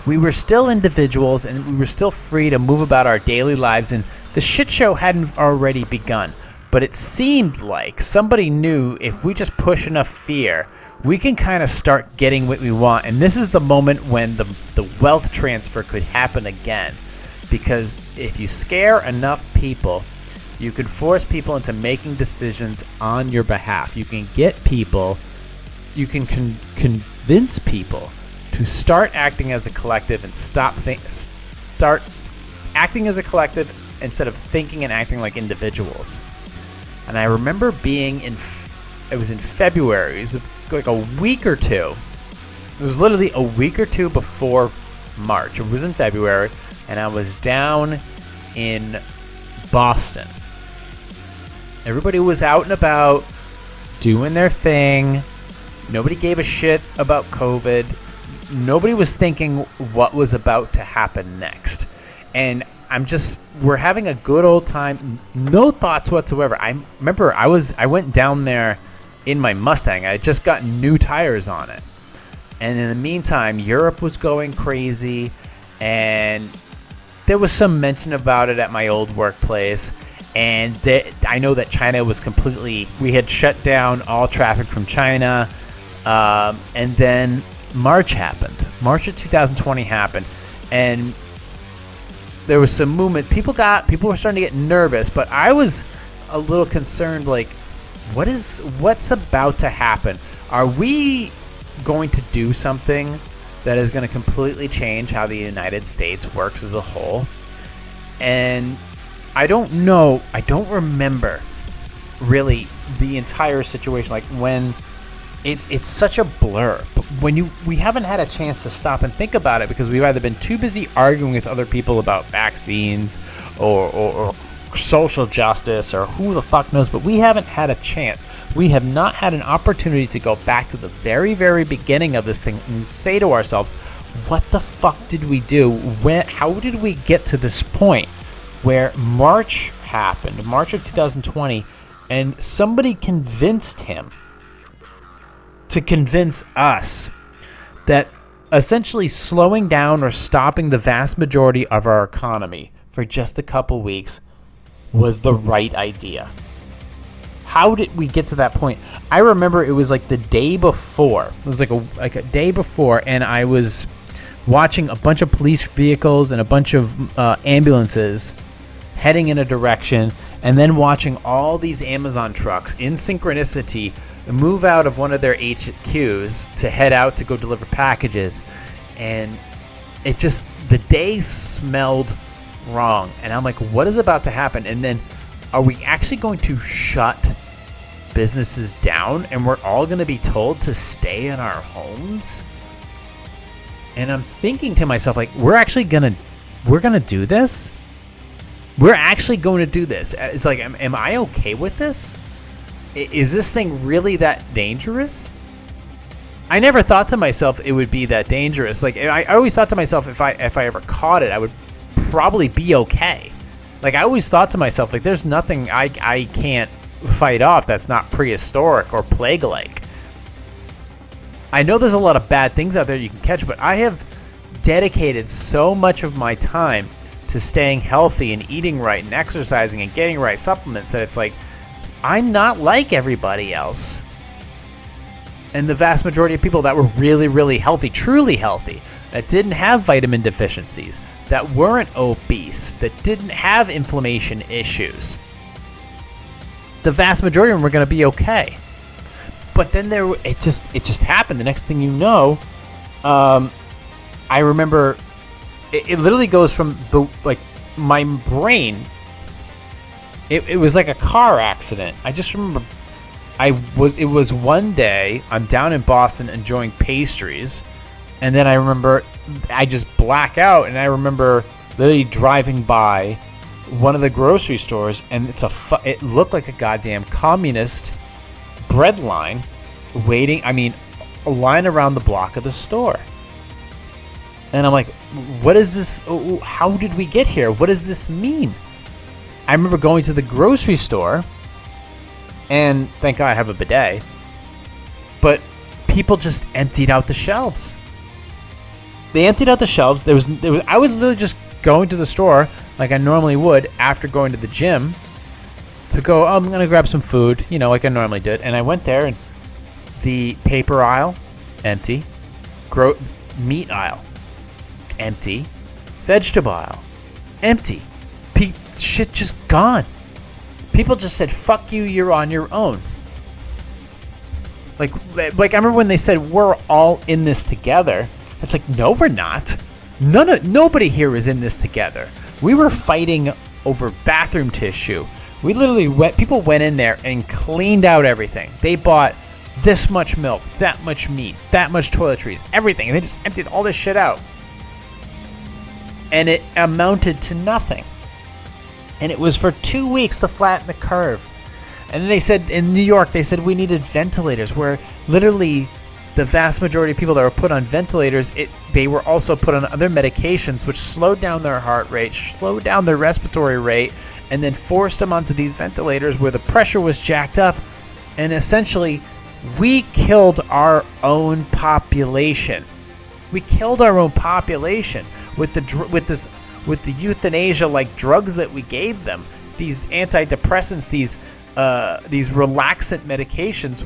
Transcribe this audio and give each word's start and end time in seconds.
We 0.06 0.18
were 0.18 0.34
still 0.34 0.70
individuals 0.70 1.46
and 1.46 1.66
we 1.66 1.78
were 1.78 1.86
still 1.86 2.12
free 2.12 2.50
to 2.50 2.60
move 2.60 2.82
about 2.82 3.08
our 3.08 3.20
daily 3.20 3.56
lives 3.56 3.92
and 3.92 4.04
the 4.34 4.42
shit 4.42 4.70
show 4.70 4.96
hadn't 4.96 5.38
already 5.38 5.86
begun 5.86 6.34
but 6.74 6.84
it 6.84 6.96
seemed 6.96 7.62
like 7.62 8.02
somebody 8.02 8.50
knew 8.50 8.98
if 9.00 9.24
we 9.24 9.36
just 9.36 9.56
push 9.58 9.88
enough 9.88 10.10
fear, 10.10 10.68
we 11.04 11.20
can 11.20 11.36
kind 11.38 11.62
of 11.64 11.70
start 11.70 12.18
getting 12.18 12.48
what 12.48 12.60
we 12.60 12.72
want. 12.72 13.06
And 13.06 13.22
this 13.22 13.38
is 13.38 13.52
the 13.52 13.62
moment 13.62 14.04
when 14.04 14.38
the, 14.38 14.48
the 14.76 14.84
wealth 14.84 15.32
transfer 15.32 15.84
could 15.84 16.04
happen 16.04 16.48
again. 16.48 16.98
because 17.50 18.00
if 18.18 18.40
you 18.40 18.48
scare 18.48 19.02
enough 19.04 19.54
people, 19.54 20.04
you 20.60 20.72
can 20.72 20.88
force 20.88 21.26
people 21.26 21.56
into 21.56 21.74
making 21.74 22.16
decisions 22.16 22.84
on 23.00 23.32
your 23.32 23.44
behalf. 23.44 23.96
You 23.96 24.06
can 24.06 24.30
get 24.34 24.64
people, 24.64 25.20
you 25.94 26.08
can 26.08 26.26
con- 26.26 26.60
convince 26.76 27.60
people 27.60 28.12
to 28.54 28.66
start 28.66 29.12
acting 29.14 29.52
as 29.52 29.68
a 29.68 29.72
collective 29.72 30.24
and 30.24 30.34
stop 30.34 30.78
think 30.78 31.02
start 31.12 32.10
acting 32.76 33.08
as 33.08 33.20
a 33.20 33.24
collective 33.24 33.72
instead 34.02 34.28
of 34.28 34.36
thinking 34.36 34.84
and 34.84 34.94
acting 34.94 35.22
like 35.22 35.38
individuals. 35.38 36.22
And 37.08 37.18
I 37.18 37.26
remember 37.26 37.72
being 37.72 38.22
in 38.22 38.38
it 39.12 39.18
was 39.18 39.32
in 39.32 39.40
February. 39.40 40.18
It 40.18 40.22
was 40.22 40.40
like 40.72 40.88
a 40.88 40.94
week 41.22 41.46
or 41.46 41.56
two. 41.56 41.96
It 42.80 42.82
was 42.82 43.00
literally 43.00 43.32
a 43.34 43.42
week 43.42 43.80
or 43.80 43.86
two 43.86 44.10
before 44.10 44.72
March. 45.18 45.60
It 45.60 45.68
was 45.70 45.84
in 45.84 45.94
February, 45.94 46.50
and 46.90 47.00
I 47.00 47.08
was 47.08 47.36
down 47.38 48.00
in 48.56 49.00
Boston. 49.72 50.28
Everybody 51.86 52.20
was 52.20 52.42
out 52.42 52.64
and 52.64 52.72
about, 52.72 53.26
doing 54.00 54.34
their 54.34 54.50
thing. 54.50 55.22
Nobody 55.90 56.16
gave 56.16 56.40
a 56.40 56.44
shit 56.44 56.82
about 56.98 57.30
COVID. 57.30 57.96
Nobody 58.50 58.94
was 58.94 59.16
thinking 59.16 59.60
what 59.94 60.16
was 60.16 60.34
about 60.34 60.74
to 60.74 60.82
happen 60.82 61.40
next. 61.40 61.88
And 62.34 62.64
I'm 62.90 63.06
just 63.06 63.42
we're 63.62 63.78
having 63.78 64.08
a 64.08 64.14
good 64.14 64.46
old 64.46 64.68
time. 64.68 65.20
No 65.36 65.72
thoughts 65.72 66.12
whatsoever. 66.12 66.60
I 66.60 66.76
remember 67.00 67.34
I 67.34 67.48
was 67.48 67.74
I 67.78 67.88
went 67.88 68.14
down 68.14 68.46
there 68.46 68.78
in 69.26 69.40
my 69.40 69.54
Mustang. 69.54 70.06
I 70.06 70.12
had 70.12 70.24
just 70.24 70.44
gotten 70.44 70.82
new 70.82 70.98
tires 70.98 71.48
on 71.48 71.70
it. 71.70 71.82
And 72.60 72.78
in 72.78 72.90
the 72.90 72.96
meantime, 72.96 73.60
Europe 73.60 74.02
was 74.02 74.18
going 74.18 74.54
crazy 74.54 75.32
and 75.80 76.50
there 77.26 77.38
was 77.38 77.52
some 77.52 77.80
mention 77.82 78.14
about 78.14 78.50
it 78.50 78.60
at 78.60 78.72
my 78.72 78.90
old 78.90 79.16
workplace 79.16 79.92
and 80.36 80.76
I 81.28 81.40
know 81.40 81.54
that 81.54 81.70
China 81.70 82.04
was 82.04 82.20
completely 82.20 82.88
we 83.00 83.12
had 83.12 83.30
shut 83.30 83.64
down 83.64 84.02
all 84.04 84.28
traffic 84.28 84.68
from 84.68 84.86
China 84.86 85.50
um, 86.06 86.60
and 86.76 86.96
then 86.98 87.44
March 87.74 88.14
happened. 88.14 88.66
March 88.82 89.08
of 89.08 89.16
2020 89.16 89.84
happened 89.84 90.26
and 90.72 91.14
there 92.46 92.60
was 92.60 92.72
some 92.72 92.90
movement. 92.90 93.30
People 93.30 93.54
got 93.54 93.88
people 93.88 94.10
were 94.10 94.18
starting 94.18 94.44
to 94.44 94.50
get 94.50 94.58
nervous, 94.58 95.10
but 95.10 95.30
I 95.30 95.54
was 95.54 95.84
a 96.30 96.38
little 96.38 96.66
concerned. 96.66 97.28
Like, 97.28 97.50
what 98.14 98.28
is 98.28 98.60
what's 98.80 99.12
about 99.12 99.60
to 99.60 99.70
happen? 99.70 100.20
Are 100.50 100.68
we 100.68 101.32
going 101.84 102.10
to 102.12 102.22
do 102.32 102.54
something 102.54 103.20
that 103.64 103.78
is 103.78 103.92
going 103.92 104.06
to 104.06 104.12
completely 104.12 104.68
change 104.68 105.12
how 105.12 105.28
the 105.28 105.38
United 105.38 105.88
States 105.88 106.34
works 106.34 106.64
as 106.64 106.74
a 106.74 106.82
whole? 106.82 107.26
And 108.20 108.78
I 109.36 109.48
don't 109.48 109.72
know. 109.72 110.22
I 110.34 110.42
don't 110.42 110.70
remember 110.70 111.42
really 112.20 112.68
the 113.00 113.18
entire 113.18 113.64
situation. 113.64 114.12
Like 114.12 114.26
when 114.26 114.74
it's 115.44 115.68
it's 115.70 115.88
such 115.88 116.20
a 116.20 116.24
blur. 116.24 116.86
But 116.96 117.06
when 117.22 117.38
you 117.38 117.50
we 117.66 117.76
haven't 117.76 118.04
had 118.04 118.20
a 118.20 118.26
chance 118.26 118.64
to 118.64 118.70
stop 118.70 119.04
and 119.04 119.14
think 119.14 119.36
about 119.36 119.62
it 119.62 119.70
because 119.70 119.90
we've 119.90 120.04
either 120.04 120.20
been 120.20 120.36
too 120.36 120.58
busy 120.58 120.88
arguing 120.96 121.34
with 121.34 121.48
other 121.48 121.66
people 121.66 122.00
about 122.00 122.28
vaccines 122.28 123.20
or, 123.60 123.90
or, 123.90 124.14
or 124.14 124.36
social 124.76 125.26
justice 125.26 125.94
or 125.94 126.06
who 126.06 126.34
the 126.34 126.42
fuck 126.42 126.72
knows, 126.74 126.90
but 126.90 127.04
we 127.04 127.18
haven't 127.18 127.48
had 127.48 127.70
a 127.70 127.76
chance. 127.76 128.24
We 128.56 128.70
have 128.70 128.84
not 128.84 129.16
had 129.16 129.34
an 129.34 129.42
opportunity 129.42 130.08
to 130.08 130.20
go 130.20 130.36
back 130.36 130.70
to 130.70 130.78
the 130.78 130.88
very, 130.88 131.34
very 131.34 131.64
beginning 131.64 132.16
of 132.16 132.26
this 132.26 132.44
thing 132.44 132.60
and 132.68 132.88
say 132.88 133.20
to 133.20 133.34
ourselves, 133.34 133.72
what 134.28 134.44
the 134.52 134.60
fuck 134.60 135.08
did 135.08 135.24
we 135.24 135.40
do? 135.40 135.70
When, 135.70 136.28
how 136.28 136.54
did 136.54 136.76
we 136.76 136.94
get 136.94 137.28
to 137.28 137.38
this 137.38 137.64
point 137.64 138.08
where 138.64 138.94
March 138.96 139.72
happened, 139.82 140.44
March 140.46 140.74
of 140.74 140.84
2020, 140.84 141.66
and 142.10 142.42
somebody 142.42 142.94
convinced 142.94 143.82
him 143.82 144.10
to 145.74 145.82
convince 145.82 146.44
us 146.56 147.10
that 147.86 148.08
essentially 148.52 149.08
slowing 149.08 149.68
down 149.68 150.04
or 150.04 150.12
stopping 150.12 150.70
the 150.70 150.78
vast 150.78 151.18
majority 151.18 151.68
of 151.68 151.88
our 151.88 152.04
economy 152.04 152.72
for 152.92 153.04
just 153.04 153.40
a 153.40 153.44
couple 153.44 153.82
weeks 153.82 154.22
was 154.92 155.20
the 155.22 155.34
right 155.34 155.74
idea. 155.74 156.30
How 157.46 157.74
did 157.74 157.96
we 157.96 158.08
get 158.08 158.28
to 158.28 158.36
that 158.36 158.54
point? 158.54 158.80
I 159.12 159.20
remember 159.20 159.64
it 159.64 159.72
was 159.72 159.90
like 159.90 160.08
the 160.08 160.18
day 160.18 160.58
before. 160.58 161.26
It 161.26 161.46
was 161.46 161.60
like 161.60 161.72
a 161.72 161.84
like 161.98 162.16
a 162.16 162.22
day 162.22 162.52
before, 162.52 163.02
and 163.06 163.24
I 163.24 163.46
was 163.46 163.88
watching 164.46 164.90
a 164.90 164.96
bunch 164.96 165.22
of 165.24 165.32
police 165.32 165.68
vehicles 165.68 166.32
and 166.32 166.40
a 166.40 166.44
bunch 166.44 166.74
of 166.74 167.18
uh, 167.18 167.38
ambulances 167.46 168.34
heading 169.04 169.28
in 169.28 169.38
a 169.38 169.44
direction, 169.44 170.14
and 170.44 170.58
then 170.58 170.78
watching 170.78 171.18
all 171.26 171.58
these 171.58 171.82
Amazon 171.82 172.32
trucks 172.32 172.74
in 172.80 172.94
synchronicity 172.94 173.92
move 174.28 174.64
out 174.64 174.88
of 174.88 174.98
one 174.98 175.12
of 175.12 175.20
their 175.20 175.36
HQs 175.36 176.56
to 176.62 176.70
head 176.70 176.94
out 176.94 177.18
to 177.18 177.26
go 177.26 177.36
deliver 177.36 177.66
packages, 177.66 178.42
and 178.98 179.38
it 180.06 180.18
just 180.20 180.42
the 180.70 180.78
day 180.78 181.20
smelled 181.20 182.16
wrong, 182.70 183.12
and 183.22 183.34
I'm 183.34 183.44
like, 183.44 183.58
what 183.58 183.88
is 183.88 183.98
about 183.98 184.24
to 184.24 184.32
happen? 184.32 184.66
And 184.66 184.82
then, 184.82 185.02
are 185.52 185.62
we 185.62 185.84
actually 185.84 186.18
going 186.18 186.40
to 186.40 186.58
shut 186.60 187.36
businesses 188.14 188.76
down, 188.78 189.26
and 189.32 189.46
we're 189.46 189.60
all 189.66 189.86
going 189.86 190.00
to 190.00 190.06
be 190.06 190.18
told 190.18 190.62
to 190.62 190.74
stay 190.74 191.28
in 191.28 191.42
our 191.42 191.62
homes? 191.62 192.42
And 193.98 194.10
I'm 194.10 194.22
thinking 194.22 194.76
to 194.76 194.86
myself, 194.86 195.18
like, 195.18 195.36
we're 195.36 195.56
actually 195.56 195.84
gonna 195.84 196.16
we're 196.66 196.80
gonna 196.80 197.02
do 197.02 197.26
this. 197.26 197.70
We're 198.78 198.94
actually 198.94 199.38
going 199.38 199.60
to 199.66 199.72
do 199.72 199.86
this. 199.86 200.14
Uh, 200.14 200.32
it's 200.34 200.46
like, 200.46 200.60
am, 200.60 200.76
am 200.80 200.96
I 200.96 201.18
okay 201.18 201.54
with 201.54 201.78
this? 201.78 202.18
is 202.96 203.34
this 203.34 203.52
thing 203.52 203.86
really 203.86 204.18
that 204.18 204.44
dangerous? 204.54 205.32
I 206.50 206.60
never 206.60 206.82
thought 206.82 207.10
to 207.10 207.18
myself 207.18 207.60
it 207.60 207.72
would 207.72 207.90
be 207.90 208.08
that 208.08 208.28
dangerous. 208.28 208.84
Like 208.84 208.98
I, 208.98 209.24
I 209.24 209.36
always 209.36 209.56
thought 209.56 209.70
to 209.70 209.76
myself 209.76 210.08
if 210.08 210.22
I 210.22 210.32
if 210.32 210.58
I 210.58 210.66
ever 210.66 210.82
caught 210.82 211.24
it, 211.24 211.32
I 211.32 211.40
would 211.40 211.52
probably 212.12 212.50
be 212.50 212.76
okay. 212.76 213.32
Like 213.82 213.96
I 213.96 214.04
always 214.04 214.30
thought 214.30 214.52
to 214.52 214.58
myself 214.58 214.94
like 214.94 215.04
there's 215.04 215.26
nothing 215.26 215.72
I 215.72 215.90
I 216.02 216.26
can't 216.32 216.70
fight 217.06 217.42
off 217.42 217.66
that's 217.66 217.90
not 217.90 218.12
prehistoric 218.12 218.94
or 218.94 219.04
plague-like. 219.04 219.82
I 221.52 221.64
know 221.64 221.78
there's 221.78 221.94
a 221.94 222.00
lot 222.00 222.16
of 222.16 222.30
bad 222.30 222.54
things 222.54 222.78
out 222.78 222.88
there 222.88 222.96
you 222.96 223.10
can 223.10 223.20
catch, 223.20 223.46
but 223.46 223.60
I 223.60 223.78
have 223.78 224.04
dedicated 224.62 225.30
so 225.30 225.76
much 225.76 226.04
of 226.04 226.18
my 226.18 226.36
time 226.36 226.90
to 227.34 227.40
staying 227.40 227.82
healthy 227.82 228.32
and 228.32 228.50
eating 228.50 228.80
right 228.80 229.04
and 229.04 229.12
exercising 229.12 229.82
and 229.82 229.92
getting 229.96 230.20
right 230.20 230.40
supplements 230.40 230.92
that 230.92 231.02
it's 231.02 231.18
like 231.18 231.34
I'm 232.04 232.32
not 232.32 232.60
like 232.60 232.94
everybody 232.94 233.54
else. 233.56 234.04
And 235.56 235.68
the 235.68 235.74
vast 235.74 236.06
majority 236.06 236.36
of 236.36 236.44
people 236.44 236.64
that 236.64 236.76
were 236.76 236.84
really, 236.84 237.28
really 237.28 237.58
healthy, 237.58 237.90
truly 237.90 238.36
healthy, 238.36 238.82
that 239.12 239.28
didn't 239.28 239.54
have 239.54 239.82
vitamin 239.82 240.22
deficiencies, 240.22 241.00
that 241.30 241.50
weren't 241.50 241.96
obese, 241.96 242.72
that 242.74 242.92
didn't 243.02 243.30
have 243.30 243.72
inflammation 243.72 244.44
issues, 244.50 245.18
the 246.84 246.92
vast 246.92 247.24
majority 247.24 247.52
of 247.52 247.58
them 247.58 247.64
were 247.64 247.72
going 247.72 247.86
to 247.86 247.90
be 247.90 248.06
okay. 248.06 248.58
But 249.56 249.72
then 249.72 249.90
there, 249.90 250.08
it 250.24 250.40
just, 250.40 250.64
it 250.76 250.84
just 250.84 251.02
happened. 251.02 251.40
The 251.40 251.46
next 251.46 251.66
thing 251.66 251.82
you 251.82 251.92
know, 251.92 252.38
um, 253.04 253.52
I 254.30 254.40
remember, 254.40 254.98
it, 255.74 255.90
it 255.90 256.00
literally 256.00 256.28
goes 256.28 256.56
from 256.56 256.78
the 256.92 257.08
like 257.24 257.40
my 257.76 258.04
brain 258.04 258.86
it, 260.30 260.48
it 260.48 260.58
was 260.58 260.74
like 260.74 260.88
a 260.88 260.94
car 260.94 261.40
accident. 261.40 261.96
I 262.04 262.12
just 262.12 262.34
remember 262.34 262.64
I 263.40 263.60
was 263.76 263.98
it 263.98 264.06
was 264.06 264.32
one 264.32 264.74
day 264.74 265.22
I'm 265.30 265.46
down 265.46 265.74
in 265.74 265.82
Boston 265.82 266.30
enjoying 266.30 266.72
pastries, 266.72 267.64
and 268.22 268.34
then 268.34 268.48
I 268.48 268.56
remember 268.56 269.04
I 269.50 269.66
just 269.66 269.86
black 269.98 270.38
out, 270.38 270.68
and 270.68 270.78
I 270.78 270.86
remember 270.86 271.44
literally 271.78 272.04
driving 272.04 272.64
by 272.64 273.18
one 273.70 273.96
of 273.96 274.02
the 274.02 274.10
grocery 274.10 274.58
stores, 274.58 275.02
and 275.10 275.30
it's 275.30 275.44
a 275.44 275.50
fu- 275.50 275.84
it 275.84 276.02
looked 276.02 276.34
like 276.34 276.48
a 276.48 276.54
goddamn 276.54 277.04
communist 277.06 277.94
bread 278.70 279.00
line, 279.00 279.44
waiting. 280.06 280.44
I 280.46 280.52
mean, 280.52 280.74
a 281.26 281.30
line 281.30 281.68
around 281.68 281.96
the 281.96 282.02
block 282.02 282.38
of 282.38 282.44
the 282.44 282.52
store. 282.52 283.00
And 284.54 284.66
I'm 284.66 284.72
like, 284.72 284.88
what 285.42 285.58
is 285.58 285.76
this? 285.76 286.04
Oh, 286.08 286.36
oh, 286.36 286.38
how 286.38 286.78
did 286.78 286.96
we 286.96 287.06
get 287.06 287.28
here? 287.28 287.52
What 287.52 287.66
does 287.66 287.84
this 287.86 288.10
mean? 288.10 288.54
I 289.48 289.54
remember 289.54 289.78
going 289.78 290.04
to 290.04 290.14
the 290.14 290.22
grocery 290.22 290.76
store, 290.76 291.24
and 292.50 292.90
thank 293.02 293.18
God 293.18 293.30
I 293.30 293.34
have 293.34 293.50
a 293.50 293.54
bidet, 293.54 294.04
but 295.22 295.42
people 295.88 296.18
just 296.18 296.46
emptied 296.54 296.90
out 296.90 297.08
the 297.08 297.14
shelves. 297.14 297.76
They 299.12 299.28
emptied 299.28 299.50
out 299.50 299.60
the 299.60 299.68
shelves. 299.68 300.04
There 300.04 300.16
was, 300.16 300.28
there 300.28 300.52
was 300.52 300.62
I 300.68 300.78
was 300.78 300.94
literally 300.94 301.16
just 301.16 301.36
going 301.62 301.90
to 301.90 301.96
the 301.96 302.06
store 302.06 302.48
like 302.78 302.92
I 302.92 302.98
normally 302.98 303.36
would 303.36 303.70
after 303.80 304.08
going 304.08 304.32
to 304.32 304.38
the 304.38 304.48
gym 304.48 304.94
to 305.92 306.02
go, 306.02 306.24
oh, 306.24 306.36
I'm 306.36 306.46
going 306.46 306.60
to 306.60 306.68
grab 306.68 306.88
some 306.88 307.02
food, 307.02 307.46
you 307.50 307.60
know, 307.60 307.70
like 307.70 307.86
I 307.86 307.90
normally 307.90 308.20
did. 308.20 308.42
And 308.42 308.56
I 308.56 308.62
went 308.62 308.84
there, 308.84 309.06
and 309.06 309.16
the 310.02 310.36
paper 310.44 310.82
aisle, 310.82 311.16
empty. 311.64 312.04
Gro- 312.70 312.98
meat 313.38 313.72
aisle, 313.72 314.04
empty. 315.00 315.46
Vegetable 316.06 316.78
empty. 317.44 317.82
Pe- 318.34 318.54
shit 318.76 319.14
just 319.14 319.36
gone. 319.48 319.86
People 320.72 320.96
just 320.96 321.16
said, 321.16 321.30
"Fuck 321.30 321.72
you, 321.72 321.84
you're 321.84 322.12
on 322.12 322.32
your 322.32 322.52
own." 322.52 322.82
Like, 324.80 324.92
eh, 325.18 325.30
like 325.38 325.54
I 325.54 325.58
remember 325.58 325.78
when 325.78 325.88
they 325.88 325.98
said 325.98 326.32
we're 326.32 326.56
all 326.68 327.00
in 327.08 327.26
this 327.26 327.44
together. 327.44 328.08
It's 328.42 328.54
like, 328.54 328.68
no, 328.68 328.92
we're 328.92 329.08
not. 329.08 329.56
None 330.00 330.30
of 330.30 330.48
nobody 330.48 330.90
here 330.90 331.16
is 331.16 331.28
in 331.28 331.40
this 331.40 331.58
together. 331.58 332.10
We 332.42 332.56
were 332.56 332.70
fighting 332.70 333.32
over 333.66 333.94
bathroom 334.04 334.50
tissue. 334.50 335.06
We 335.44 335.54
literally 335.54 335.88
went. 335.88 336.18
People 336.18 336.42
went 336.42 336.64
in 336.64 336.76
there 336.76 336.98
and 337.04 337.28
cleaned 337.28 337.86
out 337.86 338.06
everything. 338.06 338.50
They 338.62 338.76
bought 338.76 339.14
this 339.62 339.90
much 339.90 340.18
milk, 340.18 340.42
that 340.58 340.82
much 340.84 341.10
meat, 341.10 341.36
that 341.52 341.70
much 341.70 341.92
toiletries, 341.92 342.42
everything, 342.52 342.90
and 342.90 342.96
they 342.96 343.02
just 343.02 343.18
emptied 343.24 343.48
all 343.48 343.62
this 343.62 343.76
shit 343.76 343.96
out. 343.96 344.20
And 346.14 346.30
it 346.30 346.42
amounted 346.56 347.20
to 347.24 347.36
nothing. 347.36 347.84
And 349.02 349.12
it 349.12 349.20
was 349.20 349.36
for 349.36 349.52
two 349.52 349.90
weeks 349.92 350.20
to 350.20 350.30
flatten 350.30 350.68
the 350.68 350.74
curve. 350.74 351.28
And 351.92 352.04
then 352.04 352.10
they 352.10 352.20
said 352.20 352.50
in 352.50 352.74
New 352.74 352.82
York, 352.82 353.12
they 353.12 353.24
said 353.24 353.40
we 353.40 353.56
needed 353.56 353.82
ventilators, 353.82 354.56
where 354.56 354.80
literally 355.08 355.68
the 356.16 356.26
vast 356.26 356.62
majority 356.62 356.92
of 356.92 356.98
people 356.98 357.16
that 357.16 357.24
were 357.24 357.32
put 357.32 357.52
on 357.52 357.64
ventilators, 357.64 358.32
it, 358.36 358.50
they 358.72 358.88
were 358.88 359.02
also 359.02 359.36
put 359.36 359.56
on 359.56 359.66
other 359.66 359.90
medications, 359.90 360.66
which 360.66 360.78
slowed 360.78 361.20
down 361.20 361.44
their 361.44 361.60
heart 361.60 361.90
rate, 361.90 362.14
slowed 362.14 362.64
down 362.64 362.86
their 362.86 362.98
respiratory 362.98 363.60
rate, 363.60 363.92
and 364.30 364.44
then 364.44 364.54
forced 364.54 365.00
them 365.00 365.12
onto 365.14 365.34
these 365.34 365.54
ventilators 365.54 366.20
where 366.20 366.32
the 366.32 366.40
pressure 366.40 366.80
was 366.80 367.02
jacked 367.02 367.40
up. 367.40 367.56
And 368.18 368.32
essentially, 368.32 369.02
we 369.60 369.82
killed 369.82 370.40
our 370.50 370.86
own 371.02 371.46
population. 371.46 372.64
We 373.32 373.42
killed 373.42 373.82
our 373.82 373.98
own 373.98 374.12
population 374.12 375.06
with 375.38 375.54
the 375.54 375.88
with 375.92 376.08
this 376.08 376.30
with 376.66 376.84
the 376.84 376.92
euthanasia 376.92 377.68
like 377.68 377.96
drugs 377.96 378.36
that 378.36 378.52
we 378.52 378.62
gave 378.62 379.04
them. 379.04 379.26
These 379.58 379.86
antidepressants, 379.88 380.90
these 380.90 381.18
uh, 381.56 382.00
these 382.08 382.30
relaxant 382.30 383.02
medications, 383.02 383.86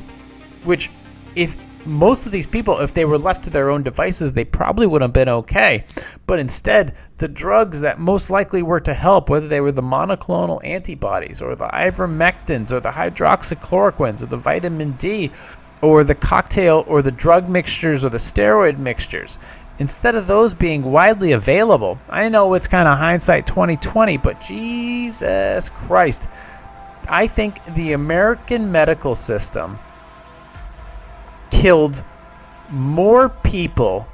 which 0.64 0.90
if 1.34 1.56
most 1.84 2.26
of 2.26 2.32
these 2.32 2.46
people, 2.46 2.80
if 2.80 2.92
they 2.92 3.04
were 3.04 3.18
left 3.18 3.44
to 3.44 3.50
their 3.50 3.70
own 3.70 3.82
devices, 3.82 4.32
they 4.32 4.44
probably 4.44 4.86
would 4.86 5.02
have 5.02 5.12
been 5.12 5.28
okay. 5.28 5.84
But 6.26 6.38
instead, 6.38 6.94
the 7.18 7.28
drugs 7.28 7.80
that 7.80 7.98
most 7.98 8.30
likely 8.30 8.62
were 8.62 8.80
to 8.80 8.94
help, 8.94 9.30
whether 9.30 9.48
they 9.48 9.60
were 9.60 9.72
the 9.72 9.82
monoclonal 9.82 10.64
antibodies 10.64 11.40
or 11.40 11.54
the 11.54 11.68
ivermectins 11.68 12.72
or 12.72 12.80
the 12.80 12.90
hydroxychloroquines 12.90 14.22
or 14.22 14.26
the 14.26 14.36
vitamin 14.36 14.92
D 14.92 15.30
or 15.80 16.04
the 16.04 16.14
cocktail 16.14 16.84
or 16.86 17.02
the 17.02 17.12
drug 17.12 17.48
mixtures 17.48 18.04
or 18.04 18.08
the 18.08 18.18
steroid 18.18 18.78
mixtures, 18.78 19.38
instead 19.78 20.14
of 20.14 20.26
those 20.26 20.54
being 20.54 20.82
widely 20.82 21.32
available, 21.32 21.98
I 22.08 22.28
know 22.28 22.54
it's 22.54 22.68
kind 22.68 22.88
of 22.88 22.98
hindsight 22.98 23.46
2020, 23.46 24.16
but 24.16 24.40
Jesus 24.40 25.68
Christ. 25.68 26.28
I 27.08 27.26
think 27.26 27.64
the 27.64 27.92
American 27.92 28.70
medical 28.70 29.14
system 29.14 29.78
killed 31.50 32.02
more 32.70 33.28
people 33.28 34.06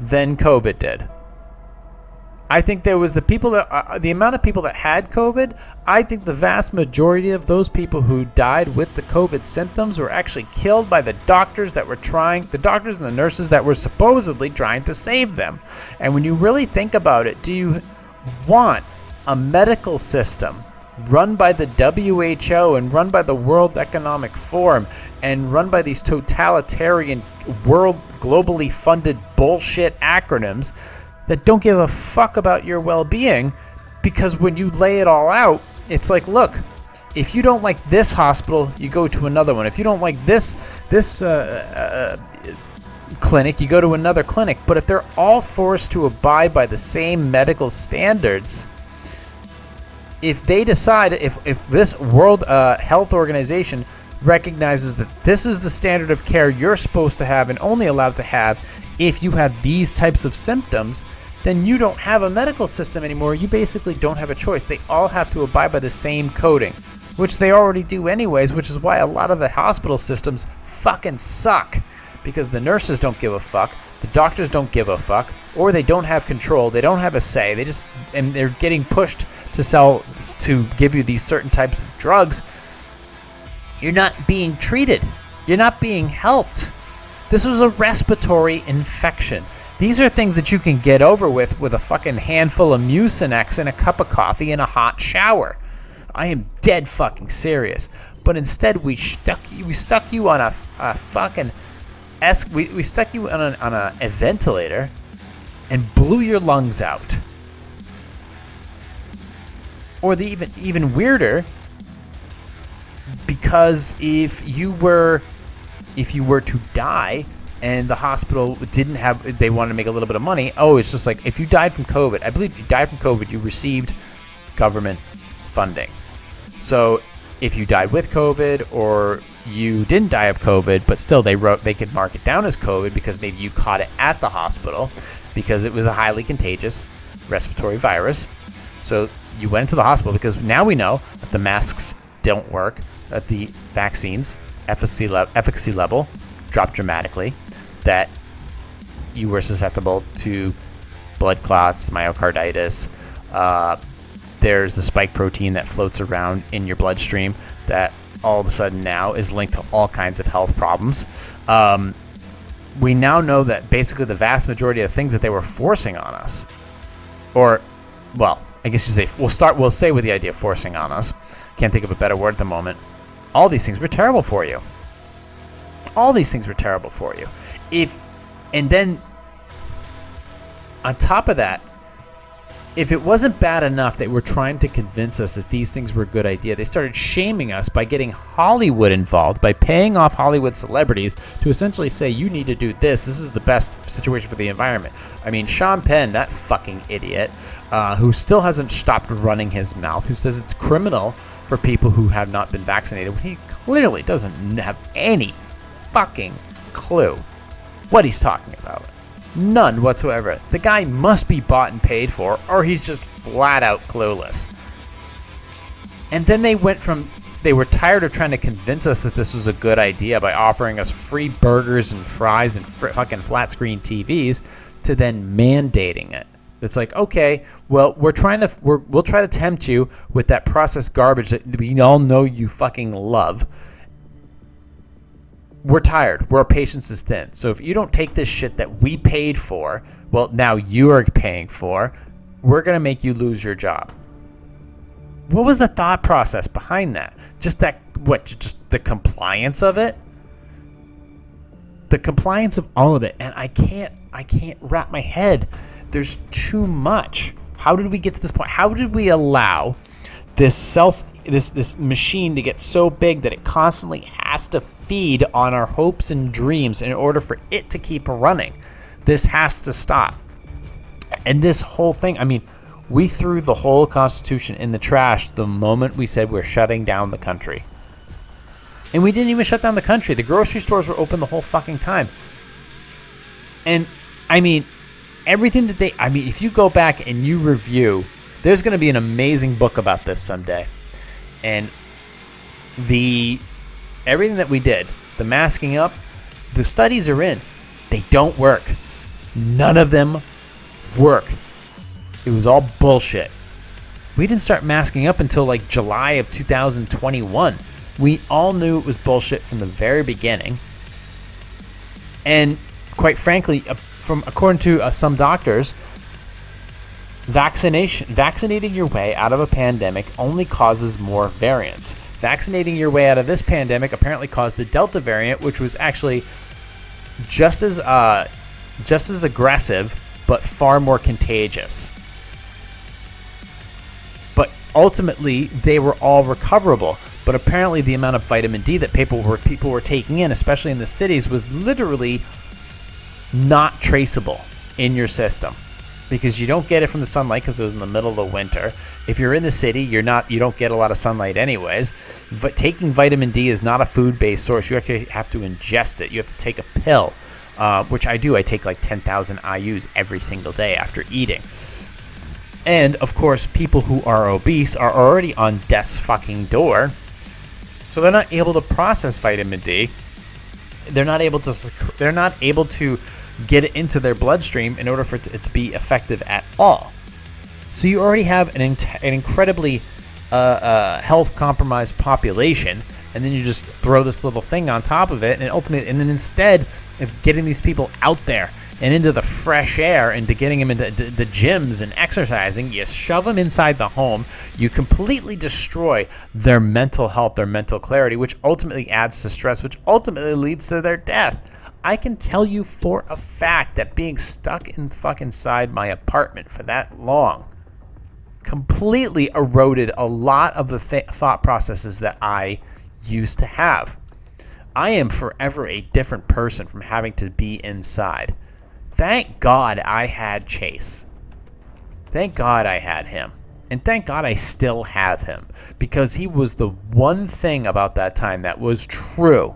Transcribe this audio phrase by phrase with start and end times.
[0.00, 1.08] than COVID did.
[2.52, 5.58] I think there was the people that uh, the amount of people that had COVID.
[5.86, 10.12] I think the vast majority of those people who died with the COVID symptoms were
[10.12, 13.72] actually killed by the doctors that were trying, the doctors and the nurses that were
[13.72, 15.60] supposedly trying to save them.
[15.98, 17.80] And when you really think about it, do you
[18.46, 18.84] want
[19.26, 20.54] a medical system
[21.08, 24.86] run by the WHO and run by the World Economic Forum
[25.22, 27.22] and run by these totalitarian
[27.64, 30.72] world globally funded bullshit acronyms
[31.32, 33.54] that don't give a fuck about your well-being
[34.02, 36.52] because when you lay it all out it's like look
[37.14, 39.66] if you don't like this hospital you go to another one.
[39.66, 40.56] If you don't like this
[40.90, 42.18] this uh,
[42.52, 44.58] uh, clinic you go to another clinic.
[44.66, 48.66] But if they're all forced to abide by the same medical standards
[50.20, 53.86] if they decide if, if this world uh, health organization
[54.20, 58.16] recognizes that this is the standard of care you're supposed to have and only allowed
[58.16, 58.62] to have
[58.98, 61.04] if you have these types of symptoms,
[61.42, 63.34] then you don't have a medical system anymore.
[63.34, 64.62] You basically don't have a choice.
[64.62, 66.74] They all have to abide by the same coding,
[67.16, 71.18] which they already do anyways, which is why a lot of the hospital systems fucking
[71.18, 71.78] suck
[72.24, 75.82] because the nurses don't give a fuck, the doctors don't give a fuck, or they
[75.82, 77.54] don't have control, they don't have a say.
[77.54, 77.82] They just
[78.14, 80.04] and they're getting pushed to sell
[80.40, 82.42] to give you these certain types of drugs.
[83.80, 85.02] You're not being treated.
[85.46, 86.70] You're not being helped.
[87.30, 89.44] This was a respiratory infection.
[89.82, 93.58] These are things that you can get over with with a fucking handful of Mucinex
[93.58, 95.58] and a cup of coffee and a hot shower.
[96.14, 97.88] I am dead fucking serious.
[98.22, 101.50] But instead, we stuck you, we stuck you on a, a fucking
[102.20, 104.88] es- we, we stuck you on a, on a, a ventilator
[105.68, 107.18] and blew your lungs out.
[110.00, 111.44] Or the even even weirder,
[113.26, 115.22] because if you were
[115.96, 117.24] if you were to die
[117.62, 120.52] and the hospital didn't have they wanted to make a little bit of money.
[120.56, 122.98] Oh it's just like if you died from covid i believe if you died from
[122.98, 123.94] covid you received
[124.56, 125.00] government
[125.46, 125.90] funding.
[126.60, 127.02] So
[127.40, 131.62] if you died with covid or you didn't die of covid but still they wrote
[131.62, 134.90] they could mark it down as covid because maybe you caught it at the hospital
[135.34, 136.88] because it was a highly contagious
[137.28, 138.28] respiratory virus.
[138.82, 139.08] So
[139.38, 143.26] you went into the hospital because now we know that the masks don't work that
[143.28, 144.36] the vaccines
[144.68, 146.08] efficacy, efficacy level
[146.50, 147.34] dropped dramatically,
[147.84, 148.08] that
[149.14, 150.52] you were susceptible to
[151.18, 152.88] blood clots, myocarditis.
[153.30, 153.76] Uh,
[154.40, 157.34] there's a spike protein that floats around in your bloodstream
[157.66, 157.92] that
[158.24, 161.06] all of a sudden now is linked to all kinds of health problems.
[161.46, 161.94] Um,
[162.80, 166.14] we now know that basically the vast majority of things that they were forcing on
[166.14, 166.46] us,
[167.34, 167.60] or,
[168.16, 169.58] well, I guess you say we'll start.
[169.58, 171.12] We'll say with the idea of forcing on us.
[171.56, 172.78] Can't think of a better word at the moment
[173.34, 174.60] all these things were terrible for you.
[175.96, 177.28] All these things were terrible for you.
[177.72, 177.98] If
[178.52, 179.00] and then
[180.84, 181.60] on top of that,
[182.74, 186.04] if it wasn't bad enough that we're trying to convince us that these things were
[186.04, 190.56] a good idea, they started shaming us by getting Hollywood involved, by paying off Hollywood
[190.56, 193.04] celebrities to essentially say, you need to do this.
[193.04, 194.94] This is the best situation for the environment.
[195.22, 197.30] I mean, Sean Penn, that fucking idiot,
[197.70, 201.12] uh, who still hasn't stopped running his mouth, who says it's criminal
[201.44, 205.34] for people who have not been vaccinated, when he clearly doesn't have any
[205.90, 206.34] fucking
[206.72, 207.18] clue
[207.92, 208.86] what he's talking about.
[209.36, 210.40] None whatsoever.
[210.50, 214.48] The guy must be bought and paid for, or he's just flat out clueless.
[216.10, 217.08] And then they went from
[217.42, 220.32] they were tired of trying to convince us that this was a good idea by
[220.32, 224.42] offering us free burgers and fries and fr- fucking flat screen TVs
[224.84, 226.26] to then mandating it.
[226.60, 230.46] It's like, okay, well, we're trying to we're, we'll try to tempt you with that
[230.46, 233.46] processed garbage that we all know you fucking love
[235.64, 236.32] we're tired.
[236.32, 237.32] Our patience is thin.
[237.32, 241.04] So if you don't take this shit that we paid for, well, now you are
[241.04, 241.92] paying for,
[242.42, 243.92] we're going to make you lose your job.
[245.28, 247.16] What was the thought process behind that?
[247.40, 249.96] Just that, what, just the compliance of it?
[251.90, 253.14] The compliance of all of it.
[253.20, 255.48] And I can't, I can't wrap my head.
[255.90, 257.34] There's too much.
[257.56, 258.50] How did we get to this point?
[258.50, 259.76] How did we allow
[260.34, 264.60] this self this this machine to get so big that it constantly has to
[264.92, 268.52] feed on our hopes and dreams in order for it to keep running.
[269.06, 270.14] This has to stop.
[271.24, 272.42] And this whole thing, I mean,
[272.90, 277.10] we threw the whole Constitution in the trash the moment we said we're shutting down
[277.10, 277.64] the country.
[278.92, 280.14] And we didn't even shut down the country.
[280.14, 282.10] The grocery stores were open the whole fucking time.
[283.64, 283.86] And
[284.28, 284.66] I mean,
[285.26, 288.04] everything that they, I mean, if you go back and you review,
[288.42, 290.66] there's going to be an amazing book about this someday
[291.42, 291.70] and
[292.76, 293.38] the
[294.06, 294.86] everything that we did,
[295.18, 295.92] the masking up,
[296.54, 297.40] the studies are in.
[297.90, 298.62] They don't work.
[299.34, 300.20] None of them
[300.98, 301.24] work.
[302.24, 303.30] It was all bullshit.
[304.16, 307.56] We didn't start masking up until like July of 2021.
[307.98, 310.58] We all knew it was bullshit from the very beginning.
[312.24, 312.58] And
[312.96, 315.74] quite frankly, uh, from according to uh, some doctors,
[317.26, 321.94] Vaccination, vaccinating your way out of a pandemic only causes more variants.
[322.22, 326.22] Vaccinating your way out of this pandemic apparently caused the Delta variant, which was actually
[327.26, 328.28] just as uh,
[328.84, 331.90] just as aggressive, but far more contagious.
[334.36, 336.96] But ultimately, they were all recoverable.
[337.24, 340.70] But apparently, the amount of vitamin D that people were people were taking in, especially
[340.70, 342.22] in the cities, was literally
[343.32, 344.40] not traceable
[344.78, 345.56] in your system
[346.12, 348.16] because you don't get it from the sunlight because it was in the middle of
[348.16, 348.72] the winter.
[349.08, 351.92] If you're in the city, you're not you don't get a lot of sunlight anyways.
[352.30, 354.70] But taking vitamin D is not a food-based source.
[354.70, 356.12] You actually have to ingest it.
[356.12, 357.14] You have to take a pill,
[357.56, 358.36] uh, which I do.
[358.36, 361.40] I take like 10,000 IU's every single day after eating.
[362.66, 366.90] And of course, people who are obese are already on death's fucking door,
[367.86, 369.88] so they're not able to process vitamin D.
[370.90, 371.72] They're not able to.
[371.96, 372.98] They're not able to
[373.46, 376.92] get it into their bloodstream in order for it to, be effective at all.
[377.72, 379.82] So you already have an, an incredibly
[380.30, 382.82] uh, uh, health compromised population,
[383.14, 386.00] and then you just throw this little thing on top of it, and ultimately, and
[386.00, 386.66] then instead
[387.00, 390.70] of getting these people out there and into the fresh air and to getting them
[390.70, 394.24] into the gyms and exercising, you shove them inside the home.
[394.58, 399.78] You completely destroy their mental health, their mental clarity, which ultimately adds to stress, which
[399.86, 401.38] ultimately leads to their death.
[401.84, 406.50] I can tell you for a fact that being stuck in fucking inside my apartment
[406.50, 407.44] for that long
[408.42, 412.60] completely eroded a lot of the th- thought processes that I
[413.04, 413.96] used to have.
[414.74, 418.34] I am forever a different person from having to be inside.
[418.92, 421.06] Thank God I had Chase.
[422.10, 423.32] Thank God I had him.
[423.70, 425.46] And thank God I still have him
[425.78, 429.54] because he was the one thing about that time that was true.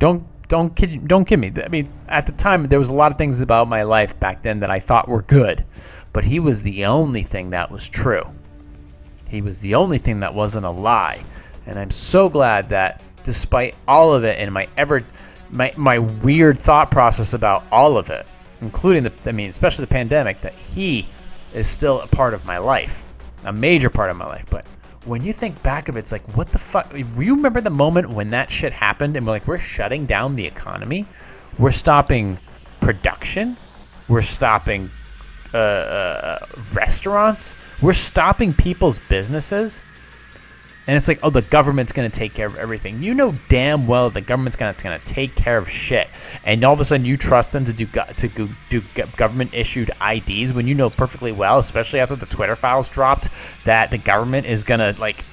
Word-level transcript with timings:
Don't 0.00 0.26
don't 0.52 0.76
kid, 0.76 1.08
don't 1.08 1.24
kid 1.24 1.38
me. 1.38 1.50
I 1.64 1.68
mean, 1.68 1.88
at 2.06 2.26
the 2.26 2.32
time 2.32 2.64
there 2.64 2.78
was 2.78 2.90
a 2.90 2.94
lot 2.94 3.10
of 3.10 3.16
things 3.16 3.40
about 3.40 3.68
my 3.68 3.84
life 3.84 4.20
back 4.20 4.42
then 4.42 4.60
that 4.60 4.70
I 4.70 4.80
thought 4.80 5.08
were 5.08 5.22
good, 5.22 5.64
but 6.12 6.24
he 6.24 6.40
was 6.40 6.62
the 6.62 6.84
only 6.84 7.22
thing 7.22 7.50
that 7.50 7.70
was 7.70 7.88
true. 7.88 8.24
He 9.30 9.40
was 9.40 9.62
the 9.62 9.76
only 9.76 9.96
thing 9.96 10.20
that 10.20 10.34
wasn't 10.34 10.66
a 10.66 10.70
lie, 10.70 11.20
and 11.64 11.78
I'm 11.78 11.90
so 11.90 12.28
glad 12.28 12.68
that 12.68 13.00
despite 13.24 13.74
all 13.88 14.12
of 14.12 14.24
it 14.24 14.38
and 14.38 14.52
my 14.52 14.68
ever 14.76 15.04
my 15.48 15.72
my 15.78 16.00
weird 16.00 16.58
thought 16.58 16.90
process 16.90 17.32
about 17.32 17.64
all 17.72 17.96
of 17.96 18.10
it, 18.10 18.26
including 18.60 19.04
the 19.04 19.12
I 19.24 19.32
mean, 19.32 19.48
especially 19.48 19.84
the 19.84 19.94
pandemic, 19.94 20.42
that 20.42 20.52
he 20.52 21.08
is 21.54 21.66
still 21.66 22.02
a 22.02 22.06
part 22.06 22.34
of 22.34 22.44
my 22.44 22.58
life, 22.58 23.02
a 23.46 23.54
major 23.54 23.88
part 23.88 24.10
of 24.10 24.18
my 24.18 24.26
life, 24.26 24.44
but 24.50 24.66
when 25.04 25.22
you 25.22 25.32
think 25.32 25.62
back 25.62 25.88
of 25.88 25.96
it, 25.96 26.00
it's 26.00 26.12
like, 26.12 26.36
what 26.36 26.50
the 26.52 26.58
fuck? 26.58 26.92
You 26.94 27.36
remember 27.36 27.60
the 27.60 27.70
moment 27.70 28.10
when 28.10 28.30
that 28.30 28.50
shit 28.50 28.72
happened 28.72 29.16
and 29.16 29.26
we're 29.26 29.32
like, 29.32 29.46
we're 29.46 29.58
shutting 29.58 30.06
down 30.06 30.36
the 30.36 30.46
economy? 30.46 31.06
We're 31.58 31.72
stopping 31.72 32.38
production? 32.80 33.56
We're 34.08 34.22
stopping 34.22 34.90
uh, 35.52 35.56
uh, 35.56 36.46
restaurants? 36.72 37.54
We're 37.80 37.92
stopping 37.92 38.54
people's 38.54 38.98
businesses? 38.98 39.80
And 40.86 40.96
it's 40.96 41.06
like, 41.06 41.20
oh, 41.22 41.30
the 41.30 41.42
government's 41.42 41.92
going 41.92 42.10
to 42.10 42.18
take 42.18 42.34
care 42.34 42.46
of 42.46 42.56
everything. 42.56 43.02
You 43.02 43.14
know 43.14 43.32
damn 43.48 43.86
well 43.86 44.10
the 44.10 44.20
government's 44.20 44.56
going 44.56 44.74
to 44.74 44.98
take 44.98 45.36
care 45.36 45.56
of 45.56 45.70
shit. 45.70 46.08
And 46.42 46.64
all 46.64 46.74
of 46.74 46.80
a 46.80 46.84
sudden 46.84 47.06
you 47.06 47.16
trust 47.16 47.52
them 47.52 47.66
to 47.66 47.72
do 47.72 47.86
to 47.86 48.28
do 48.68 48.80
government 49.16 49.54
issued 49.54 49.92
IDs 50.00 50.52
when 50.52 50.66
you 50.66 50.74
know 50.74 50.90
perfectly 50.90 51.32
well, 51.32 51.58
especially 51.58 52.00
after 52.00 52.16
the 52.16 52.26
Twitter 52.26 52.56
files 52.56 52.88
dropped, 52.88 53.28
that 53.64 53.90
the 53.90 53.98
government 53.98 54.46
is 54.46 54.64
going 54.64 54.80
to 54.80 55.00
like 55.00 55.24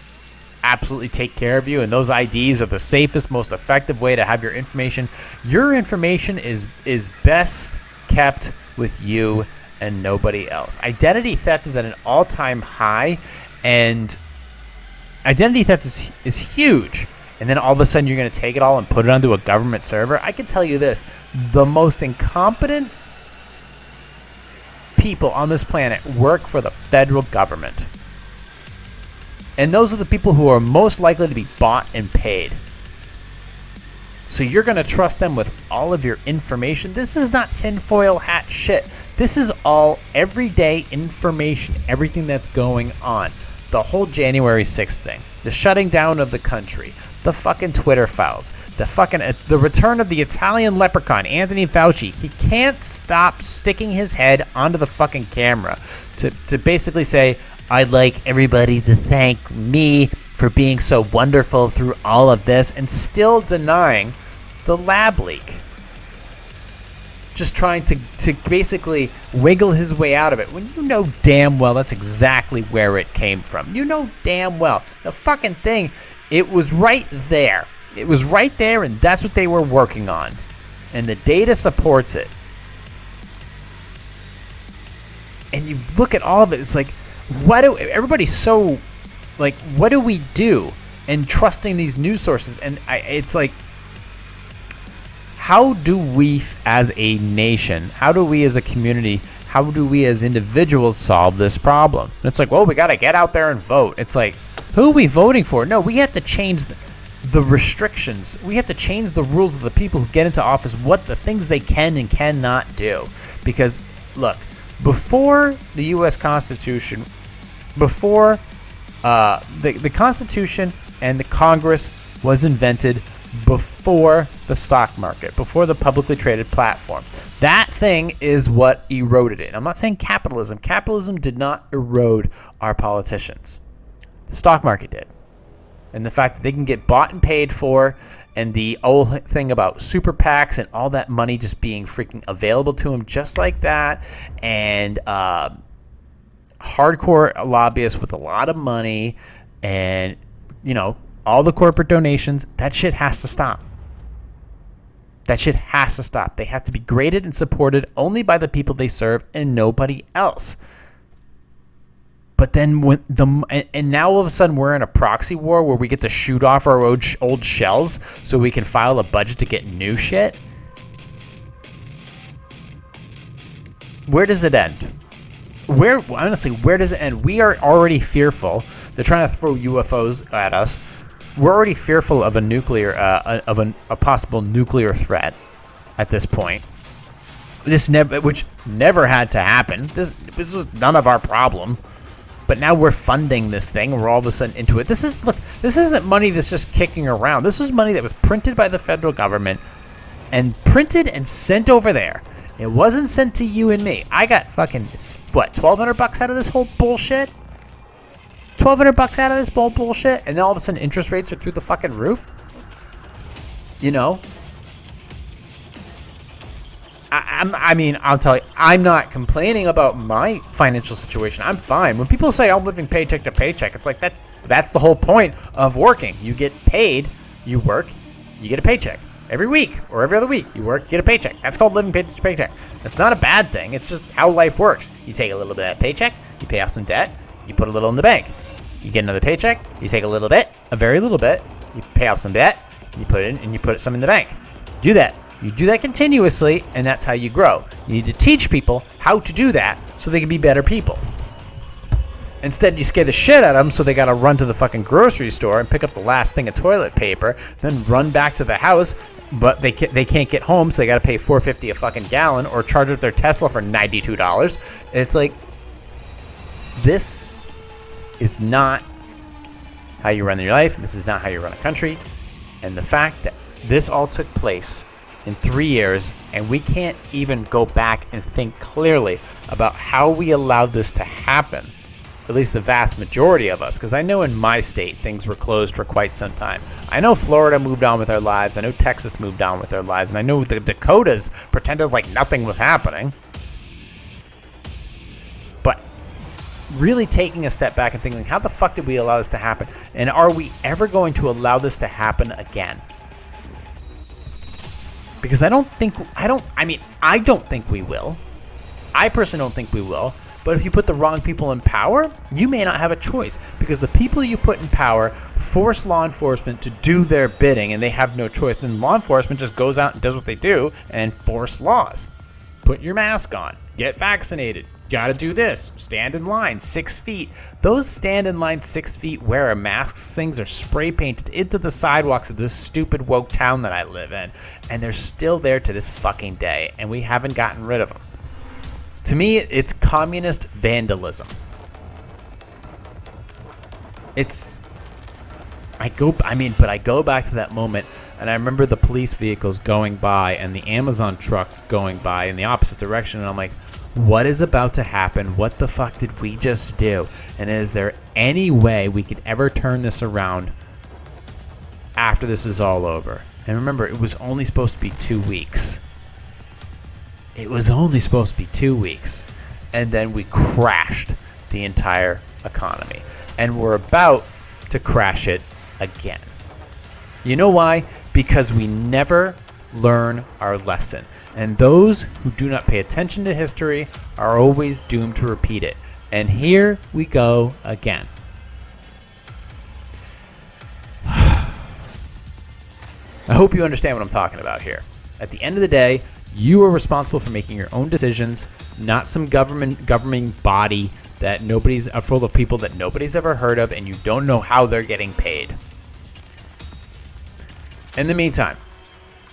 absolutely 0.63 1.07
take 1.07 1.35
care 1.35 1.57
of 1.57 1.67
you 1.67 1.81
and 1.81 1.91
those 1.91 2.09
IDs 2.09 2.61
are 2.61 2.65
the 2.65 2.79
safest 2.79 3.31
most 3.31 3.53
effective 3.53 4.01
way 4.01 4.15
to 4.15 4.25
have 4.25 4.43
your 4.43 4.51
information 4.51 5.07
your 5.41 5.73
information 5.73 6.37
is 6.37 6.65
is 6.83 7.09
best 7.23 7.79
kept 8.09 8.51
with 8.75 9.01
you 9.01 9.45
and 9.79 10.03
nobody 10.03 10.51
else 10.51 10.77
identity 10.81 11.35
theft 11.35 11.65
is 11.65 11.77
at 11.77 11.85
an 11.85 11.95
all-time 12.05 12.61
high 12.61 13.17
and 13.63 14.17
identity 15.25 15.63
theft 15.63 15.85
is, 15.85 16.11
is 16.23 16.37
huge. 16.37 17.07
And 17.39 17.49
then 17.49 17.57
all 17.57 17.71
of 17.71 17.79
a 17.79 17.85
sudden 17.85 18.07
you're 18.07 18.17
going 18.17 18.29
to 18.29 18.39
take 18.39 18.55
it 18.55 18.61
all 18.61 18.77
and 18.77 18.89
put 18.89 19.05
it 19.05 19.09
onto 19.09 19.33
a 19.33 19.37
government 19.37 19.83
server. 19.83 20.19
I 20.21 20.31
can 20.31 20.45
tell 20.45 20.63
you 20.63 20.77
this 20.77 21.05
the 21.33 21.65
most 21.65 22.03
incompetent 22.03 22.89
people 24.97 25.31
on 25.31 25.47
this 25.47 25.63
planet 25.63 26.05
work 26.05 26.47
for 26.47 26.59
the 26.59 26.71
federal 26.71 27.21
government. 27.21 27.85
And 29.57 29.73
those 29.73 29.93
are 29.93 29.97
the 29.97 30.05
people 30.05 30.33
who 30.33 30.49
are 30.49 30.59
most 30.59 30.99
likely 30.99 31.27
to 31.27 31.35
be 31.35 31.47
bought 31.59 31.87
and 31.93 32.11
paid. 32.11 32.53
So 34.27 34.43
you're 34.43 34.63
going 34.63 34.77
to 34.77 34.83
trust 34.83 35.19
them 35.19 35.35
with 35.35 35.51
all 35.71 35.93
of 35.93 36.05
your 36.05 36.17
information. 36.25 36.93
This 36.93 37.15
is 37.15 37.33
not 37.33 37.53
tinfoil 37.55 38.19
hat 38.19 38.49
shit. 38.49 38.85
This 39.17 39.37
is 39.37 39.51
all 39.65 39.97
everyday 40.13 40.85
information 40.91 41.75
everything 41.87 42.27
that's 42.27 42.47
going 42.49 42.91
on 43.01 43.31
the 43.71 43.83
whole 43.83 44.05
January 44.05 44.63
6th 44.63 44.97
thing, 44.97 45.21
the 45.43 45.51
shutting 45.51 45.89
down 45.89 46.19
of 46.19 46.31
the 46.31 46.39
country, 46.39 46.93
the 47.23 47.33
fucking 47.33 47.73
Twitter 47.73 48.07
files, 48.07 48.51
the 48.77 48.85
fucking 48.85 49.21
uh, 49.21 49.33
the 49.47 49.57
return 49.57 49.99
of 49.99 50.09
the 50.09 50.21
Italian 50.21 50.77
leprechaun, 50.77 51.25
Anthony 51.25 51.67
Fauci. 51.67 52.13
He 52.13 52.29
can't 52.29 52.81
stop 52.81 53.41
sticking 53.41 53.91
his 53.91 54.13
head 54.13 54.47
onto 54.55 54.77
the 54.77 54.87
fucking 54.87 55.25
camera 55.25 55.77
to 56.17 56.31
to 56.47 56.57
basically 56.57 57.03
say, 57.03 57.37
"I'd 57.69 57.91
like 57.91 58.27
everybody 58.27 58.81
to 58.81 58.95
thank 58.95 59.51
me 59.51 60.07
for 60.07 60.49
being 60.49 60.79
so 60.79 61.01
wonderful 61.01 61.69
through 61.69 61.95
all 62.03 62.31
of 62.31 62.45
this," 62.45 62.73
and 62.75 62.89
still 62.89 63.41
denying 63.41 64.13
the 64.65 64.77
lab 64.77 65.19
leak 65.19 65.59
just 67.39 67.55
trying 67.55 67.85
to, 67.85 67.97
to 68.19 68.33
basically 68.33 69.09
wiggle 69.33 69.71
his 69.71 69.93
way 69.93 70.13
out 70.13 70.33
of 70.33 70.39
it 70.39 70.51
when 70.51 70.67
you 70.75 70.83
know 70.83 71.07
damn 71.23 71.57
well 71.57 71.73
that's 71.73 71.93
exactly 71.93 72.61
where 72.61 72.97
it 72.97 73.11
came 73.13 73.41
from. 73.41 73.73
You 73.75 73.85
know 73.85 74.11
damn 74.21 74.59
well. 74.59 74.83
The 75.01 75.11
fucking 75.11 75.55
thing, 75.55 75.91
it 76.29 76.47
was 76.47 76.71
right 76.71 77.07
there. 77.09 77.65
It 77.95 78.07
was 78.07 78.23
right 78.23 78.55
there, 78.57 78.83
and 78.83 79.01
that's 79.01 79.23
what 79.23 79.33
they 79.33 79.47
were 79.47 79.61
working 79.61 80.09
on. 80.09 80.33
And 80.93 81.07
the 81.07 81.15
data 81.15 81.55
supports 81.55 82.15
it. 82.15 82.27
And 85.51 85.65
you 85.65 85.79
look 85.97 86.13
at 86.13 86.21
all 86.21 86.43
of 86.43 86.53
it, 86.53 86.59
it's 86.59 86.75
like, 86.75 86.91
what 87.45 87.61
do 87.61 87.77
everybody's 87.77 88.35
so 88.35 88.77
like, 89.39 89.55
what 89.77 89.89
do 89.89 89.99
we 89.99 90.19
do? 90.33 90.71
And 91.07 91.27
trusting 91.27 91.77
these 91.77 91.97
news 91.97 92.21
sources, 92.21 92.59
and 92.59 92.79
I, 92.87 92.97
it's 92.97 93.33
like 93.33 93.51
how 95.49 95.73
do 95.73 95.97
we 95.97 96.43
as 96.63 96.91
a 96.95 97.17
nation, 97.17 97.89
how 97.89 98.11
do 98.11 98.23
we 98.23 98.43
as 98.43 98.55
a 98.55 98.61
community, 98.61 99.19
how 99.47 99.63
do 99.63 99.83
we 99.83 100.05
as 100.05 100.21
individuals 100.21 100.95
solve 100.95 101.39
this 101.39 101.57
problem? 101.57 102.11
And 102.21 102.29
it's 102.29 102.37
like, 102.37 102.51
well, 102.51 102.67
we 102.67 102.75
got 102.75 102.87
to 102.93 102.97
get 102.97 103.15
out 103.15 103.33
there 103.33 103.49
and 103.49 103.59
vote. 103.59 103.95
It's 103.97 104.15
like, 104.15 104.35
who 104.75 104.91
are 104.91 104.93
we 104.93 105.07
voting 105.07 105.43
for? 105.43 105.65
No, 105.65 105.79
we 105.79 105.95
have 105.95 106.11
to 106.11 106.21
change 106.21 106.65
the, 107.31 107.41
restrictions. 107.41 108.37
We 108.43 108.57
have 108.57 108.67
to 108.67 108.75
change 108.75 109.13
the 109.13 109.23
rules 109.23 109.55
of 109.55 109.63
the 109.63 109.71
people 109.71 110.01
who 110.01 110.05
get 110.11 110.27
into 110.27 110.43
office, 110.43 110.75
what 110.75 111.07
the 111.07 111.15
things 111.15 111.47
they 111.47 111.59
can 111.59 111.97
and 111.97 112.07
cannot 112.07 112.75
do. 112.75 113.09
Because, 113.43 113.79
look, 114.15 114.37
before 114.83 115.55
the 115.73 115.85
U.S. 115.85 116.15
Constitution, 116.15 117.03
before 117.75 118.37
uh, 119.03 119.39
the, 119.61 119.71
the 119.71 119.89
Constitution 119.89 120.73
and 121.01 121.19
the 121.19 121.23
Congress 121.23 121.89
was 122.21 122.45
invented, 122.45 123.01
before 123.45 124.27
the 124.47 124.55
stock 124.55 124.97
market, 124.97 125.35
before 125.35 125.65
the 125.65 125.75
publicly 125.75 126.15
traded 126.15 126.49
platform. 126.49 127.03
That 127.39 127.71
thing 127.71 128.13
is 128.21 128.49
what 128.49 128.85
eroded 128.89 129.39
it. 129.39 129.53
I'm 129.53 129.63
not 129.63 129.77
saying 129.77 129.97
capitalism. 129.97 130.57
Capitalism 130.57 131.19
did 131.19 131.37
not 131.37 131.67
erode 131.71 132.31
our 132.59 132.73
politicians. 132.73 133.59
The 134.27 134.35
stock 134.35 134.63
market 134.63 134.91
did. 134.91 135.07
And 135.93 136.05
the 136.05 136.11
fact 136.11 136.35
that 136.35 136.43
they 136.43 136.51
can 136.51 136.65
get 136.65 136.85
bought 136.85 137.13
and 137.13 137.21
paid 137.21 137.51
for, 137.51 137.95
and 138.35 138.53
the 138.53 138.77
old 138.83 139.25
thing 139.25 139.51
about 139.51 139.81
super 139.81 140.13
PACs 140.13 140.59
and 140.59 140.67
all 140.71 140.91
that 140.91 141.09
money 141.09 141.37
just 141.37 141.59
being 141.61 141.85
freaking 141.85 142.23
available 142.27 142.73
to 142.73 142.89
them 142.89 143.05
just 143.05 143.37
like 143.37 143.61
that, 143.61 144.03
and 144.43 144.99
uh, 145.07 145.49
hardcore 146.59 147.33
lobbyists 147.43 147.99
with 147.99 148.13
a 148.13 148.17
lot 148.17 148.49
of 148.49 148.55
money, 148.55 149.17
and 149.63 150.15
you 150.63 150.75
know 150.75 150.95
all 151.25 151.43
the 151.43 151.53
corporate 151.53 151.87
donations, 151.87 152.45
that 152.57 152.73
shit 152.73 152.93
has 152.93 153.21
to 153.21 153.27
stop. 153.27 153.61
That 155.25 155.39
shit 155.39 155.55
has 155.55 155.97
to 155.97 156.03
stop. 156.03 156.37
They 156.37 156.45
have 156.45 156.63
to 156.63 156.71
be 156.71 156.79
graded 156.79 157.23
and 157.23 157.35
supported 157.35 157.85
only 157.95 158.23
by 158.23 158.39
the 158.39 158.47
people 158.47 158.73
they 158.73 158.87
serve 158.87 159.23
and 159.33 159.53
nobody 159.53 160.03
else. 160.15 160.57
But 162.35 162.53
then 162.53 162.81
when 162.81 163.03
the 163.09 163.65
and 163.73 163.91
now 163.91 164.11
all 164.11 164.21
of 164.21 164.25
a 164.25 164.29
sudden 164.29 164.55
we're 164.55 164.73
in 164.73 164.81
a 164.81 164.87
proxy 164.87 165.35
war 165.35 165.61
where 165.61 165.75
we 165.75 165.87
get 165.87 166.01
to 166.01 166.09
shoot 166.09 166.41
off 166.41 166.67
our 166.67 166.81
old, 166.81 167.03
old 167.19 167.43
shells 167.43 167.99
so 168.23 168.39
we 168.39 168.49
can 168.49 168.63
file 168.63 168.97
a 168.97 169.03
budget 169.03 169.39
to 169.39 169.45
get 169.45 169.65
new 169.65 169.97
shit. 169.97 170.37
Where 174.07 174.25
does 174.25 174.45
it 174.45 174.55
end? 174.55 174.81
Where 175.67 176.01
honestly, 176.09 176.51
where 176.51 176.77
does 176.77 176.93
it 176.93 177.01
end? 177.01 177.23
We 177.23 177.41
are 177.41 177.57
already 177.57 177.99
fearful. 177.99 178.63
They're 178.95 179.03
trying 179.03 179.29
to 179.29 179.35
throw 179.35 179.53
UFOs 179.53 180.33
at 180.33 180.53
us 180.53 180.79
we're 181.39 181.53
already 181.53 181.73
fearful 181.73 182.23
of 182.23 182.35
a 182.35 182.41
nuclear 182.41 182.93
uh, 182.93 183.41
of 183.47 183.59
a, 183.59 183.73
a, 183.89 183.95
possible 183.95 184.41
nuclear 184.41 184.93
threat 184.93 185.33
at 185.97 186.09
this 186.09 186.25
point. 186.25 186.63
This 187.63 187.89
never, 187.89 188.21
which 188.21 188.45
never 188.65 189.07
had 189.07 189.31
to 189.31 189.39
happen. 189.39 189.87
This 189.87 190.11
this 190.35 190.53
was 190.53 190.71
none 190.73 190.95
of 190.95 191.07
our 191.07 191.19
problem. 191.19 191.77
But 192.47 192.57
now 192.57 192.73
we're 192.73 192.91
funding 192.91 193.51
this 193.51 193.69
thing. 193.69 193.91
We're 193.91 194.09
all 194.09 194.19
of 194.19 194.25
a 194.25 194.31
sudden 194.31 194.55
into 194.55 194.79
it. 194.79 194.87
This 194.87 195.03
is 195.03 195.23
look. 195.23 195.35
This 195.61 195.77
isn't 195.77 196.05
money 196.05 196.31
that's 196.31 196.49
just 196.49 196.71
kicking 196.71 197.07
around. 197.07 197.43
This 197.43 197.59
is 197.59 197.71
money 197.71 197.93
that 197.93 198.03
was 198.03 198.13
printed 198.13 198.55
by 198.55 198.67
the 198.69 198.79
federal 198.79 199.13
government 199.13 199.59
and 200.31 200.55
printed 200.63 201.07
and 201.07 201.27
sent 201.27 201.69
over 201.69 201.93
there. 201.93 202.23
It 202.57 202.67
wasn't 202.67 203.07
sent 203.07 203.35
to 203.35 203.45
you 203.45 203.69
and 203.69 203.83
me. 203.83 204.03
I 204.11 204.25
got 204.25 204.51
fucking 204.51 204.89
what, 205.31 205.53
twelve 205.53 205.79
hundred 205.79 205.95
bucks 205.95 206.21
out 206.21 206.29
of 206.29 206.35
this 206.35 206.47
whole 206.47 206.67
bullshit. 206.77 207.29
1200 208.59 208.93
bucks 208.93 209.19
out 209.19 209.31
of 209.31 209.37
this 209.37 209.49
bull 209.49 209.69
bullshit, 209.69 210.23
and 210.25 210.37
then 210.37 210.43
all 210.43 210.51
of 210.51 210.57
a 210.57 210.59
sudden 210.59 210.81
interest 210.81 211.11
rates 211.11 211.31
are 211.31 211.37
through 211.37 211.53
the 211.53 211.61
fucking 211.61 211.93
roof. 211.93 212.27
You 213.79 213.91
know, 213.91 214.19
I, 217.11 217.49
I 217.53 217.73
mean, 217.73 217.97
I'll 218.01 218.19
tell 218.19 218.35
you, 218.35 218.43
I'm 218.55 218.83
not 218.83 219.11
complaining 219.11 219.67
about 219.67 219.97
my 219.97 220.39
financial 220.51 220.95
situation. 220.95 221.43
I'm 221.45 221.57
fine. 221.57 221.97
When 221.97 222.07
people 222.07 222.31
say 222.31 222.51
I'm 222.51 222.65
living 222.65 222.87
paycheck 222.87 223.23
to 223.23 223.31
paycheck, 223.31 223.75
it's 223.75 223.85
like 223.85 223.99
that's 223.99 224.21
that's 224.43 224.71
the 224.71 224.79
whole 224.79 224.95
point 224.95 225.35
of 225.55 225.75
working. 225.75 226.15
You 226.21 226.33
get 226.33 226.53
paid, 226.65 227.09
you 227.45 227.59
work, 227.59 227.87
you 228.41 228.49
get 228.49 228.59
a 228.59 228.63
paycheck 228.63 228.99
every 229.29 229.47
week 229.47 229.79
or 229.89 230.03
every 230.03 230.17
other 230.17 230.27
week. 230.27 230.53
You 230.55 230.63
work, 230.63 230.83
you 230.83 230.89
get 230.89 230.99
a 230.99 231.03
paycheck. 231.03 231.41
That's 231.41 231.57
called 231.57 231.73
living 231.73 231.91
paycheck 231.93 232.15
to 232.15 232.21
paycheck. 232.21 232.51
That's 232.83 232.99
not 232.99 233.13
a 233.13 233.15
bad 233.15 233.51
thing. 233.51 233.73
It's 233.73 233.89
just 233.89 234.03
how 234.11 234.29
life 234.29 234.59
works. 234.59 234.91
You 235.05 235.13
take 235.13 235.31
a 235.31 235.35
little 235.35 235.55
bit 235.55 235.63
of 235.63 235.77
that 235.77 235.79
paycheck, 235.79 236.13
you 236.41 236.47
pay 236.47 236.59
off 236.59 236.69
some 236.69 236.83
debt, 236.83 237.09
you 237.47 237.53
put 237.53 237.67
a 237.67 237.71
little 237.71 237.89
in 237.89 237.95
the 237.95 238.03
bank. 238.03 238.27
You 238.81 238.91
get 238.91 239.03
another 239.03 239.19
paycheck, 239.19 239.63
you 239.81 239.87
take 239.87 240.03
a 240.03 240.07
little 240.07 240.29
bit, 240.29 240.49
a 240.71 240.75
very 240.75 240.99
little 240.99 241.17
bit, 241.17 241.41
you 241.75 241.81
pay 241.93 242.07
off 242.07 242.19
some 242.19 242.33
debt, 242.33 242.57
you 242.97 243.05
put 243.05 243.23
it 243.23 243.29
in, 243.29 243.37
and 243.39 243.53
you 243.53 243.59
put 243.59 243.79
some 243.79 243.93
in 243.93 243.99
the 243.99 244.07
bank. 244.07 244.29
Do 244.81 244.93
that. 244.93 245.15
You 245.41 245.51
do 245.51 245.67
that 245.67 245.81
continuously, 245.81 246.63
and 246.73 246.85
that's 246.85 247.05
how 247.05 247.13
you 247.13 247.29
grow. 247.29 247.65
You 247.87 247.93
need 247.93 248.05
to 248.05 248.13
teach 248.13 248.49
people 248.49 248.83
how 248.97 249.19
to 249.19 249.33
do 249.33 249.51
that 249.53 249.79
so 249.97 250.11
they 250.11 250.19
can 250.19 250.29
be 250.29 250.37
better 250.37 250.63
people. 250.63 250.97
Instead, 252.41 252.77
you 252.77 252.85
scare 252.85 253.03
the 253.03 253.11
shit 253.11 253.43
out 253.43 253.55
of 253.55 253.65
them 253.65 253.71
so 253.71 253.83
they 253.83 253.93
got 253.93 254.05
to 254.05 254.13
run 254.13 254.37
to 254.37 254.45
the 254.45 254.53
fucking 254.53 254.83
grocery 254.83 255.29
store 255.29 255.59
and 255.59 255.69
pick 255.69 255.83
up 255.83 255.91
the 255.91 255.99
last 255.99 256.33
thing 256.33 256.47
of 256.47 256.55
toilet 256.55 256.95
paper, 256.95 257.35
then 257.59 257.83
run 257.85 258.11
back 258.11 258.35
to 258.35 258.45
the 258.45 258.55
house, 258.55 258.95
but 259.31 259.61
they 259.61 259.73
can't, 259.73 259.93
they 259.93 260.05
can't 260.05 260.29
get 260.29 260.41
home, 260.41 260.71
so 260.71 260.81
they 260.81 260.85
got 260.85 260.95
to 260.95 261.05
pay 261.05 261.17
4.50 261.17 261.71
a 261.71 261.73
fucking 261.73 262.03
gallon 262.03 262.45
or 262.45 262.63
charge 262.63 262.91
up 262.91 263.01
their 263.01 263.11
Tesla 263.11 263.49
for 263.49 263.61
$92. 263.61 264.57
It's 264.93 265.15
like 265.15 265.33
this 266.81 267.28
is 268.19 268.39
not 268.39 268.83
how 270.01 270.09
you 270.09 270.23
run 270.23 270.39
your 270.39 270.51
life. 270.51 270.77
This 270.77 270.95
is 270.95 271.07
not 271.07 271.21
how 271.21 271.29
you 271.29 271.39
run 271.39 271.53
a 271.53 271.57
country. 271.57 271.97
And 272.61 272.77
the 272.77 272.81
fact 272.81 273.23
that 273.23 273.33
this 273.63 273.89
all 273.89 274.07
took 274.07 274.33
place 274.33 274.85
in 275.25 275.35
three 275.35 275.67
years, 275.67 276.13
and 276.33 276.49
we 276.49 276.59
can't 276.59 276.97
even 277.11 277.43
go 277.43 277.65
back 277.65 278.07
and 278.13 278.23
think 278.23 278.57
clearly 278.59 279.19
about 279.49 279.75
how 279.75 280.11
we 280.11 280.31
allowed 280.31 280.71
this 280.73 280.93
to 280.93 281.03
happen. 281.03 281.65
at 282.29 282.35
least 282.35 282.53
the 282.53 282.59
vast 282.59 282.99
majority 282.99 283.47
of 283.49 283.63
us, 283.63 283.77
because 283.77 283.95
I 283.95 284.03
know 284.03 284.21
in 284.21 284.35
my 284.35 284.59
state 284.59 284.97
things 284.97 285.27
were 285.27 285.35
closed 285.35 285.75
for 285.75 285.83
quite 285.83 286.13
some 286.13 286.33
time. 286.33 286.61
I 286.87 286.99
know 286.99 287.15
Florida 287.15 287.57
moved 287.57 287.83
on 287.83 287.97
with 287.97 288.07
their 288.07 288.19
lives. 288.19 288.55
I 288.55 288.61
know 288.61 288.71
Texas 288.71 289.19
moved 289.19 289.41
on 289.41 289.59
with 289.59 289.69
their 289.69 289.81
lives. 289.81 290.11
And 290.11 290.17
I 290.19 290.21
know 290.21 290.43
the 290.43 290.59
Dakotas 290.59 291.31
pretended 291.51 291.87
like 291.87 292.07
nothing 292.09 292.43
was 292.43 292.59
happening. 292.59 293.13
Really 296.77 297.05
taking 297.05 297.45
a 297.45 297.49
step 297.49 297.75
back 297.75 297.93
and 297.93 298.03
thinking, 298.03 298.23
how 298.23 298.39
the 298.39 298.49
fuck 298.49 298.75
did 298.75 298.85
we 298.85 298.97
allow 298.97 299.17
this 299.17 299.29
to 299.29 299.37
happen? 299.37 299.67
And 299.93 300.09
are 300.09 300.31
we 300.31 300.51
ever 300.63 300.87
going 300.87 301.13
to 301.15 301.29
allow 301.29 301.59
this 301.59 301.79
to 301.79 301.87
happen 301.87 302.31
again? 302.31 302.81
Because 305.21 305.43
I 305.43 305.49
don't 305.49 305.67
think, 305.67 305.95
I 306.15 306.27
don't, 306.27 306.43
I 306.55 306.65
mean, 306.65 306.79
I 307.01 307.19
don't 307.19 307.45
think 307.45 307.69
we 307.69 307.81
will. 307.81 308.17
I 308.93 309.09
personally 309.09 309.43
don't 309.43 309.53
think 309.53 309.73
we 309.73 309.81
will. 309.81 310.13
But 310.43 310.55
if 310.55 310.65
you 310.65 310.71
put 310.71 310.87
the 310.87 310.93
wrong 310.93 311.21
people 311.21 311.51
in 311.51 311.59
power, 311.59 312.11
you 312.33 312.47
may 312.47 312.63
not 312.63 312.77
have 312.77 312.91
a 312.91 312.95
choice 312.95 313.39
because 313.59 313.79
the 313.79 313.89
people 313.89 314.23
you 314.23 314.37
put 314.37 314.61
in 314.61 314.67
power 314.69 315.09
force 315.09 315.85
law 315.85 316.05
enforcement 316.05 316.61
to 316.63 316.69
do 316.69 317.03
their 317.03 317.27
bidding 317.27 317.73
and 317.73 317.83
they 317.83 317.89
have 317.89 318.15
no 318.15 318.27
choice. 318.27 318.57
Then 318.57 318.79
law 318.79 318.95
enforcement 318.95 319.39
just 319.39 319.55
goes 319.55 319.77
out 319.77 319.93
and 319.93 320.01
does 320.01 320.15
what 320.15 320.25
they 320.25 320.35
do 320.35 320.71
and 320.89 321.11
enforce 321.11 321.59
laws. 321.59 322.09
Put 322.63 322.81
your 322.81 322.93
mask 322.93 323.35
on, 323.35 323.57
get 323.77 323.97
vaccinated, 323.97 324.65
gotta 324.89 325.13
do 325.13 325.33
this, 325.33 325.71
stand 325.77 326.15
in 326.15 326.25
line 326.25 326.59
six 326.59 326.99
feet. 326.99 327.29
Those 327.61 327.87
stand 327.87 328.27
in 328.27 328.39
line 328.39 328.59
six 328.59 328.95
feet, 328.95 329.21
wear 329.21 329.53
masks 329.55 330.13
things 330.13 330.39
are 330.39 330.45
spray 330.45 330.91
painted 330.91 331.29
into 331.29 331.57
the 331.57 331.71
sidewalks 331.71 332.29
of 332.29 332.37
this 332.37 332.53
stupid 332.53 333.07
woke 333.07 333.29
town 333.29 333.63
that 333.63 333.73
I 333.73 333.83
live 333.83 334.11
in, 334.11 334.31
and 334.69 334.81
they're 334.81 334.91
still 334.91 335.39
there 335.39 335.59
to 335.59 335.73
this 335.73 335.89
fucking 335.89 336.35
day, 336.35 336.73
and 336.77 336.89
we 336.89 337.01
haven't 337.01 337.35
gotten 337.35 337.65
rid 337.65 337.81
of 337.81 337.89
them. 337.89 338.01
To 339.05 339.15
me, 339.15 339.37
it's 339.37 339.73
communist 339.73 340.49
vandalism. 340.49 341.27
It's 344.15 344.61
I 345.79 345.89
go 345.89 346.13
I 346.23 346.35
mean, 346.35 346.53
but 346.59 346.69
I 346.69 346.77
go 346.77 347.03
back 347.03 347.25
to 347.25 347.35
that 347.35 347.53
moment 347.53 347.85
and 348.19 348.29
I 348.29 348.33
remember 348.33 348.65
the 348.65 348.75
police 348.75 349.13
vehicles 349.13 349.59
going 349.59 349.95
by 349.95 350.35
and 350.35 350.53
the 350.53 350.67
Amazon 350.67 351.15
trucks 351.15 351.61
going 351.61 351.97
by 351.97 352.25
in 352.25 352.35
the 352.35 352.45
opposite 352.45 352.77
direction 352.77 353.21
and 353.21 353.29
I'm 353.29 353.37
like, 353.37 353.51
what 353.95 354.25
is 354.25 354.41
about 354.41 354.75
to 354.75 354.83
happen? 354.83 355.35
What 355.35 355.57
the 355.57 355.67
fuck 355.67 355.97
did 355.97 356.21
we 356.21 356.35
just 356.35 356.77
do? 356.77 357.07
And 357.37 357.49
is 357.49 357.73
there 357.73 357.95
any 358.15 358.51
way 358.51 358.87
we 358.87 359.03
could 359.03 359.21
ever 359.25 359.49
turn 359.49 359.81
this 359.81 360.03
around 360.03 360.51
after 361.95 362.27
this 362.27 362.45
is 362.45 362.61
all 362.61 362.85
over? 362.85 363.21
And 363.47 363.57
remember, 363.57 363.87
it 363.87 363.99
was 363.99 364.15
only 364.15 364.43
supposed 364.43 364.75
to 364.75 364.79
be 364.79 364.91
2 364.91 365.21
weeks. 365.21 365.79
It 367.35 367.49
was 367.49 367.69
only 367.69 367.99
supposed 367.99 368.33
to 368.33 368.37
be 368.37 368.45
2 368.45 368.75
weeks. 368.75 369.25
And 369.73 369.91
then 369.91 370.13
we 370.13 370.23
crashed 370.25 371.15
the 371.49 371.63
entire 371.63 372.21
economy. 372.45 373.01
And 373.37 373.59
we're 373.59 373.75
about 373.75 374.23
to 374.69 374.79
crash 374.79 375.27
it 375.27 375.41
again. 375.79 376.19
You 377.23 377.35
know 377.35 377.49
why? 377.49 377.85
Because 378.13 378.53
we 378.53 378.67
never 378.67 379.35
learn 379.73 380.25
our 380.39 380.57
lesson. 380.57 381.05
And 381.35 381.57
those 381.57 382.03
who 382.23 382.31
do 382.31 382.49
not 382.49 382.67
pay 382.67 382.79
attention 382.79 383.25
to 383.25 383.33
history 383.33 383.87
are 384.17 384.37
always 384.37 384.79
doomed 384.79 385.17
to 385.17 385.27
repeat 385.27 385.63
it. 385.63 385.77
And 386.11 386.29
here 386.29 386.79
we 386.91 387.05
go 387.05 387.53
again. 387.63 388.07
I 391.05 391.51
hope 393.27 393.53
you 393.53 393.63
understand 393.63 393.95
what 393.95 394.01
I'm 394.01 394.09
talking 394.09 394.39
about 394.39 394.61
here. 394.61 394.81
At 395.19 395.29
the 395.31 395.41
end 395.41 395.55
of 395.55 395.61
the 395.61 395.67
day, 395.67 396.01
you 396.35 396.63
are 396.63 396.69
responsible 396.69 397.19
for 397.19 397.29
making 397.29 397.57
your 397.57 397.69
own 397.71 397.89
decisions, 397.89 398.47
not 398.77 399.07
some 399.07 399.27
government 399.27 399.85
governing 399.85 400.31
body 400.43 400.91
that 401.19 401.41
nobody's 401.43 401.89
uh, 401.89 402.01
full 402.01 402.23
of 402.23 402.33
people 402.33 402.59
that 402.59 402.75
nobody's 402.75 403.15
ever 403.15 403.35
heard 403.35 403.59
of 403.59 403.73
and 403.73 403.87
you 403.87 403.95
don't 404.03 404.25
know 404.25 404.39
how 404.39 404.65
they're 404.65 404.83
getting 404.83 405.13
paid. 405.13 405.53
In 407.97 408.07
the 408.07 408.13
meantime, 408.13 408.57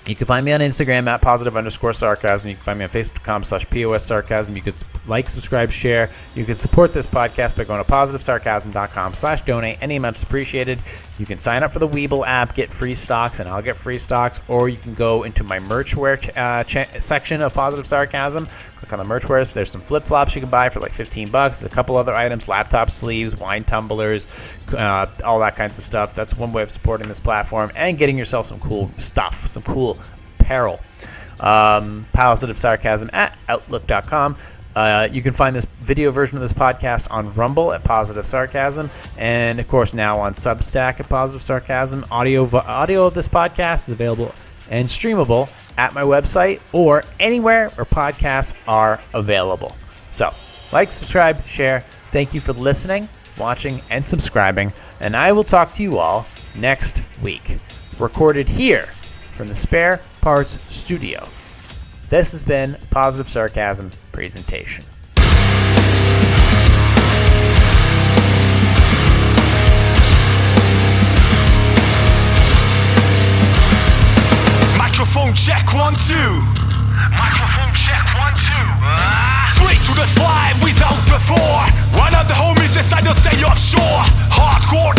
you 0.07 0.15
can 0.15 0.27
find 0.27 0.45
me 0.45 0.53
on 0.53 0.61
Instagram 0.61 1.09
at 1.09 1.21
positive 1.21 1.57
underscore 1.57 1.93
sarcasm. 1.93 2.51
You 2.51 2.55
can 2.57 2.63
find 2.63 2.79
me 2.79 2.85
on 2.85 2.91
Facebook.com 2.91 3.45
slash 3.45 3.69
POS 3.69 4.05
sarcasm. 4.05 4.55
You 4.57 4.63
could 4.63 4.81
like, 5.07 5.29
subscribe, 5.29 5.71
share. 5.71 6.11
You 6.35 6.45
can 6.45 6.55
support 6.55 6.93
this 6.93 7.07
podcast 7.07 7.57
by 7.57 7.65
going 7.65 7.85
to 7.85 7.91
positivesarcasm.com 7.91 9.15
slash 9.15 9.43
donate. 9.43 9.79
Any 9.81 9.97
amount's 9.97 10.23
appreciated. 10.23 10.81
You 11.19 11.27
can 11.27 11.39
sign 11.39 11.63
up 11.63 11.73
for 11.73 11.79
the 11.79 11.89
Webull 11.89 12.27
app, 12.27 12.55
get 12.55 12.73
free 12.73 12.95
stocks, 12.95 13.41
and 13.41 13.49
I'll 13.49 13.63
get 13.63 13.77
free 13.77 13.99
stocks. 13.99 14.41
Or 14.49 14.69
you 14.69 14.77
can 14.77 14.95
go 14.95 15.23
into 15.25 15.45
my 15.45 15.59
merchware 15.59 16.21
ch- 16.21 16.37
uh, 16.37 17.01
section 17.01 17.43
of 17.43 17.55
Positive 17.55 17.87
Sarcasm. 17.87 18.49
Click 18.77 18.93
on 18.93 18.99
the 18.99 19.05
merchwares. 19.05 19.55
There's 19.55 19.71
some 19.71 19.81
flip 19.81 20.05
flops 20.05 20.35
you 20.35 20.41
can 20.41 20.51
buy 20.51 20.69
for 20.69 20.81
like 20.81 20.93
15 20.93 21.31
bucks. 21.31 21.61
There's 21.61 21.73
a 21.73 21.75
couple 21.75 21.97
other 21.97 22.15
items, 22.15 22.47
laptop 22.47 22.91
sleeves, 22.91 23.35
wine 23.35 23.65
tumblers, 23.65 24.29
uh, 24.73 25.07
all 25.25 25.41
that 25.41 25.57
kinds 25.57 25.79
of 25.79 25.85
stuff. 25.85 26.15
That's 26.15 26.37
one 26.37 26.53
way 26.53 26.63
of 26.63 26.71
supporting 26.71 27.09
this 27.09 27.21
platform 27.21 27.73
and 27.75 27.97
getting 27.97 28.19
yourself 28.19 28.47
some 28.47 28.61
cool 28.61 28.91
stuff, 28.99 29.47
some 29.47 29.63
cool 29.63 29.99
apparel. 30.39 30.81
Um, 31.41 32.07
positive 32.13 32.59
sarcasm 32.59 33.11
at 33.13 33.37
outlook.com. 33.49 34.37
Uh, 34.75 35.09
you 35.11 35.23
can 35.23 35.33
find 35.33 35.57
this 35.57 35.65
video 35.81 36.11
version 36.11 36.37
of 36.37 36.43
this 36.43 36.53
podcast 36.53 37.11
on 37.11 37.33
Rumble 37.33 37.73
at 37.73 37.83
Positive 37.83 38.27
Sarcasm, 38.27 38.91
and 39.17 39.59
of 39.59 39.67
course 39.69 39.95
now 39.95 40.21
on 40.21 40.35
Substack 40.35 41.01
at 41.01 41.09
Positive 41.09 41.43
Sarcasm. 41.43 42.05
Audio 42.11 42.47
audio 42.55 43.07
of 43.07 43.15
this 43.15 43.27
podcast 43.27 43.89
is 43.89 43.91
available 43.91 44.35
and 44.69 44.87
streamable 44.87 45.49
at 45.77 45.95
my 45.95 46.03
website 46.03 46.61
or 46.73 47.05
anywhere 47.21 47.71
where 47.71 47.85
podcasts 47.85 48.55
are 48.67 49.01
available. 49.13 49.77
So, 50.11 50.33
like, 50.73 50.93
subscribe, 50.93 51.47
share. 51.47 51.85
Thank 52.13 52.35
you 52.35 52.41
for 52.41 52.53
listening, 52.53 53.09
watching, 53.39 53.83
and 53.91 54.05
subscribing, 54.05 54.73
and 55.01 55.17
I 55.17 55.33
will 55.33 55.45
talk 55.45 55.73
to 55.75 55.83
you 55.83 55.99
all 55.99 56.27
next 56.55 57.03
week. 57.23 57.59
Recorded 57.99 58.49
here 58.49 58.89
from 59.35 59.49
the 59.49 59.55
Spare 59.55 60.01
Parts 60.21 60.59
Studio. 60.69 61.29
This 62.09 62.33
has 62.33 62.45
been 62.45 62.79
Positive 62.91 63.29
Sarcasm 63.29 63.91
presentation. 64.13 64.85
To 83.07 83.15
stay 83.15 83.45
offshore. 83.45 84.03
Hardcore 84.35 84.96